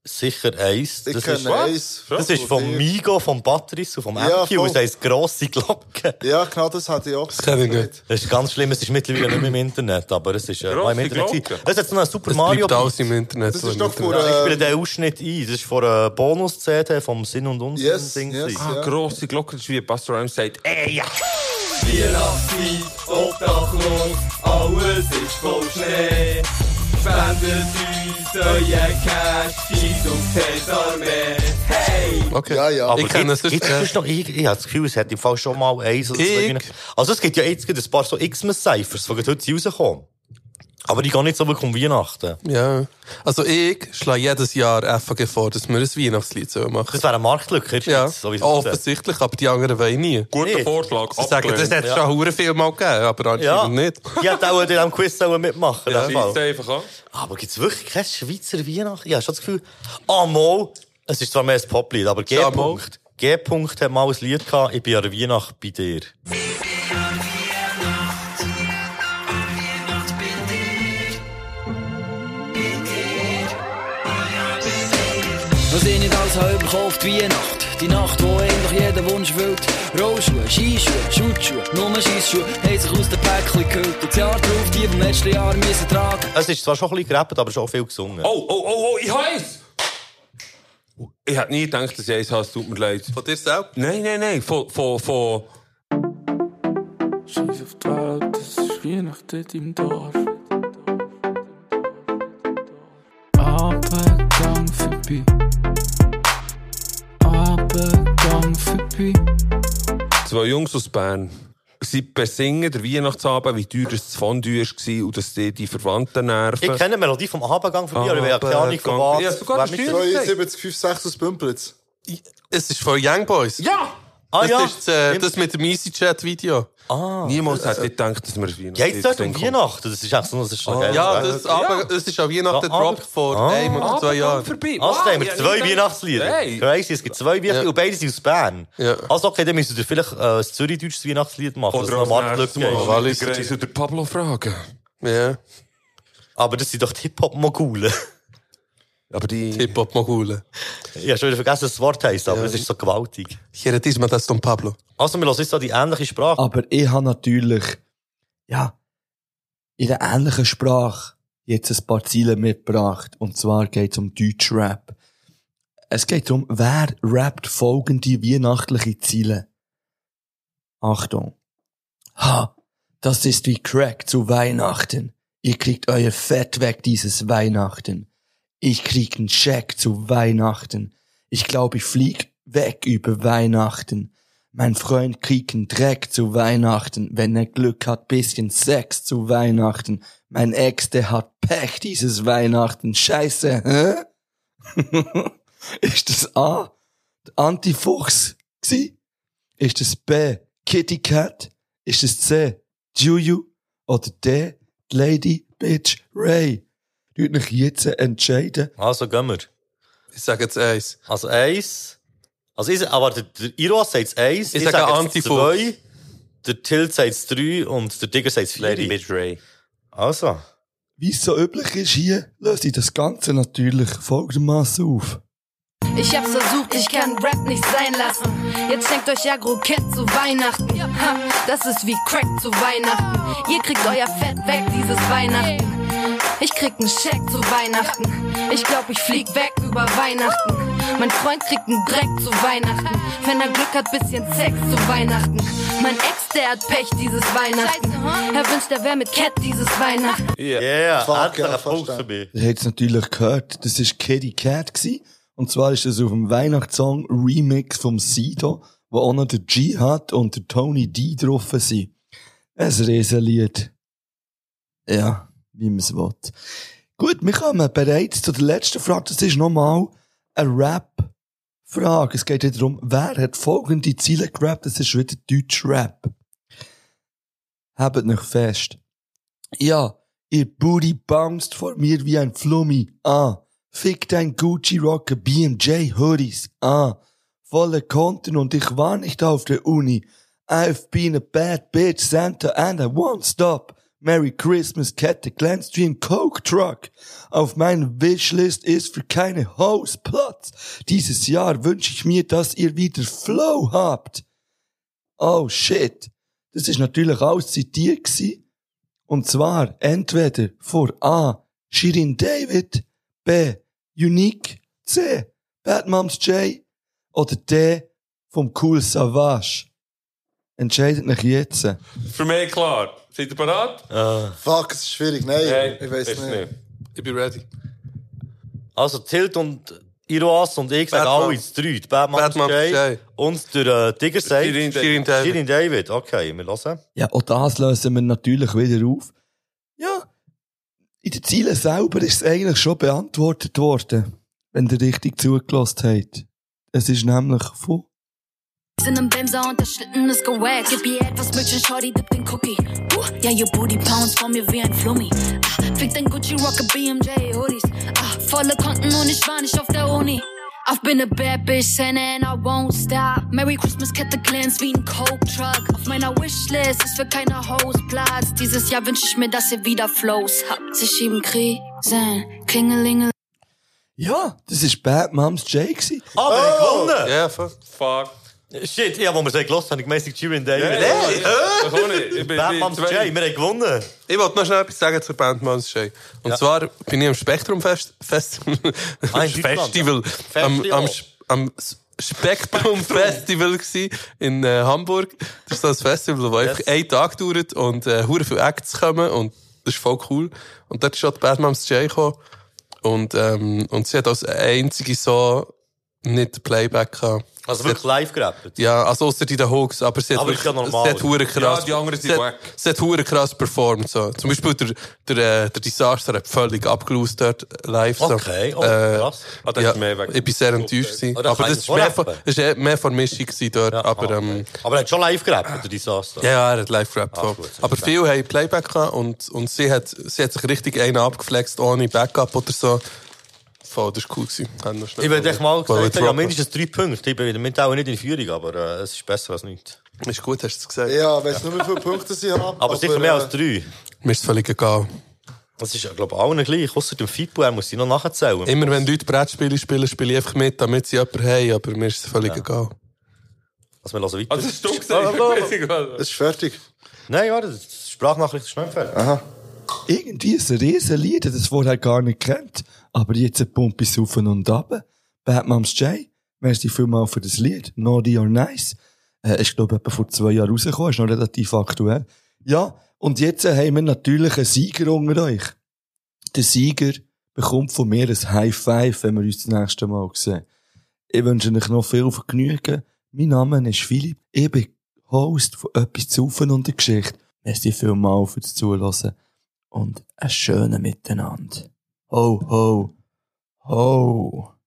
[0.04, 1.06] sicher eins.
[1.06, 2.02] Ich Das kenne ist, eins.
[2.08, 4.66] das ist vom Migo, vom Patrice und vom Ja, MQ.
[4.66, 6.14] es heisst «Grosse Glocke».
[6.22, 7.26] Ja, genau, das hatte ich auch.
[7.28, 8.02] Das kenne ich nicht.
[8.08, 10.72] Das ist ganz schlimm, es ist mittlerweile nicht mehr im Internet, aber es ist äh,
[10.72, 11.44] Grosse im Internet.
[11.46, 11.60] Glocke.
[11.70, 13.54] Es hat so einen Super Es Mario bleibt alles im Internet.
[13.54, 14.12] Das so ist doch Internet.
[14.12, 15.42] vor, Ja, ich äh, spiele den Ausschnitt ein.
[15.46, 17.86] Das ist von einer Bonus-CD vom Sinn und Unsinn.
[17.86, 18.54] Yes, Ding yes.
[18.58, 18.80] Ah, Ja.
[18.82, 21.04] grosse Glocke, das ist wie Buster Rhymes sagt, ey, ja.
[21.82, 26.42] Weihnachtszeit, obdachlos, alles ist voll Schnee.
[27.08, 27.64] Spendet
[28.06, 31.36] uns euer Cash, schießt auf die Armee.
[31.66, 32.22] Hey!
[32.30, 32.54] Okay.
[32.54, 32.86] Ja, ja.
[32.88, 34.96] Aber Ich kenne gibt- es gibt sonst, es noch ich, ich habe das Gefühl, es
[34.96, 36.58] hat im Fall schon mal eins oder zwei.
[36.96, 40.04] Also es gibt ja jetzt ein paar so Xmas-Cyphers, die heute rauskommen.
[40.88, 42.36] Aber die gehen nicht so wirklich um Weihnachten.
[42.48, 42.86] Ja.
[43.24, 46.88] Also ich schlage jedes Jahr FAG vor, dass wir ein Weihnachtslied so machen.
[46.92, 49.78] Das wäre eine Marktlücke, in der Ja, Schweiz, so wie es offensichtlich, aber die anderen
[49.78, 50.24] wollen nie.
[50.30, 50.64] Guter Nicht.
[50.64, 51.12] Vorschlag.
[51.12, 51.96] Sie sagen, das hat es Ja.
[51.96, 54.00] schon hure viel mal gegeben, aber Ja, anscheinend nicht.
[54.22, 55.92] die hat auch in diesem Quiz mitmachen.
[55.92, 56.04] Ja.
[56.04, 56.26] in dem Fall.
[56.28, 56.82] Schießt einfach an.
[57.12, 59.06] Aber gibt es wirklich kein Schweizer Weihnachten?
[59.08, 59.62] Ich habe schon das Gefühl,
[60.06, 60.68] ah, mal,
[61.06, 62.36] es ist zwar mehr ein Poplied, aber G.
[62.36, 62.56] Ja, mal.
[62.76, 62.98] -Punkt.
[63.18, 63.34] G.
[63.34, 66.00] -Punkt hat mal ein Lied gehabt, ich bin an der Weihnacht bei dir.
[75.78, 77.80] Was ich nicht alles habe auf die Weihnacht.
[77.80, 79.60] Die Nacht, wo eigentlich jeder Wunsch füllt.
[79.96, 83.96] Rollschuhe, Skischuhe, Schutzschuhe, nur Scheisschuhe, haben sich aus den Päckchen gehüllt.
[84.02, 86.26] Das Jahr drauf, die vom letzten Jahr müssen tragen.
[86.34, 88.24] Es ist zwar schon ein bisschen gerappt, aber schon viel gesungen.
[88.24, 89.60] Oh, oh, oh, oh, ich heiß!
[91.24, 93.04] Ich hätte nie gedacht, dass ich eins habe, tut mir leid.
[93.14, 93.76] Von dir selbst?
[93.76, 95.44] Nein, nein, nein, von, von, von...
[97.24, 100.27] Scheiß auf die Welt, es ist Weihnachten im Dorf.
[105.08, 106.42] Abendgang vorbei.
[107.24, 109.12] Abendgang vorbei.
[110.28, 111.30] Zwei Jungs aus Bern.
[111.80, 116.72] Sie besingen der Weihnachtsabend, wie teuer das Fondue war und dass die, die Verwandten nerven.
[116.72, 119.22] Ich kenne die Melodie vom Abendgang von mir, aber ich habe keine Ahnung von was.
[119.22, 121.74] Ja, sogar Wer das mit- Steuer- 73, 5, 6 aus Bümplitz.
[122.50, 123.58] Es ist von Young Boys.
[123.58, 123.92] Ja!
[124.30, 124.64] Ah, das ja.
[124.64, 126.66] ist äh, das mit dem EasyChat-Video.
[126.90, 127.24] Ah.
[127.26, 129.42] Niemals hätte ich gedacht, dass wir ein Weihnachtslied Geht's dort um.
[129.42, 129.90] Weihnachten?
[129.90, 130.94] Das ist echt so, das ist schon Ah, geil.
[130.94, 133.48] ja, das, aber, das ist an Weihnachten Ja, aber- gedroppt vor Ah.
[133.50, 134.44] einem oder zwei Jahren.
[134.44, 134.78] Vorbei.
[134.80, 136.24] Also, da haben wir zwei Weihnachtslieder.
[136.26, 136.58] Hey.
[136.58, 137.68] Crazy, es gibt zwei Weihnachtslieder Ja.
[137.68, 138.68] und beide sind aus Bern.
[138.78, 138.96] Ja.
[139.08, 141.78] Also, okay, dann müsst ihr vielleicht äh, ein Zürich-deutsches Weihnachtslied machen.
[141.80, 142.72] das Oder nächstes gibt.
[142.72, 144.54] Mal oder Pablo fragen.
[145.02, 145.36] Ja,
[146.36, 147.92] Aber das sind doch die Hip-Hop-Mogulen.
[149.10, 149.52] Aber die...
[149.52, 150.42] Hip-Hop-Mogulen.
[150.94, 152.44] Ich habe schon wieder vergessen, was das Wort heisst, aber Ja.
[152.46, 153.38] es ist so gewaltig.
[153.52, 154.74] Hier hat diesmal das Don Pablo.
[154.98, 156.38] Also, wir hören jetzt so die ähnliche Sprache.
[156.38, 157.64] Aber ich habe natürlich,
[158.48, 158.78] ja,
[159.76, 161.14] in der ähnlichen Sprache
[161.46, 163.16] jetzt ein paar Ziele mitgebracht.
[163.18, 164.94] Und zwar geht es um Deutschrap.
[165.88, 169.48] Es geht darum, wer rappt folgende weihnachtliche Ziele?
[170.80, 171.34] Achtung.
[172.16, 172.54] Ha,
[173.00, 175.12] das ist wie Crack zu Weihnachten.
[175.40, 178.06] Ihr kriegt euer Fett weg dieses Weihnachten.
[178.60, 180.94] Ich krieg einen Scheck zu Weihnachten.
[181.28, 184.12] Ich glaube, ich flieg weg über Weihnachten.
[184.52, 187.10] Mein Freund kriegt einen Dreck zu Weihnachten.
[187.12, 190.02] Wenn er Glück hat, bisschen Sex zu Weihnachten.
[190.28, 192.94] Mein Ex, der hat Pech dieses Weihnachten.
[192.94, 194.04] Scheiße, hä?
[195.80, 196.72] Ist das A,
[197.36, 198.98] Antifuchs gsi?
[199.56, 201.50] Ist das B, Kitty Cat?
[201.84, 202.60] Ist das C,
[202.96, 203.44] Juju?
[203.86, 204.54] Oder D,
[204.92, 206.67] Lady Bitch Ray?
[207.18, 208.70] Tut euch jetzt entscheiden.
[208.76, 209.38] Also, gehen wir.
[210.14, 210.98] Ich sage jetzt eins.
[211.06, 211.98] Also, eins.
[212.54, 214.54] Also, ich, aber der, der Iros sagt eins.
[214.54, 215.24] Ich sage jetzt Antifuchs.
[215.24, 215.74] zwei.
[216.46, 218.76] Der Tilt sagt drei und der Digger sagt vier.
[218.88, 219.38] Bitch Ray.
[219.90, 220.38] Also.
[221.00, 225.20] Wie es so üblich ist hier, löse ich das Ganze natürlich folgendermaßen auf.
[225.96, 228.28] Ich hab's versucht, ich kann Rap nicht sein lassen.
[228.68, 230.68] Jetzt schenkt euch Agro-Cat zu Weihnachten.
[231.00, 233.52] Ha, das ist wie Crack zu Weihnachten.
[233.52, 235.77] Ihr kriegt euer Fett weg dieses Weihnachten.
[236.40, 238.04] Ich krieg nen Scheck zu Weihnachten.
[238.52, 240.54] Ich glaub, ich flieg weg über Weihnachten.
[241.00, 242.88] Mein Freund kriegt nen Dreck zu Weihnachten.
[243.26, 245.36] Wenn er Glück hat, bisschen Sex zu Weihnachten.
[245.82, 247.90] Mein Ex, der hat Pech dieses Weihnachten.
[248.34, 250.28] Er wünscht, er wär mit Cat dieses Weihnachten.
[250.38, 252.28] Yeah, yeah Fuck, ja, für mich.
[252.32, 255.02] Ihr habt es natürlich gehört, das ist Kitty Cat gsi.
[255.34, 259.76] Und zwar ist das auf dem Weihnachtssong Remix vom Sido, wo auch noch der G
[259.76, 261.94] hat und der Tony D drauf sind.
[262.54, 263.72] Ein Riesenlied.
[264.88, 265.27] Ja,
[265.58, 266.14] wie man es will.
[266.96, 269.04] Gut, wir kommen bereits zu der letzten Frage.
[269.08, 269.88] Das ist nochmal
[270.34, 272.14] eine Rap-Frage.
[272.14, 274.66] Es geht wieder darum, wer hat folgende Ziele gerappt?
[274.66, 276.10] Das ist wieder Deutsch-Rap.
[277.76, 278.78] Habt euch fest.
[279.58, 279.96] Ja,
[280.30, 282.92] ihr Booty bounced vor mir wie ein Flummi.
[283.04, 286.50] Ah, fick dein Gucci Rocker BMJ Hoodies.
[286.60, 286.96] Ah,
[287.44, 290.04] volle Konten und ich war nicht auf der Uni.
[290.48, 293.77] I've been a bad bitch Santa and I won't stop.
[294.00, 296.90] Merry Christmas Kette Glenstream Coke Truck.
[297.30, 300.52] Auf meiner Wishlist ist für keine Hose Platz.
[300.88, 304.24] Dieses Jahr wünsche ich mir, dass ihr wieder Flow habt.
[305.18, 306.10] Oh shit.
[306.52, 308.48] Das ist natürlich alles zitiert gewesen.
[309.06, 311.44] Und zwar entweder vor A.
[311.70, 312.84] Shirin David,
[313.24, 313.54] B.
[313.96, 315.26] Unique, C.
[315.64, 316.64] Bad Moms J
[317.12, 317.82] oder D.
[318.28, 319.66] vom Cool Savage.
[320.58, 321.66] Entscheidet euch jetzt.
[322.12, 322.90] Für mich klar.
[323.10, 323.82] Seid ihr bereit?
[324.42, 325.24] Fuck, es ist schwierig.
[325.24, 326.48] Nein, Nein, ich weiß ist nicht.
[326.94, 327.42] Ich bin ready.
[328.74, 331.80] Also Tilt und Iroas und ich sagen alle ins drei.
[331.88, 332.98] Batman, Batman Jay Jay.
[333.14, 334.82] und der äh, Digger sagt Shirin David.
[334.82, 335.32] Shirin David.
[335.32, 335.90] Shirin David.
[335.90, 336.78] Okay, wir hören.
[336.94, 339.12] Ja, auch das lösen wir natürlich wieder auf.
[339.76, 340.04] Ja,
[341.02, 344.16] in den Zielen selber ist es eigentlich schon beantwortet worden,
[344.52, 346.24] wenn ihr richtig zugelassen habt.
[346.72, 347.84] Es ist nämlich von
[348.86, 350.70] In einem Benzer und der Schlitten ist gewackt.
[350.70, 352.56] Gib ihr etwas Mädchen, Shorty, dip den Cookie.
[352.96, 355.10] Uh, ja, ihr Booty pounds vor mir wie ein Flummi.
[355.12, 357.62] Ah, fick dein Gucci Rocker BMJ Hoodies.
[357.98, 360.22] Ah, volle Konten und ich war nicht auf der Uni.
[360.66, 363.32] I've been a bad bitch, Santa, and I won't stop.
[363.32, 365.62] Merry Christmas, Kette glänzt wie ein Coke Truck.
[365.74, 368.34] Auf meiner Wishlist ist für keine Hose Platz.
[368.38, 370.76] Dieses Jahr wünsch ich mir, dass ihr wieder Flows habt.
[370.76, 373.10] Sie schieben Krisen, Klingelingel.
[373.96, 376.02] Ja, das ist Bad Moms J gewesen.
[376.16, 377.10] Ah, wir haben gewonnen!
[377.10, 377.52] Ja, fuck.
[377.64, 378.10] Fuck.
[378.64, 380.80] Shit, ja, wo wir es gehört habe ich gemeint, Shirin David.
[380.80, 382.90] Ja, bei zwei.
[382.92, 383.82] Jay, wir haben gewonnen.
[384.06, 385.92] Ich wollte noch schnell etwas sagen zur Band Mans Jay.
[386.22, 386.36] Und Ja.
[386.38, 388.40] zwar bin ich am Spektrum Fest, Fest
[389.12, 390.02] Ah, Festival,
[390.34, 390.44] ja.
[390.44, 390.88] am, am,
[391.28, 391.52] am
[392.00, 395.14] Spektrum Festival gsi in äh, Hamburg.
[395.48, 398.80] Das ist so ein Festival, das einfach einen Tag dauert und äh, hure viele Acts
[398.80, 399.34] kommen und
[399.64, 400.30] das ist voll cool.
[400.68, 402.14] Und dort ist schon die Bad Moms Jay gekommen
[402.80, 405.52] und, ähm, und sie hat als einzige so
[406.02, 407.26] nicht Playback gehabt.
[407.48, 408.58] Also wirklich live gerappt.
[408.58, 410.84] Ja, also ausser in den Hooks, aber sie hat Aber wirklich, ja normal.
[410.84, 412.34] sie hat hure krass, Ja, die anderen sind wack.
[412.54, 414.12] sie hat hure krass performt, so.
[414.12, 414.68] Zum Beispiel der,
[415.08, 415.16] der,
[415.46, 418.04] äh, der Disaster hat völlig abgelost dort live, so.
[418.12, 419.20] Okay, oh, Äh, krass.
[419.44, 420.10] Ah, das ja, ist mehr weg.
[420.12, 421.14] ich bin sehr enttäuscht gewesen.
[421.16, 424.10] Oh, Aber das ist mehr von, das ist eh mehr von Mischung gewesen dort, aber,
[424.18, 426.22] ähm, Aber er hat schon live gerappt, der Disaster.
[426.22, 427.18] ja, ja, er hat live gerappt.
[427.18, 430.78] Ah, gut, aber viele haben Playback gehabt und, und sie hat, sie hat sich richtig
[430.80, 432.78] einen abgeflext ohne Backup oder so.
[433.68, 434.48] Voll, das war cool gewesen.
[434.96, 437.10] Ich würde echt mal gesagt, ja, mindestens drei Punkte.
[437.10, 439.78] Ich bin damit auch nicht in Führung, aber äh, es ist besser als nichts.
[440.06, 440.90] Ist gut, hast du es gesagt.
[440.90, 442.56] Ja, weiss nicht, wie viele Punkte sie haben.
[442.60, 443.64] Aber, sicher mehr äh, als drei.
[444.02, 444.88] Mir ist es völlig egal.
[445.58, 446.76] Das ist, glaube ich, allen gleich.
[446.76, 448.46] Außer dem Fipo, er muss sie noch nachzählen.
[448.46, 451.86] Immer wenn Leute Brettspiele spielen, spiele ich einfach mit, damit sie jemanden haben, aber mir
[451.88, 452.68] ist es völlig egal.
[453.82, 454.30] Also, wir hören weiter.
[454.30, 454.74] Also, hast du
[455.58, 456.00] gesagt?
[456.00, 456.52] Es ist fertig.
[457.08, 458.96] Nein, warte, die Sprachnachricht ist schnell fertig.
[458.96, 459.20] Aha.
[459.88, 462.64] Irgendwie ist ein Riesenlied, das vorher gar nicht kennt.
[462.98, 464.84] Aber jetzt pumpe ich auf und ab.
[465.24, 466.10] Bad Moms J,
[466.40, 467.72] merci vielmals für das Lied.
[467.76, 468.76] Naughty or Nice.
[469.22, 472.06] Äh, ist, glaube ich, vor zwei Jahren rausgekommen, ist noch relativ aktuell.
[472.44, 475.44] Ja, und jetzt äh, haben wir natürlich einen Sieger unter euch.
[476.34, 476.92] Der Sieger
[477.34, 480.42] bekommt von mir ein High Five, wenn wir uns das nächste Mal sehen.
[481.06, 482.82] Ich wünsche euch noch viel Vergnügen.
[483.12, 484.18] Mein Name ist Philipp.
[484.32, 484.66] Ich bin
[485.08, 487.16] Host von etwas zu und der Geschichte.
[487.44, 489.12] Merci vielmals fürs Zuhören
[489.68, 491.70] und ein schönes Miteinander.
[492.10, 492.94] Ho, ho,
[493.70, 494.57] ho.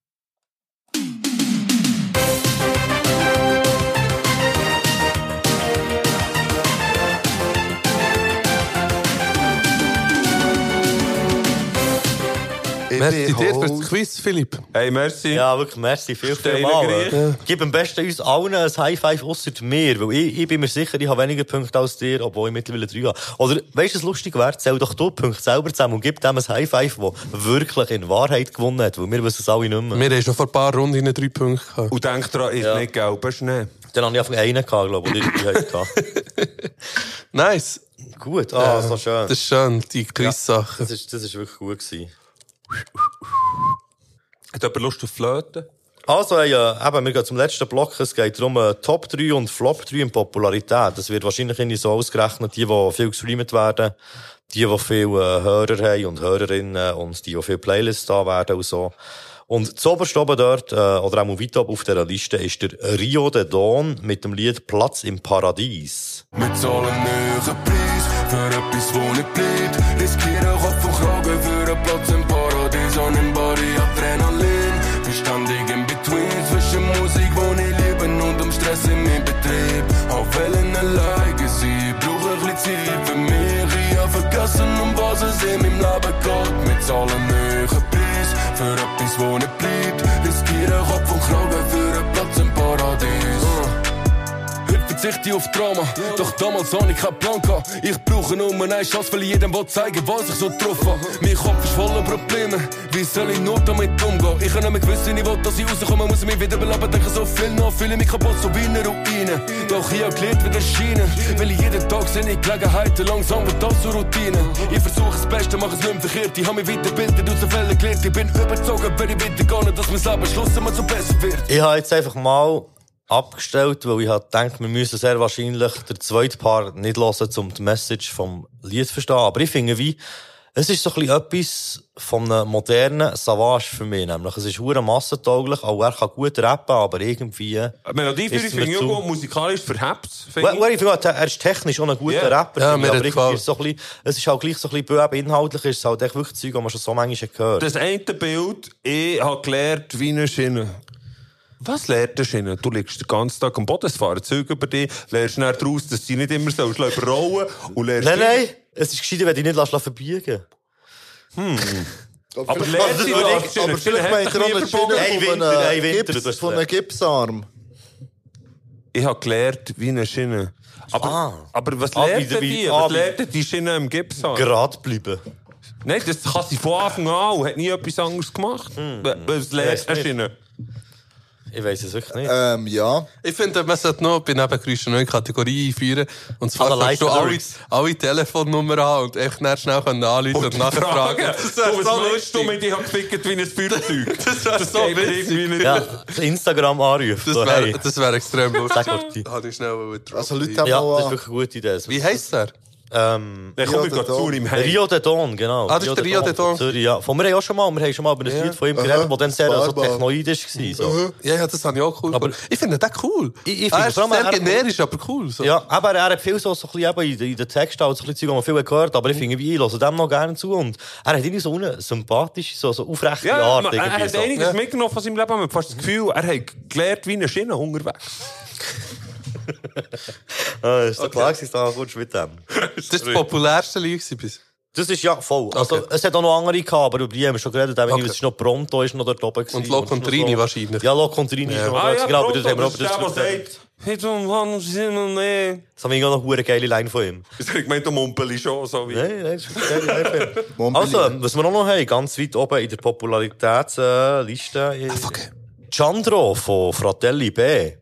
[12.98, 14.58] Merci dir für das Quiz, Philipp.
[14.72, 15.34] Hey, merci.
[15.34, 17.36] Ja, wirklich, merci, viel, viel mal.
[17.44, 20.68] Gib am besten uns allen ein High Five ausser mir, weil ich, ich bin mir
[20.68, 23.18] sicher, ich habe weniger Punkte als dir, obwohl ich mittlerweile drei habe.
[23.38, 24.56] Oder, weißt du, was lustig wäre?
[24.56, 27.90] Zähl doch du die Punkte selber zusammen und gib dem ein High Five, das wirklich
[27.90, 29.98] in Wahrheit gewonnen hat, weil wir wissen es alle nicht mehr.
[29.98, 31.92] Wir haben schon vor ein paar Runden drei Punkte gehabt.
[31.92, 32.78] Und denk dran, ist Ja.
[32.78, 33.66] nicht gelber Schnee.
[33.94, 35.86] Dann habe ich einfach einen gehabt, glaube ich, oder die hatte.
[37.32, 37.80] Nice.
[38.18, 39.22] Gut, ah, Ja, so schön.
[39.28, 40.76] Das ist schön, die Quiz-Sachen.
[40.78, 42.08] Das ist, das ist wirklich gut gewesen.
[44.52, 45.64] Hat jemand Lust auf Flöten?
[46.06, 47.98] Also, äh, eben, wir gehen zum letzten Block.
[48.00, 50.98] Es geht darum, äh, Top 3 und Flop 3 in Popularität.
[50.98, 53.92] Das wird wahrscheinlich irgendwie so ausgerechnet, die, die viel gestreamt werden,
[54.52, 58.56] die, die viele äh, Hörer haben und Hörerinnen und die, die viele Playlists da werden
[58.56, 58.92] und so.
[59.46, 62.98] Und zuoberst oben dort, äh, oder auch mal weit oben auf dieser Liste, ist der
[62.98, 66.24] Rio de Dawn mit dem Lied Platz im Paradies.
[66.32, 70.00] Wir zahlen einen Preis für etwas, wo nicht bleibt.
[70.00, 72.21] Riskieren Kopf und Kragen für einen Platz im
[86.92, 87.08] geht.
[87.08, 89.61] Wir zahlen einen hohen Preis für etwas, wo nicht
[95.02, 95.82] verzichte ich auf Drama,
[96.16, 97.42] doch damals hatte ich keinen Plan.
[97.42, 97.70] gehabt.
[97.82, 101.00] Ich brauche nur eine Chance, weil ich jedem will zeigen, was ich so drauf habe.
[101.20, 104.36] Mein Kopf ist voller Probleme, wie soll ich nur damit umgehen?
[104.40, 107.24] Ich habe nicht gewusst, ich will, dass ich rauskomme, muss mich wieder beleben, denke so
[107.24, 109.40] viel nach, fühle mich kaputt, so wie eine Ruine.
[109.68, 113.60] Doch ich habe gelernt, wie das scheinen, weil ich jeden Tag sehe Gelegenheiten, langsam wird
[113.60, 114.38] das zur Routine.
[114.70, 117.50] Ich versuche das Beste, mache es nicht mehr verkehrt, ich habe mich weitergebildet, aus den
[117.50, 121.20] Fällen gelernt, ich bin überzogen, wenn ich weitergehe, dass mein Leben Schluss immer so besser
[121.20, 121.42] wird.
[121.48, 122.62] Ich habe jetzt einfach mal
[123.08, 127.52] abgestellt, weil ich halt denke, wir müssen sehr wahrscheinlich den zweiten Part nicht hören, um
[127.54, 129.16] die Message vom Lied zu verstehen.
[129.16, 129.96] Aber ich finde, wie,
[130.54, 134.36] es ist so ein bisschen etwas von einem modernen Savage für mich, nämlich.
[134.36, 137.68] Es ist hure massentauglich, auch er kann gut rappen, aber irgendwie...
[137.92, 140.08] Melodieführung ist mir finde ich zu- auch gut, musikalisch verhebt.
[140.34, 142.38] Well, well, ich finde, er ist technisch auch ein guter Ja.
[142.40, 144.82] Rapper, Ja, aber irgendwie ist es so ein bisschen, es ist halt gleich so ein
[144.84, 147.62] bisschen, inhaltlich ist es halt echt wirklich Zeug, die man schon so manchmal gehört.
[147.62, 150.68] Das eine Bild, ich habe gelernt, wie eine Schiene.
[151.64, 152.56] Was lernt eine Schiene?
[152.56, 155.86] Du liegst den ganzen Tag am Boden, es fahren Züge über dich, lernst dann daraus,
[155.86, 158.08] dass du nicht immer so überrollen und lernst...
[158.08, 160.40] Nein, nein, es ist gescheiter, wenn du dich nicht lässt verbiegen
[161.34, 161.56] Hm.
[162.36, 163.64] Aber Aber vielleicht, sie aber, Schiene.
[163.64, 166.66] aber vielleicht meint dich er auch von einem Gips, von.
[166.66, 167.46] Gipsarm.
[168.94, 170.54] Ich habe gelernt, wie eine Schiene.
[170.92, 172.70] Aber, aber was Ah, lernt wie- die?
[172.70, 174.34] ah, Was lernt die Schiene im Gips an?
[174.36, 175.18] Gerade bleiben.
[175.84, 178.72] Nein, das kann sie von Anfang an und hat nie etwas anderes gemacht.
[179.26, 180.06] Was lernt eine nicht.
[180.06, 180.36] Schiene?
[181.54, 182.30] Ich weiß es wirklich nicht.
[182.32, 183.06] Ähm, ja.
[183.22, 186.06] Ich finde, man sollte noch bei Nebengeräuschen eine neue Kategorie einführen.
[186.38, 187.38] Und zwar Analyze kannst du alle,
[187.68, 191.26] alle Telefonnummern haben und echt dann schnell können anrufen und nachfragen.
[191.26, 192.46] Das wäre so meinst du lustig.
[192.46, 194.18] mit, ich habe gefickt wie ein Feuerzeug?
[194.24, 195.48] Das wäre so witzig.
[195.50, 195.62] nicht.
[195.62, 195.84] Ja,
[196.20, 197.22] Instagram anrufen.
[197.26, 197.74] Das so, wäre hey.
[197.82, 198.84] das wär extrem lustig.
[198.84, 200.16] Sag schnell droppen.
[200.16, 201.78] Also Leute haben Ja, auch das ist wirklich eine gute Idee.
[201.86, 202.48] Wie heisst der?
[202.94, 204.60] Ähm, ich Rio gerade zu ihm heim.
[204.62, 205.66] Rio de Don, genau.
[205.68, 206.56] Ah, das ist der Rio de Don.
[206.56, 207.00] Zürich, ja.
[207.00, 208.44] Von mir haben auch schon mal, wir haben schon mal über ein Ja.
[208.44, 209.84] Lied von ihm geredet, das dann sehr so Barbar.
[209.84, 210.74] technoidisch war.
[210.74, 211.12] So.
[211.22, 212.14] Ja, ja, das habe ich auch cool.
[212.14, 213.32] Aber- ich finde den cool.
[213.44, 215.30] Ich- ich er finde vor allem, sehr er- generisch, aber cool.
[215.30, 215.42] So.
[215.44, 218.04] Ja, aber er hat viel so, so ein bisschen in, in den Texten halt so
[218.04, 220.52] ein bisschen Zeug, man viel gehört, aber ich finde, ich höre dem noch gerne zu
[220.52, 223.72] und er hat irgendwie so eine sympathische, so, so aufrechte Ja, Art.
[223.72, 224.18] er hat so.
[224.18, 225.30] einiges mitgenommen von seinem Leben.
[225.32, 227.98] Man hat fast das Gefühl, er hat gelernt wie eine Schiene unterwegs.
[230.62, 232.30] Ah, ist der klar gewesen, da kommst du mit dem.
[232.76, 234.40] Das ist das populärste Lied bis.
[234.74, 235.50] Das ist ja voll.
[235.54, 235.86] Also, Okay.
[235.90, 237.78] es hat auch noch andere gehabt, aber über die haben wir schon geredet.
[237.78, 238.00] Okay.
[238.06, 239.44] Es ist noch Pronto, ist noch dort oben.
[239.44, 239.56] gewesen.
[239.58, 240.82] Und Locontrini so- wahrscheinlich.
[240.82, 244.60] Ja, Locontrini ist noch Ah ja, genau, aber das haben wir das «Hey, du Mann,
[244.60, 245.06] sind wir
[245.52, 247.22] nicht.» Das haben wir auch noch eine geile Line von ihm.
[247.38, 248.94] Ich gemeint, der Mumpeli schon, so wie...
[248.94, 250.44] Nein, nein, das ist eine geile Line.
[250.78, 254.74] Also, was wir auch noch haben, ganz weit oben in der Popularitätsliste.
[254.74, 254.88] Äh,
[255.70, 257.72] Chandro von Fratelli B.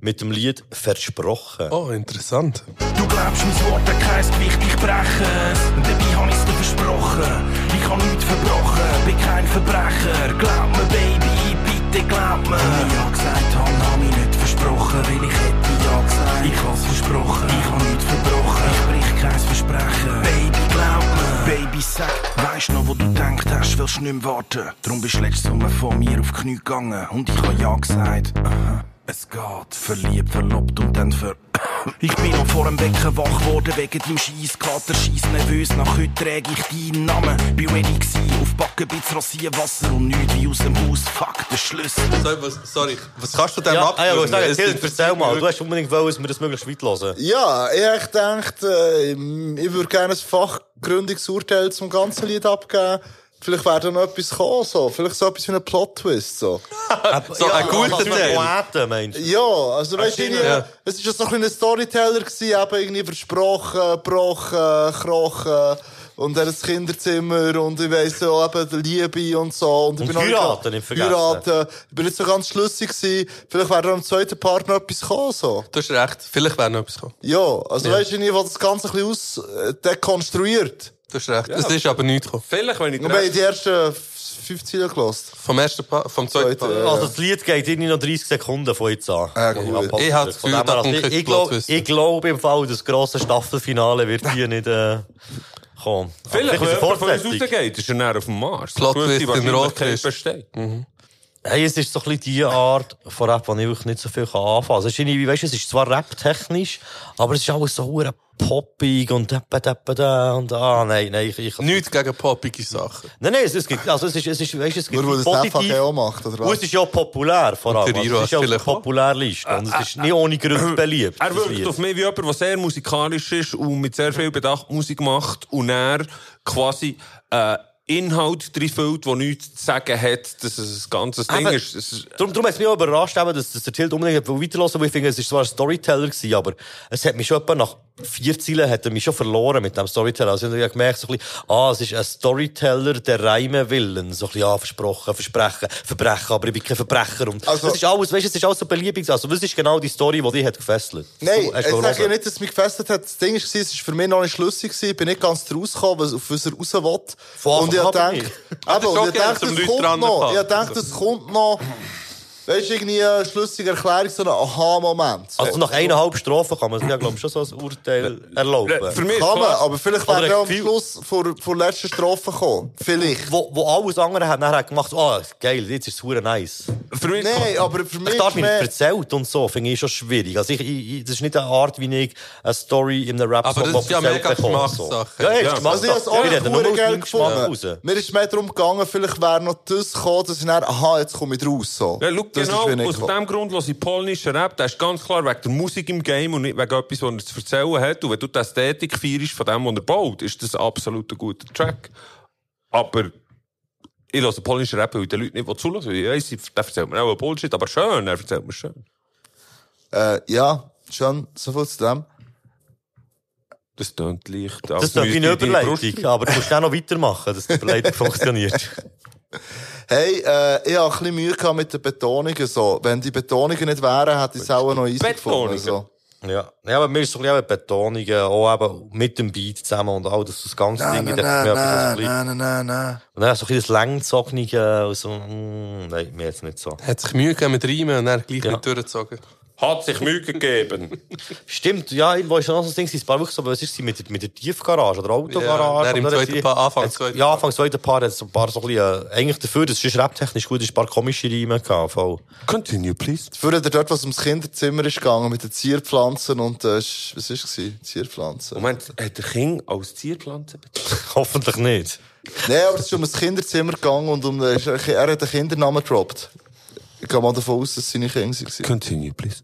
[0.00, 1.68] Mit dem Lied Versprochen.
[1.70, 2.64] Oh, interessant.
[2.98, 5.60] Du glaubst, mein Wort hat kein Gewicht, ich breche es.
[5.74, 7.32] Und dabei hab ich's dir versprochen.
[7.74, 10.34] Ich hab nichts verbrochen, bin kein Verbrecher.
[10.38, 12.58] Glaub mir, Baby, bitte glaub mir.
[12.58, 16.44] Wenn ich ja gesagt hab, hab ich nicht versprochen, weil ich hätte ja gesagt.
[16.44, 18.64] Ich hab's versprochen, ich hab nichts verbrochen.
[18.72, 20.22] Ich brich kein Versprechen.
[20.22, 21.56] Baby, glaub mir.
[21.56, 22.12] Baby, sag,
[22.44, 24.68] weisst noch, wo du denkt hast, willst nicht mehr warten.
[24.82, 27.08] Darum bist du letztes Sommer von mir auf die Knie gegangen.
[27.08, 28.84] Und ich hab ja gesagt, aha.
[29.08, 29.40] Es geht,
[29.72, 31.36] verliebt, verlobt und dann ver...
[32.00, 35.68] Ich bin noch vor dem Wecken wach geworden wegen deinem Scheisskater, scheiss nervös.
[35.76, 36.62] Nach heute träge ich
[36.92, 37.36] deinen Namen.
[37.54, 41.02] Bin ready gsi, auf Backen bisschen Rasierwasser und nichts wie aus dem Haus.
[41.14, 42.02] Fuck, der Schlüssel.
[42.24, 43.94] Sorry, was, sorry, was kannst du denn Ja, ab?
[43.98, 45.38] ah, ja, ich sagen, erzähl, erzähl mal.
[45.38, 47.14] Du hast unbedingt wollen, dass wir das möglichst weit hören.
[47.18, 52.98] Ja, ich gedacht, äh, ich würde gerne ein Fachgründungsurteil zum ganzen Lied abgeben.
[53.40, 54.88] Vielleicht wäre da noch etwas kommen, so.
[54.88, 56.60] Vielleicht so etwas wie ein Plot-Twist, so.
[57.32, 58.34] So ein guter Teil.
[58.34, 59.22] Poeten, meinst du?
[59.22, 59.40] Ja,
[59.76, 60.66] also weißt du, Ja.
[60.84, 65.78] es war so ein kleiner Storyteller, gewesen, eben irgendwie versprochen, gebrochen, gekrochen.
[66.16, 69.88] Und er das Kinderzimmer und ich weiss so, eben die Liebe und so.
[69.88, 71.10] Und, ich Und bin heiraten, nicht vergessen.
[71.10, 71.66] Heiraten.
[71.90, 73.28] Ich bin nicht so ganz schlüssig gewesen.
[73.50, 75.62] Vielleicht wäre da am zweiten Part noch etwas gekommen, so.
[75.70, 77.14] Du hast recht, vielleicht wäre noch etwas gekommen.
[77.20, 77.96] Ja, also Ja.
[77.96, 79.38] weißt du, ich habe das Ganze ein bisschen aus,
[79.68, 80.92] äh, dekonstruiert.
[81.16, 81.48] Du hast recht.
[81.48, 82.42] Es ist aber nichts gekommen.
[82.46, 85.32] Vielleicht, wenn ich wir haben die ersten fünf Ziele gelost.
[85.34, 86.72] Vom ersten pa vom zweiten Zweite, Part.
[86.72, 86.84] ja.
[86.84, 89.30] Also das Lied geht irgendwie noch 30 Sekunden von jetzt an.
[89.34, 90.00] Ah, gut.
[90.00, 92.84] Ich habe das Gefühl, da kommt also, ich, ich, glaub, ich glaube im Fall, das
[92.84, 94.98] grosse Staffelfinale wird hier nicht äh,
[95.82, 96.12] kommen.
[96.28, 98.74] Vielleicht, wenn jemand von uns rausgeht, ist er näher auf dem Mars.
[98.74, 100.46] Plot Twist in Wahrscheinlichkeit Rot besteht.
[101.48, 104.24] Hey, es ist so ein bisschen die Art von Rap, die ich nicht so viel
[104.24, 104.76] anfangen kann.
[104.76, 106.80] Also, es ist weißt du, es ist zwar rap-technisch,
[107.18, 111.10] aber es ist alles so hure poppig und da, da, da, da, und ah, nein,
[111.10, 113.10] nein, ich, ich Nichts gegen poppige Sachen.
[113.20, 115.12] Nein, nein, es, es gibt, also es ist, es ist, weißt du, es gibt Nur
[115.12, 115.52] weil das positiv.
[115.52, 116.58] FAG auch macht, oder Und was?
[116.58, 117.92] es ist ja populär, vor allem.
[117.94, 118.64] der Also, es ist ja auch.
[118.64, 119.48] Populärliste.
[119.56, 121.20] Und es ist nicht ohne Grund beliebt.
[121.20, 121.66] Er das wirkt Lied.
[121.66, 125.50] auf mich wie jemand, der sehr musikalisch ist und mit sehr viel Bedacht Musik macht
[125.50, 126.04] und er
[126.44, 126.96] quasi
[127.30, 127.56] äh,
[127.88, 131.74] Inhalt drin füllt, der nichts zu sagen hat, dass es ein ganzes Ding ist.
[131.74, 134.28] Ist Darum, darum hat es mich auch überrascht, eben, dass, dass der Tilt unbedingt hat
[134.28, 136.54] weiterhören weil ich finde, es ist zwar ein Storyteller gewesen, aber
[136.90, 139.86] es hat mich schon etwa nach vier Zielen hat er mich schon verloren mit dem
[139.86, 140.32] Storyteller.
[140.32, 144.12] Also ich habe gemerkt, so ein bisschen, ah, es ist ein Storyteller der Reime willen.
[144.12, 147.28] So ein bisschen, ah, versprochen, versprechen, verbrechen, aber ich bin kein Verbrecher.
[147.28, 149.08] Und Also- es ist alles, weißt du, es ist alles so beliebig.
[149.08, 151.06] Also, das ist genau die Story, die dich hat gefesselt.
[151.20, 152.10] Nein, ich sage ja hören.
[152.10, 153.02] nicht, dass es mich gefesselt hat.
[153.04, 154.72] Das Ding war, es war für mich noch nicht schlüssig.
[154.82, 157.00] Ich bin nicht ganz draus gekommen, was- auf was er raus will.
[157.38, 158.32] Von Und ich denke, nicht.
[158.66, 160.34] Ah, das eben, und ich denke, Leute kommt noch.
[160.34, 161.60] Ich denke, es kommt noch.
[162.46, 165.28] Weißt du, irgendwie eine schlüssige Erklärung, so ein Aha-Moment.
[165.36, 168.92] Also nach eineinhalb Strophen kann man sich ja, glaube ich, schon so ein Urteil erlauben.
[168.92, 171.88] Für mich kann man, aber vielleicht wäre er ein am Schluss vor, vor der letzten
[171.88, 172.72] Strophe gekommen.
[172.82, 173.30] Vielleicht.
[173.30, 176.64] Wo, wo alles andere hat nachher gemacht, oh, geil, jetzt ist es hure nice.
[177.00, 179.48] Für mich Nein, aber für mich Ich darf ist mich mehr- nicht erzählt und so,
[179.48, 180.36] finde ich schon schwierig.
[180.38, 183.46] Also ich, ich, das ist nicht eine Art, wie ich eine Story in einem rap
[183.46, 185.22] Aber das ist ja mega Geschmackssache.
[185.22, 186.24] Ja, ja, Ja, ist Also ich habe es auch
[186.62, 187.78] nicht geil gefunden.
[187.82, 191.14] Mir ist mehr darum gegangen, vielleicht wäre noch das gekommen, dass ich dann, aha, jetzt
[191.14, 191.76] komme ich raus.
[191.76, 191.98] So.
[192.02, 194.56] Ja, schau, Das ist genau, aus dem Grund höre ich polnischen Rap.
[194.56, 197.18] Der ist ganz klar wegen der Musik im Game und nicht wegen etwas, was er
[197.18, 198.04] zu erzählen hat.
[198.04, 201.18] Und wenn du die Ästhetik feierst von dem, was er baut, ist das absolut ein
[201.18, 201.90] guter Track.
[202.70, 203.10] Aber
[204.12, 205.92] ich höre polnischen Rap, weil die Leute nicht zulassen.
[205.92, 208.84] Ich weiss, der erzählt mir auch Bullshit, aber schön, er erzählt mir schön.
[209.92, 212.04] Äh, ja, schon, so viel zu dem.
[213.76, 214.60] Das tönt leicht.
[214.70, 217.92] Das als ist wie eine Überleitung, aber du musst auch noch weitermachen, dass die Überleitung
[217.94, 218.70] funktioniert.
[219.88, 222.46] Hey, äh, ich habe ein bisschen Mühe gehabt mit den Betonungen.
[222.46, 222.80] So.
[222.82, 225.58] Wenn die Betonungen nicht wären, hätte ich es auch noch easy gefunden.
[225.58, 225.88] So.
[226.26, 226.50] Ja.
[226.66, 230.06] ja, aber mir ist so ein bisschen Betonungen, auch eben mit dem Beat zusammen und
[230.06, 231.14] all das, das ganze Nein, Ding.
[231.14, 233.00] nein, nein, nein, nein, nein, nein.
[233.14, 236.76] Und dann so ein bisschen das Längzogene und so, mm, nein, mir jetzt nicht so.
[236.84, 238.52] Hat sich Mühe gegeben mit Reimen und dann gleich Ja.
[238.52, 239.18] nicht durchgezogen.
[239.58, 241.00] Hat sich Mühe gegeben.
[241.46, 243.82] Stimmt, ja, irgendwo ist noch so ein Ding, es war wirklich so, was ist sie
[243.82, 245.86] mit, der- mit der Tiefgarage oder Autogarage?
[245.88, 248.30] Ja, im zweiten Die- Part, Anfang zweiten Ja, Anfang zweiten Part hat es so ein
[248.30, 251.26] paar so ein bisschen, äh, eigentlich dafür, das ist raptechnisch gut, ist ein paar komische
[251.30, 252.18] Reime gehabt, voll.
[252.46, 253.30] Continue, please.
[253.38, 257.14] Früher hat er dort, was ums Kinderzimmer ist gegangen, mit den Zierpflanzen und, äh, was
[257.14, 257.58] war es?
[257.82, 258.58] Zierpflanzen.
[258.60, 260.58] Moment, hat der Kind als Zierpflanze
[261.14, 261.98] Hoffentlich nicht.
[262.48, 266.28] Nein, aber es ist um ein Kinderzimmer gegangen und um, er hat einen Kindernamen gedroppt.
[267.06, 268.66] Ich gehe mal davon aus, dass es seine Kinder waren.
[268.66, 269.36] Continue, please.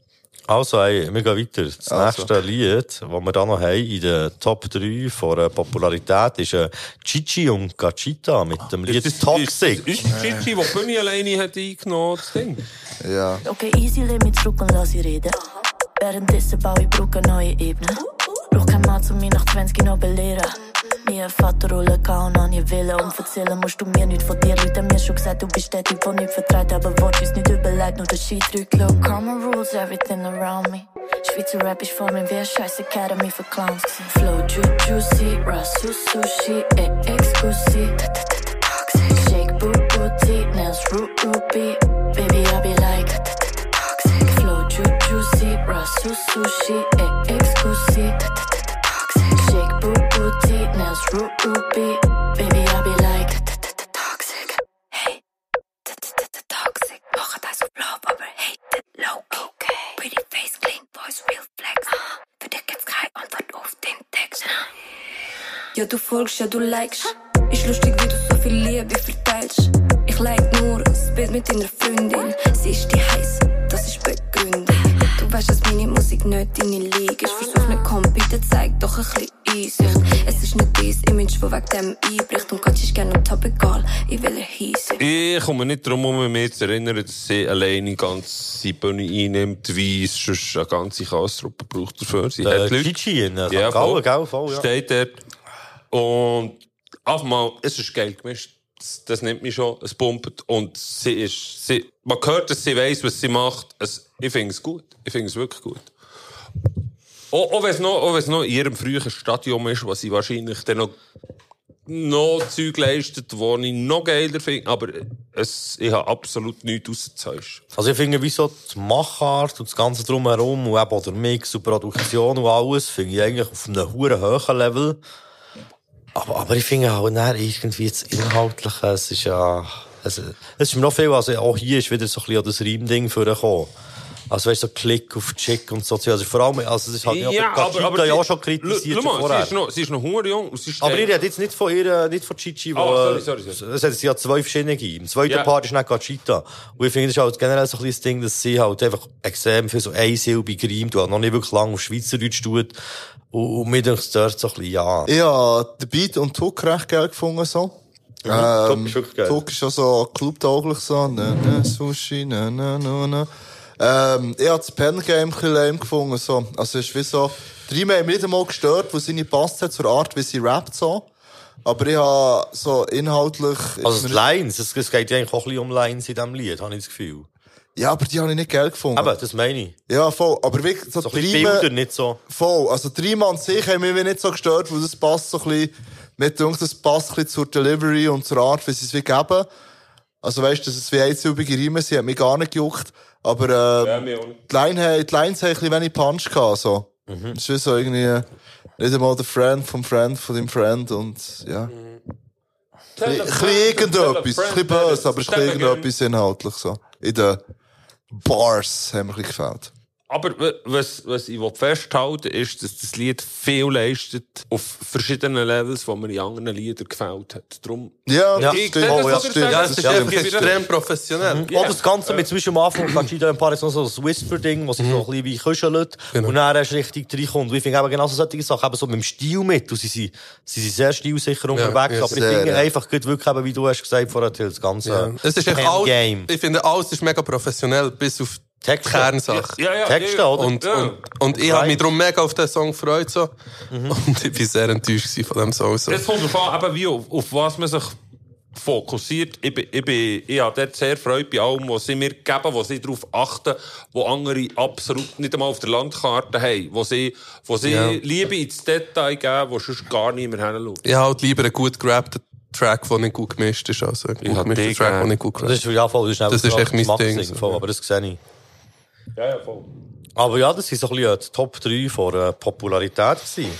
[0.49, 1.63] Also, ey, wir gehen weiter.
[1.63, 2.23] Das Also.
[2.23, 6.55] nächste Lied, das wir da noch haben, in der Top 3 von der Popularität, ist
[6.55, 6.69] äh,
[7.05, 9.87] Chichi und Gachita mit dem Lied Toxic.
[9.87, 12.57] Ist das Chichi, die Bühne alleine hat eingenommen, das Ding?
[13.09, 13.39] Ja.
[13.49, 15.31] Okay, easy, lehn mich zurück und lass sie reden.
[16.01, 17.97] Währenddessen baue ich Brücken neue Ebenen.
[18.51, 20.43] Brauch kein Mann, um mich nach 20 noch belehren.
[21.09, 23.01] Nie eine Vaterrolle gehabt und noch nie Willen.
[23.01, 24.55] Und erzählen musst du mir nicht von dir.
[24.57, 26.73] Leute mir schon gesagt, du bist der Typ, der nicht vertreibt.
[26.73, 28.74] Aber Wort ist nicht überlegt, nur der Shit drückt.
[28.74, 30.83] Look, common rules, everything around me.
[31.24, 34.05] Schweizer Rap ist vor mir wie eine scheiß Academy für Clowns gewesen.
[34.11, 36.91] Flow ju juicy, Rasu Sushi, eh.
[37.41, 38.01] Toxic,
[39.29, 41.77] shake boot booty, nails root ruby.
[42.15, 43.09] Baby, I be like
[43.73, 44.29] toxic.
[44.39, 47.12] Flow ju juicy, Rasu Sushi, eh,
[47.93, 48.52] shake
[51.13, 51.99] root ruby.
[52.37, 53.33] Baby, I be like
[53.93, 54.57] toxic.
[54.91, 55.23] Hey,
[55.85, 57.01] toxic.
[57.17, 59.23] Mach das auf Love, aber hate it low.
[59.31, 59.77] Okay.
[59.97, 61.89] Pretty face, clean voice, real flex.
[62.41, 64.45] Für dich gibt's keine Antwort auf den Text.
[65.75, 67.17] Ja, du folgst, ja, du likest.
[67.51, 69.71] Ist lustig, wie du so viel Liebe verteilst.
[70.07, 72.35] Ich like nur ein Bild mit deiner Freundin.
[72.55, 73.39] Sie ist die heiß,
[73.73, 74.69] das ist begründet.
[75.19, 77.32] Du weißt, dass meine Musik nicht deine Liga ist.
[77.32, 79.05] Versuch nicht komm, bitte zeig doch ein
[79.49, 80.27] bisschen Einsicht.
[80.27, 82.53] Es ist nicht dein Image, das wegen dem einbricht.
[82.53, 85.01] Und Gott ist gerne ein Top egal, in welcher Hinsicht.
[85.01, 89.74] Ich komme nicht darum, um mich zu erinnern, dass sie alleine die ganze Bühne einnimmt,
[89.74, 92.31] wie es sonst eine ganze Kastruppe braucht dafür.
[92.31, 92.93] Sie Der hat Leute.
[92.93, 93.55] Chichi in, äh, St.
[93.55, 94.03] ja, voll.
[94.03, 94.59] gell, voll, ja.
[94.59, 95.12] Steht dort.
[95.90, 96.59] Und
[97.05, 98.59] einfach mal, es ist geil gemischt.
[99.07, 100.43] Das, nimmt mich schon, es pumpt.
[100.47, 103.69] Und sie ist, sie, man hört, dass sie weiss, was sie macht.
[103.79, 104.85] Es, ich finde es gut.
[105.05, 105.81] Ich finde es wirklich gut.
[107.31, 110.63] Auch, auch wenn es noch, auch noch in ihrem frühen Stadium ist, was sie wahrscheinlich
[110.65, 110.91] dann noch,
[111.87, 114.69] noch Zeug leistet, wo ich noch geiler finde.
[114.69, 114.89] Aber
[115.33, 117.63] es, ich habe absolut nichts auszuzeugst.
[117.75, 121.13] Also ich finde, wie so die Machart und das Ganze drumherum und eben auch der
[121.13, 124.99] Mix und Produktion und alles, finde ich eigentlich auf einem hohen hohen Level.
[126.15, 129.65] Aber, aber ich finde auch dann irgendwie das Inhaltliche, es ist ja,
[130.05, 132.61] es, es ist mir noch viel, also auch hier ist wieder so ein bisschen das
[132.61, 133.67] Reimding vorgekommen.
[134.29, 135.97] Also weißt du, so Klick auf Chick und so.
[135.97, 139.03] Also vor allem, also das hat mich Ja, auch aber, aber ja auch schon kritisiert
[139.05, 139.39] mal, vorher.
[139.41, 141.53] Sie ist noch, sie ist noch hure jung und sie Aber ich rede jetzt nicht
[141.53, 143.73] von ihr, nicht von Chichi, wo, Ah, sorry, sorry, sorry.
[143.75, 145.05] es hat ja zwei verschiedene gegeben.
[145.05, 145.43] Im zweiten Ja.
[145.43, 146.45] Part ist nicht Gachita.
[146.79, 148.83] Und ich finde, das ist halt generell so ein bisschen das Ding, dass sie halt
[148.83, 152.73] einfach extrem viel so einsilbig gereimt und halt noch nicht wirklich lange auf Schweizerdeutsch tut.
[153.33, 155.05] Und, und mir denkt es dort so ein bisschen, ja.
[155.07, 157.71] Ich habe den Beat und Tuck recht geil gefunden, so.
[158.25, 159.29] Mhm, Ähm, Tuck ist wirklich geil.
[159.29, 161.09] Tuck ist auch so clubtauglich, so.
[161.09, 163.27] Ne, ne, Sushi, ne, ne, ne, ne.
[163.81, 166.47] Ähm, ich habe das Pen-Game ein bisschen lame gefunden, so.
[166.57, 167.31] Also, es ist wie so,
[167.71, 170.39] Riemen haben mich nicht einmal gestört, wo sie nicht passt hat zur Art, wie sie
[170.39, 171.07] rappt, so.
[171.65, 173.59] Aber ich habe so inhaltlich...
[173.85, 176.35] Also die Lines, es, es geht ja eigentlich auch ein bisschen um Lines in diesem
[176.35, 177.25] Lied, habe ich das Gefühl.
[177.77, 178.99] Ja, aber die habe ich nicht geil gefunden.
[178.99, 179.74] Aber das meine ich.
[179.90, 180.39] Ja, voll.
[180.43, 182.19] Aber wirklich, so, So die Bilder, nicht so.
[182.28, 182.69] Voll.
[182.69, 185.49] Also, die Riemen an sich haben mich nicht so gestört, weil das passt so ein
[185.49, 185.74] bisschen,
[186.16, 189.03] mir denkt, das passt ein bisschen zur Delivery und zur Art, wie sie es wie
[189.03, 189.44] geben.
[190.20, 192.93] Also weißt du, dass es wie einsilbige Riemen sind, hat mich gar nicht gejuckt.
[193.24, 194.23] Aber ähm, nicht.
[194.51, 196.59] die, Line, die Lines haben ein bisschen wenig Punch gehabt.
[196.59, 196.93] So.
[197.09, 197.32] Mhm.
[197.36, 198.20] Es ist wie so irgendwie
[198.78, 201.16] nicht einmal der Friend vom Friend von dem Friend und
[201.49, 201.69] ja.
[202.97, 204.23] Tell Ein bisschen irgendetwas, ein
[204.55, 205.61] bisschen böse, aber bisschen again.
[205.61, 206.77] irgendetwas inhaltlich so.
[207.01, 207.39] In den
[208.13, 209.73] Bars haben mir ein bisschen gefällt.
[210.13, 210.35] Aber
[210.67, 215.97] was, was ich will festhalten ist, dass das Lied viel leistet auf verschiedenen Levels, die
[215.97, 217.45] mir in anderen Liedern gefällt hat.
[217.63, 218.85] Darum, Ja, Ja, ich stimmt.
[218.85, 219.35] das Oh, ja, stimmt.
[219.35, 221.35] sagen, Ja, das es ist wieder- Extrem professionell.
[221.37, 221.57] Mhm.
[221.57, 224.73] Auch das Ganze mit zwischen am Anfang von Gachida ein paar so ein Whisper-Ding, wo
[224.75, 225.97] sich so ein bisschen wie kuschelt.
[226.15, 227.51] Und dann erst richtig reinkommt.
[227.51, 229.71] Und ich finde eben genau so solche Sachen, eben so mit dem Stil mit.
[229.71, 230.13] Und sie sind,
[230.45, 231.73] sie sind sehr stilsicher unterwegs.
[231.99, 232.59] ja, aber ich sehr, finde ja.
[232.59, 235.11] einfach gut wirklich eben, wie du hast gesagt vorher, das ganze Ja.
[235.23, 235.67] Es ist echt Game.
[236.27, 238.91] alles, ich finde, alles ist mega professionell, bis auf Texte.
[238.91, 239.61] Kernsache.
[239.61, 240.29] Ja, ja, ja, Texte, ja.
[240.29, 240.45] oder?
[240.45, 240.75] Und, Ja.
[240.75, 243.11] und, und ich habe mich darum mega auf den Song gefreut.
[243.11, 243.29] So.
[243.71, 243.91] Mhm.
[244.07, 245.77] Und ich bin sehr enttäuscht von dem Song.
[245.79, 245.91] So.
[245.91, 247.83] Es kommt darauf an, eben wie auf, auf was man sich
[248.55, 249.39] fokussiert.
[249.41, 252.53] Ich, bin, ich, bin, ich habe dort sehr Freude bei allem, was sie mir geben,
[252.53, 253.55] wo sie darauf achten,
[253.93, 256.69] wo andere absolut nicht einmal auf der Landkarte haben.
[256.71, 257.17] Wo sie,
[257.47, 257.91] wo sie Ja.
[257.91, 260.79] Liebe ins Detail geben, wo sonst gar niemand hinschaut.
[260.83, 262.21] Ich habe halt lieber einen gut gerappten
[262.53, 263.83] Track, der nicht gut gemischt ist.
[263.83, 266.21] Also einen gut den Track, der nicht gut Das gerappt ist, ja, voll, das ist,
[266.21, 268.19] Das ist echt mein Ding, so, Voll, aber das sehe ich.
[269.17, 269.65] Ja, ja, voll.
[270.15, 273.51] Aber ja, das sind so ein bisschen die Top 3 von äh, Popularität gewesen.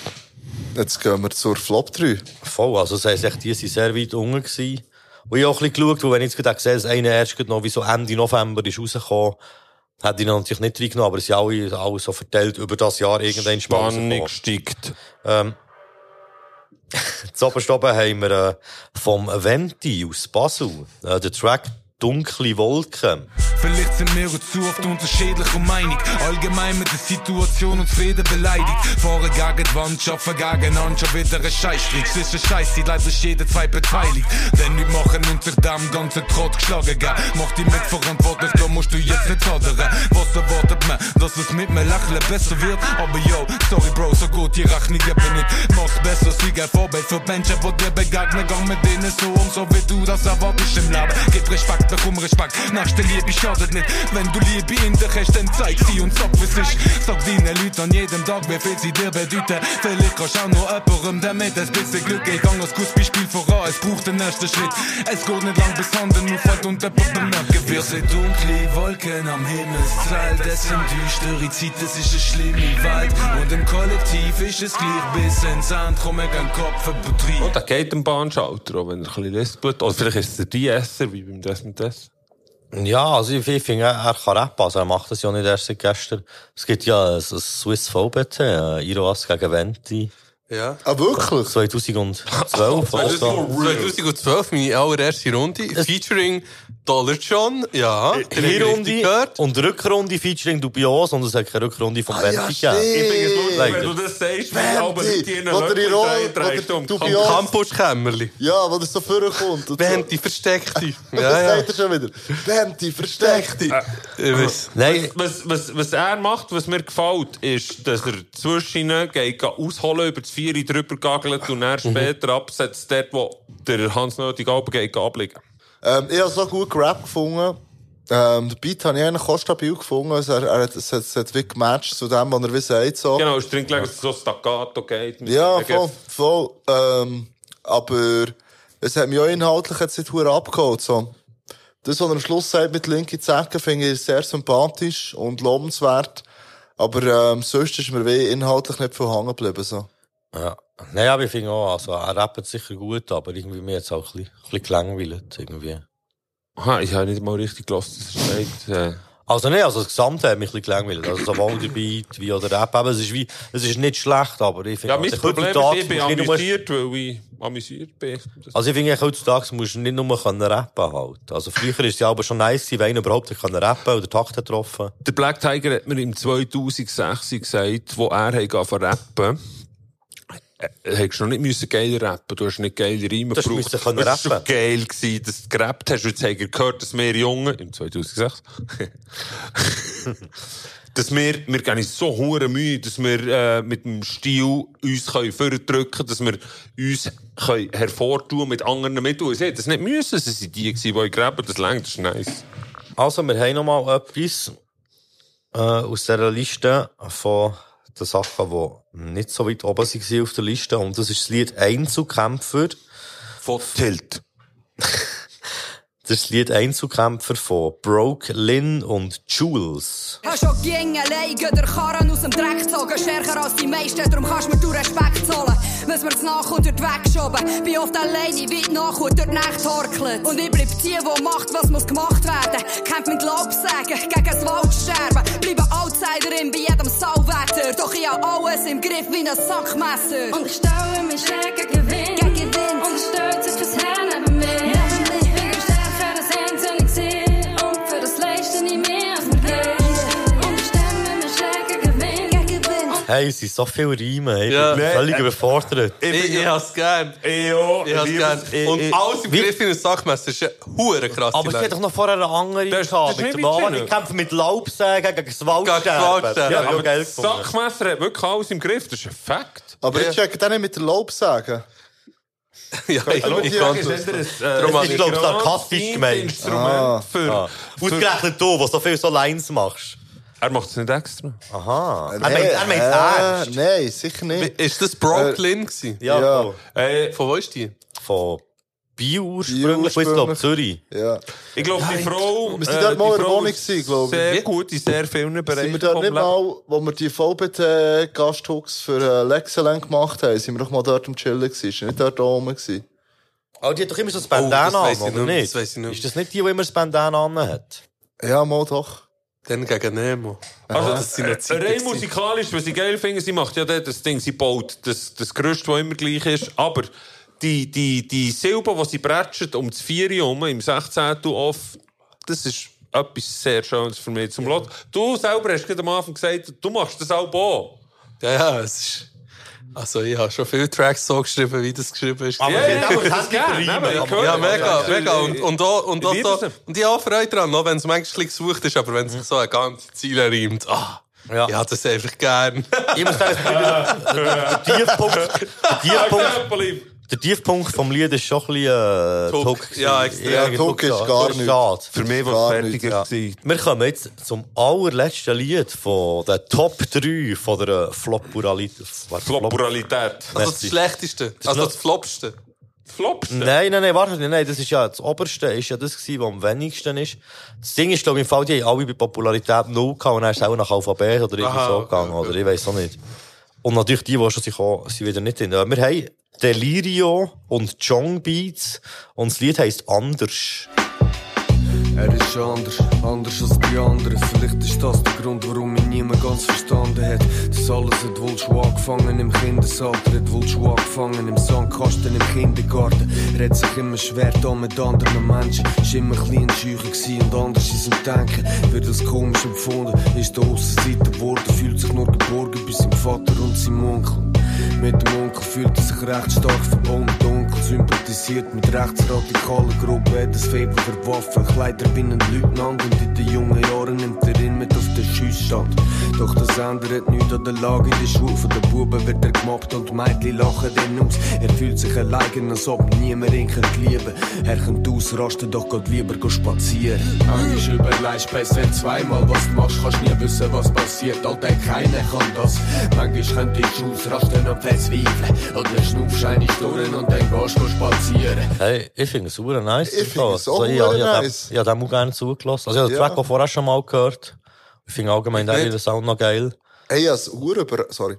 [0.75, 2.19] Jetzt gehen wir zur Flop 3.
[2.43, 4.83] Voll, also das heisst, echt, die sind sehr weit unten gewesen.
[5.29, 7.11] Und ich habe auch ein bisschen geschaut, weil wenn ich jetzt gerade gesehen dass einer
[7.11, 9.35] erst noch wie so Ende November ist rausgekommen,
[10.03, 12.99] hätte ich ihn natürlich nicht reingenommen, aber es sind alle, alle so verteilt über das
[12.99, 14.93] Jahr irgendwann Spannung steigt.
[15.25, 15.55] Ähm,
[17.33, 18.55] Zuoberst oben haben wir äh,
[18.99, 21.71] vom Venti aus Basel äh, den Track
[22.03, 23.29] Dunkle Wolken.
[23.61, 25.97] Vielleicht sind wir zu oft unterschiedlicher Meinung.
[26.27, 28.67] Allgemein mit der Situation und Frieden beleidigt.
[28.99, 32.03] Fahren gegen die Wand, schaffen gegeneinander, schon wieder ein Scheißstrich.
[32.03, 34.27] Es ist ein Scheiß, leider ist jeder zwei beteiligt.
[34.59, 37.15] Denn wir machen sich dem ganzen Trott geschlagen, gell?
[37.35, 39.79] Mach dich mitverantwortlich, da musst du jetzt nicht hadern.
[40.11, 42.79] Was erwartet man, dass es mit mir lächeln besser wird?
[42.99, 45.47] Aber yo, sorry Bro, so gut, die Rechnung eben nicht.
[45.77, 49.49] Mach's besser, sie ein Vorbild für Menschen, wo dir begegnen, gang mit denen so um,
[49.55, 51.13] so wie du das erwartest im Leben.
[51.31, 53.87] Gib Respekt, bekomm Respekt, nächste Liebe schadet nicht.
[54.13, 57.05] Wenn du Liebe in dich hast, dann zeig sie und sag, was ist.
[57.07, 59.59] Sag deinen Leuten an jedem Tag, wie viel sie dir bedeuten.
[59.83, 62.41] Vielleicht kannst du auch noch jemandem damit ein bisschen Glück geben.
[62.43, 64.73] Gang als gutes Beispiel voran, es braucht den ersten Schritt.
[65.11, 67.69] Es geht nicht lang bis Handen auffällt und jemand bemerken wird.
[67.69, 73.13] Wir sind dunkle Wolken am Himmelszelt, es sind düstere Zeiten, es ist eine schlimme Welt.
[73.41, 77.43] Und im Kollektiv ist es gleich bis ins Ende, komm, wir gehen Kopf Betrieb.
[77.43, 79.83] Und da geht ein Bahnschalter, auch wenn er ein bisschen lispelt.
[79.83, 82.11] Oder vielleicht ist es der DSer, wie beim Des Des.
[82.75, 85.67] Ja, also ich, ich finde, er kann rappen, also er macht das ja nicht erst
[85.67, 86.25] seit gestern.
[86.57, 90.11] Es gibt ja ein, ein Swiss VBT, äh, Iroas gegen Venti.
[90.49, 90.77] Ja.
[90.85, 91.49] Ah, wirklich?
[91.49, 93.47] 2012 oder so.
[93.49, 96.43] 2012, meine allererste Runde, featuring
[96.85, 98.13] Dollar John, ja.
[98.33, 102.49] Hinrunde und Rückrunde featuring Dubios und es hat keine Rückrunde vom Venti gegeben.
[102.51, 103.75] Ich es lustig, Leider.
[103.77, 106.87] wenn du das sagst, aber die in wo der Löffel Roll- einträgt wo der um
[106.87, 108.31] Dubios- Campuskämmerli.
[108.39, 109.43] Ja, wo das so vorkommt.
[109.43, 109.79] und so.
[109.79, 110.97] Venti versteckt dich.
[111.13, 111.49] Das Ja, ja.
[111.57, 112.09] sagt er schon wieder.
[112.47, 113.73] Venti, versteck dich.
[114.75, 119.43] Nein, Was, was, was er macht, was mir gefällt, ist, dass er zwischen ihnen geht,
[119.45, 123.31] ausholen, über das Vieri drüber gagelt und dann später absetzt, dort, wo
[123.69, 125.39] der Hans Nötig Alben geht, abliegen.
[125.83, 127.57] Ähm, ich habe so gut gerappt gefunden.
[128.11, 130.13] Ähm, der Beat habe ich eigentlich auch stabil gefunden.
[130.13, 132.61] Also er, er hat, es, hat, es hat wirklich gematcht zu dem, was er wie
[132.61, 132.97] sagt.
[132.97, 133.17] So.
[133.17, 135.27] Genau, es ist drin gelegen, dass es so Staccato geht.
[135.29, 136.51] Ja, voll, voll.
[136.69, 137.29] Ähm,
[137.63, 138.27] aber
[138.81, 140.81] es hat mich auch inhaltlich jetzt nicht abgeholt.
[140.81, 141.15] So.
[141.85, 146.23] Das, was er am Schluss sagt mit linke Zecke, finde ich sehr sympathisch und lobenswert.
[146.77, 149.63] Aber ähm, sonst ist mir weh inhaltlich nicht viel hängen geblieben.
[149.63, 149.89] So.
[150.35, 150.57] Ja.
[150.93, 154.15] Nein, aber ich finde auch, also, er rappt sicher gut, aber irgendwie mir jetzt auch
[154.15, 155.79] ein bisschen, ein bisschen gelangweilt, irgendwie.
[156.55, 158.77] Aha, ich habe nicht mal richtig gelassen, dass es steht.
[158.77, 158.95] Äh,
[159.25, 161.09] Also nee, also das Gesamte hat mich ein bisschen gelangweilt.
[161.09, 162.75] Also sowohl der Beat wie auch der Rap.
[162.75, 165.47] Eben, es ist wie, es ist nicht schlecht, aber ich finde, ja, mein also, Problem
[165.47, 168.19] ist, ich bin amüsiert, weil ich amüsiert bin.
[168.53, 171.31] Also ich finde, heutzutage musst du nicht nur können rappen halt.
[171.31, 174.91] Also früher ist es ja aber schon nice wenn einer überhaupt rappen oder Takt getroffen.
[175.01, 179.39] Der Black Tiger hat mir im 2006 gesagt, wo er angefangen rappen,
[180.85, 183.75] hättest du noch nicht müssen geil rappen, du hast nicht geile Reime gebraucht.
[183.75, 186.05] Es war schon geil gewesen, dass du gerappt hast.
[186.05, 188.43] Jetzt haben wir gehört, dass wir Jungen, im 2006,
[190.95, 195.07] dass wir, wir geben uns so hure Mühe, dass wir äh, mit dem Stil uns
[195.07, 196.39] können vordrücken, dass wir
[196.79, 199.35] uns können hervortun mit anderen Mitteln.
[199.35, 201.99] Sie hätten das nicht müssen, es sind die gewesen, die graben, das längt, das ist
[201.99, 202.45] nice.
[202.97, 204.53] Also, wir haben noch mal etwas
[205.55, 207.55] äh, aus dieser Liste von
[207.99, 210.79] den Sachen, die nicht so weit oben waren auf der Liste.
[210.79, 212.69] Und das ist das Lied Einzelkämpfer.
[213.41, 214.23] Von Tilt.
[216.09, 220.19] Das Lied Einzelkämpfer von Broke, Lynn und Jules.
[220.27, 224.27] Hast schon gegen alleine der Karren aus dem Dreck gezogen, stärker als die meisten, darum
[224.27, 225.57] kannst du mir du Respekt zollen.
[225.87, 230.27] Wenn mir's nach und dort weggeschoben, bin oft alleine, weit nach und dort Nacht horkelt.
[230.27, 232.65] Und ich bleib die, die macht, was muss gemacht werden.
[232.83, 235.23] Kämpft mit Laubsägen, gegen das Waldsterben.
[235.41, 240.37] Bleibe Outsiderin bei jedem Sauwetter, doch ich hab alles im Griff wie ein Sackmesser.
[240.37, 242.17] Und ich staue mich gegen Gewinn.
[242.17, 242.83] Gegen Gewinn.
[242.83, 244.12] Und stört sich fürs Herr
[253.13, 254.47] Hey, es sind so viele Reime.
[254.47, 254.75] Ich Ja.
[254.75, 255.93] bin völlig überfordert.
[256.01, 257.13] Ich, ich, hab's gern.
[257.23, 257.85] Ich auch.
[257.87, 258.39] Ich hab's liebe gern.
[258.43, 258.53] es.
[258.55, 261.49] Ich- Und ich- alles im Wie- Griff in ein Sackmesser ist eine hure krasse Aber
[261.51, 263.11] es hat doch noch vorher eine andere Das- gehabt.
[263.11, 266.23] das ist Mit dem Mann, ich kämpfe mit Laubsägen gegen das Waldsterben.
[266.23, 266.37] Gegen das.
[266.37, 267.43] Ja, Ja, aber geil das gefunden.
[267.45, 269.77] Sackmesser hat wirklich alles im Griff, das ist ein Fakt.
[269.83, 271.65] Aber ich check den nicht mit der Laub sagen.
[272.89, 274.07] ja, ich, Hallo, ich kann Ist das.
[274.07, 276.23] das Das Darum ist, glaube ich, sarkastisch gemeint.
[276.23, 277.03] Instrument Ah.
[277.13, 277.49] für, Ja.
[277.79, 279.99] Ausgerechnet du, der so viel so Lines machst.
[280.43, 281.33] Er macht es nicht extra.
[281.53, 282.15] Aha.
[282.15, 283.55] Er Nein, meint, er meint äh, ernst.
[283.55, 284.61] Nein, sicher nicht.
[284.61, 285.97] Ist das Brooklyn gewesen?
[286.01, 286.55] Ja, Ja.
[286.75, 287.71] Äh, Von wo ist die?
[288.03, 288.41] Von
[288.97, 290.35] Bio ursprünglich, bis glaube.
[290.35, 290.83] Zürich.
[290.93, 291.21] Ja.
[291.55, 292.59] ich glaube, die Frau...
[292.59, 293.53] Wir sind dort mal die in der Frau Wohnung
[293.85, 294.33] glaube ich.
[294.33, 298.81] Sehr gut in sehr vielen Sind Bereichen wir dort nicht mal, wo wir die VBT-Gasthooks
[298.81, 301.69] für äh, Lexelen gemacht haben, sind wir doch mal dort am Chillen gewesen.
[301.69, 302.85] Ist nicht dort oben gewesen.
[303.61, 305.55] Aber die hat doch immer so Oh, Bandana das an, weiss ich oder nicht das
[305.55, 305.93] weiss ich nicht.
[305.93, 307.83] Ist das nicht die, die immer das Bandana an hat?
[308.21, 309.03] Ja, mal doch.
[309.47, 310.39] Dann gegen Nemo.
[310.69, 314.21] Also, das sind äh, rein musikalisch, was ich geil finde, sie macht ja das Ding,
[314.21, 316.83] sie baut das, das Gerüst, das immer gleich ist, aber
[317.43, 321.25] die, die, die Silben, die sie prätscht um das Vieri herum, im 16.
[321.27, 321.77] off,
[322.27, 324.69] das ist etwas sehr Schönes für mich zum Lot.
[324.93, 327.79] Du selber hast gerade am Anfang gesagt, du machst das auch auch.
[328.21, 329.12] Ja, ja, es ist.
[329.75, 332.41] Also, ich habe schon viele Tracks so geschrieben, wie das geschrieben ist.
[332.41, 333.59] Aber Ja, ja, auch das Ja, das.
[333.59, 334.37] mega, Ja,
[334.89, 335.21] mega.
[335.21, 336.53] ich- Und, und, auch, und, ich auch so, es.
[336.67, 339.37] und ich habe auch Freude auch wenn es manchmal gesucht ist, aber wenn es so
[339.37, 341.01] eine ganze Ziele reimt, ah,
[341.33, 341.49] Ja.
[341.49, 342.67] ich habe das einfach gern.
[342.97, 343.39] Ich muss sagen,
[344.15, 349.45] der Tiefpunkt, der Tiefpunkt, der Tiefpunkt vom Lied ist schon ein bisschen äh, Tuck.
[349.45, 349.77] Tuck.
[349.77, 350.33] Ja, extrem.
[350.33, 351.45] Ja, Tuck ist gar nicht.
[351.45, 351.83] schade.
[351.91, 353.37] Für mich war es fertiger Ja.
[353.43, 358.87] Wir kommen jetzt zum allerletzten Lied von den Top 3 von der Flopuralität.
[358.87, 360.17] Flopuralität.
[360.35, 362.35] Also das Schlechteste, also das Flopste.
[362.85, 363.37] Flopste?
[363.37, 366.21] Nein, nein, nein, warte, nein, nein, das ist ja, das Oberste ist ja das gewesen,
[366.21, 367.17] was am wenigsten ist.
[367.61, 370.23] Das Ding ist, glaube ich, im Fall, die haben alle bei Popularität 0 gehabt und
[370.23, 372.29] dann ist es auch nach Alphabet oder irgendwie so gegangen, okay.
[372.29, 372.99] oder ich weiß auch nicht.
[373.63, 375.53] Und natürlich die, die schon sind, gekommen, sind wieder nicht drin.
[375.53, 376.07] Wir haben
[376.43, 378.81] Delirio und Jong Beats
[379.15, 380.69] und das Lied heisst Anders.
[381.97, 384.19] Er ist anders, anders als die anderen.
[384.19, 387.21] Vielleicht ist das der Grund, warum mich niemand ganz verstanden hat.
[387.49, 392.23] Das alles hat wohl schon angefangen im Kindesalter, hat wohl schon angefangen im Sandkasten im
[392.33, 393.11] Kindergarten.
[393.39, 395.67] Er hat sich immer schwer da mit anderen Menschen.
[395.83, 398.73] Ist immer ein bisschen schücher gewesen und anders in seinem Denken.
[398.73, 403.35] Wird das komisch empfunden, ist der Aussenseiter geworden, fühlt sich nur geborgen bei seinem Vater
[403.43, 404.17] und seinem Onkel.
[404.81, 407.42] Mit dem Onkel fühlt er sich recht stark verbunden.
[407.73, 413.15] Sympathisiert mit rechtsradikalen Gruppen, hat das Faible für Waffen, Kleider wie ein Leutnant und in
[413.15, 415.75] den jungen Jahren nimmt er ihn mit auf den Schussstand.
[416.19, 418.37] Doch das ändert nichts an der Lage in der Schule.
[418.37, 421.15] Von den Buben wird er gemobbt und Mädchen lachen ihn aus.
[421.41, 424.13] Er fühlt sich allein, als ob niemand ihn könnte lieben.
[424.45, 427.01] Er könnte ausrasten, doch geht lieber spazieren.
[427.27, 431.25] Manchmal überlegst du besser zweimal, was du machst, kannst nie wissen, was passiert.
[431.25, 432.59] Alter, keiner kann das.
[432.97, 435.57] Manchmal könnte ich ausrasten und verzweifeln.
[435.57, 438.39] Oder schnaufst eine Stunde und dann gehst spazieren.
[438.59, 439.93] Hey, ich finde es super nice.
[439.93, 441.51] Ich finde es auch also, ich, ich, nice.
[441.57, 442.69] Habe dem auch gerne zugelassen.
[442.71, 443.09] Also, ich habe den Ja.
[443.09, 444.37] Track auch vorher schon mal gehört.
[444.87, 446.55] Ich finde allgemein Ich den Sound noch geil.
[446.89, 448.19] Hey, ich has über, sorry.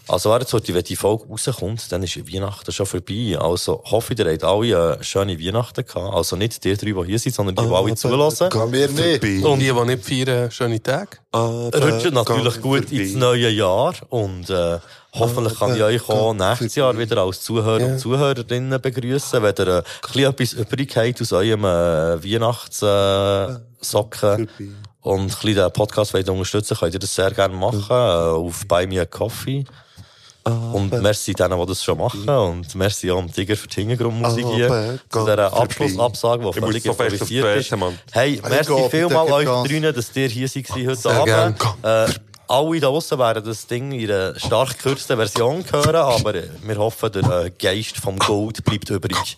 [0.10, 3.38] also, warte, heute, wenn die Folge rauskommt, dann ist Weihnachten schon vorbei.
[3.40, 6.16] Also, hoffe ich, ihr habt alle äh, schöne Weihnachten gehabt.
[6.16, 8.50] Also nicht die drei, die hier sind, sondern die, die alle zulassen.
[8.50, 9.46] Kann mir nicht.
[9.46, 11.18] Und die, die nicht feiern, schöne Tage.
[11.34, 14.80] Rutscht natürlich gut ins neue Jahr und äh,
[15.14, 19.68] hoffentlich kann ich euch auch nächstes Jahr wieder als Zuhörer und Zuhörerinnen begrüßen, wenn ihr
[19.68, 19.84] äh,
[20.26, 24.50] ein bisschen etwas übrig habt aus eurem äh, Weihnachtssocken
[25.02, 28.66] und ein bisschen den Podcast wollt unterstützen könnt ihr das sehr gerne machen äh, auf
[28.68, 29.66] Buy Me a Coffee.
[30.50, 32.28] Und merci denen, die das schon machen.
[32.28, 35.00] Und merci auch am Tiger für die Hintergrundmusik hier.
[35.10, 37.76] Zu dieser Abschlussabsage, die völlig improvisiert ist.
[38.12, 41.60] Hey, merci Gott, vielmal bitte, euch drinnen, dass ihr hier seid heute Sehr Abend.
[41.82, 42.08] gern.
[42.08, 42.14] Äh,
[42.48, 47.12] alle da draussen werden das Ding in einer stark gekürzten Version hören, aber wir hoffen,
[47.12, 49.38] der äh, Geist vom Gold bleibt übrig.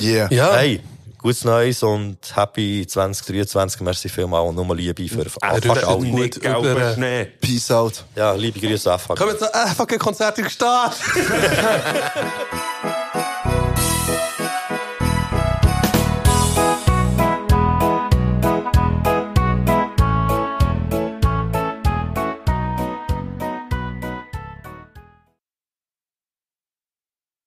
[0.00, 0.32] Yeah.
[0.32, 0.54] Ja.
[0.54, 0.80] Hey,
[1.24, 3.80] gutes Neues und happy 2023.
[3.80, 5.98] Merci vielmal und nur Liebe für fast rutscht alle.
[6.04, 7.24] nicht über- Schnee.
[7.40, 8.04] Peace out.
[8.14, 9.14] Ja, liebe Grüße, FHG.
[9.16, 10.94] Kommen wir zu FAG Konzert im Start.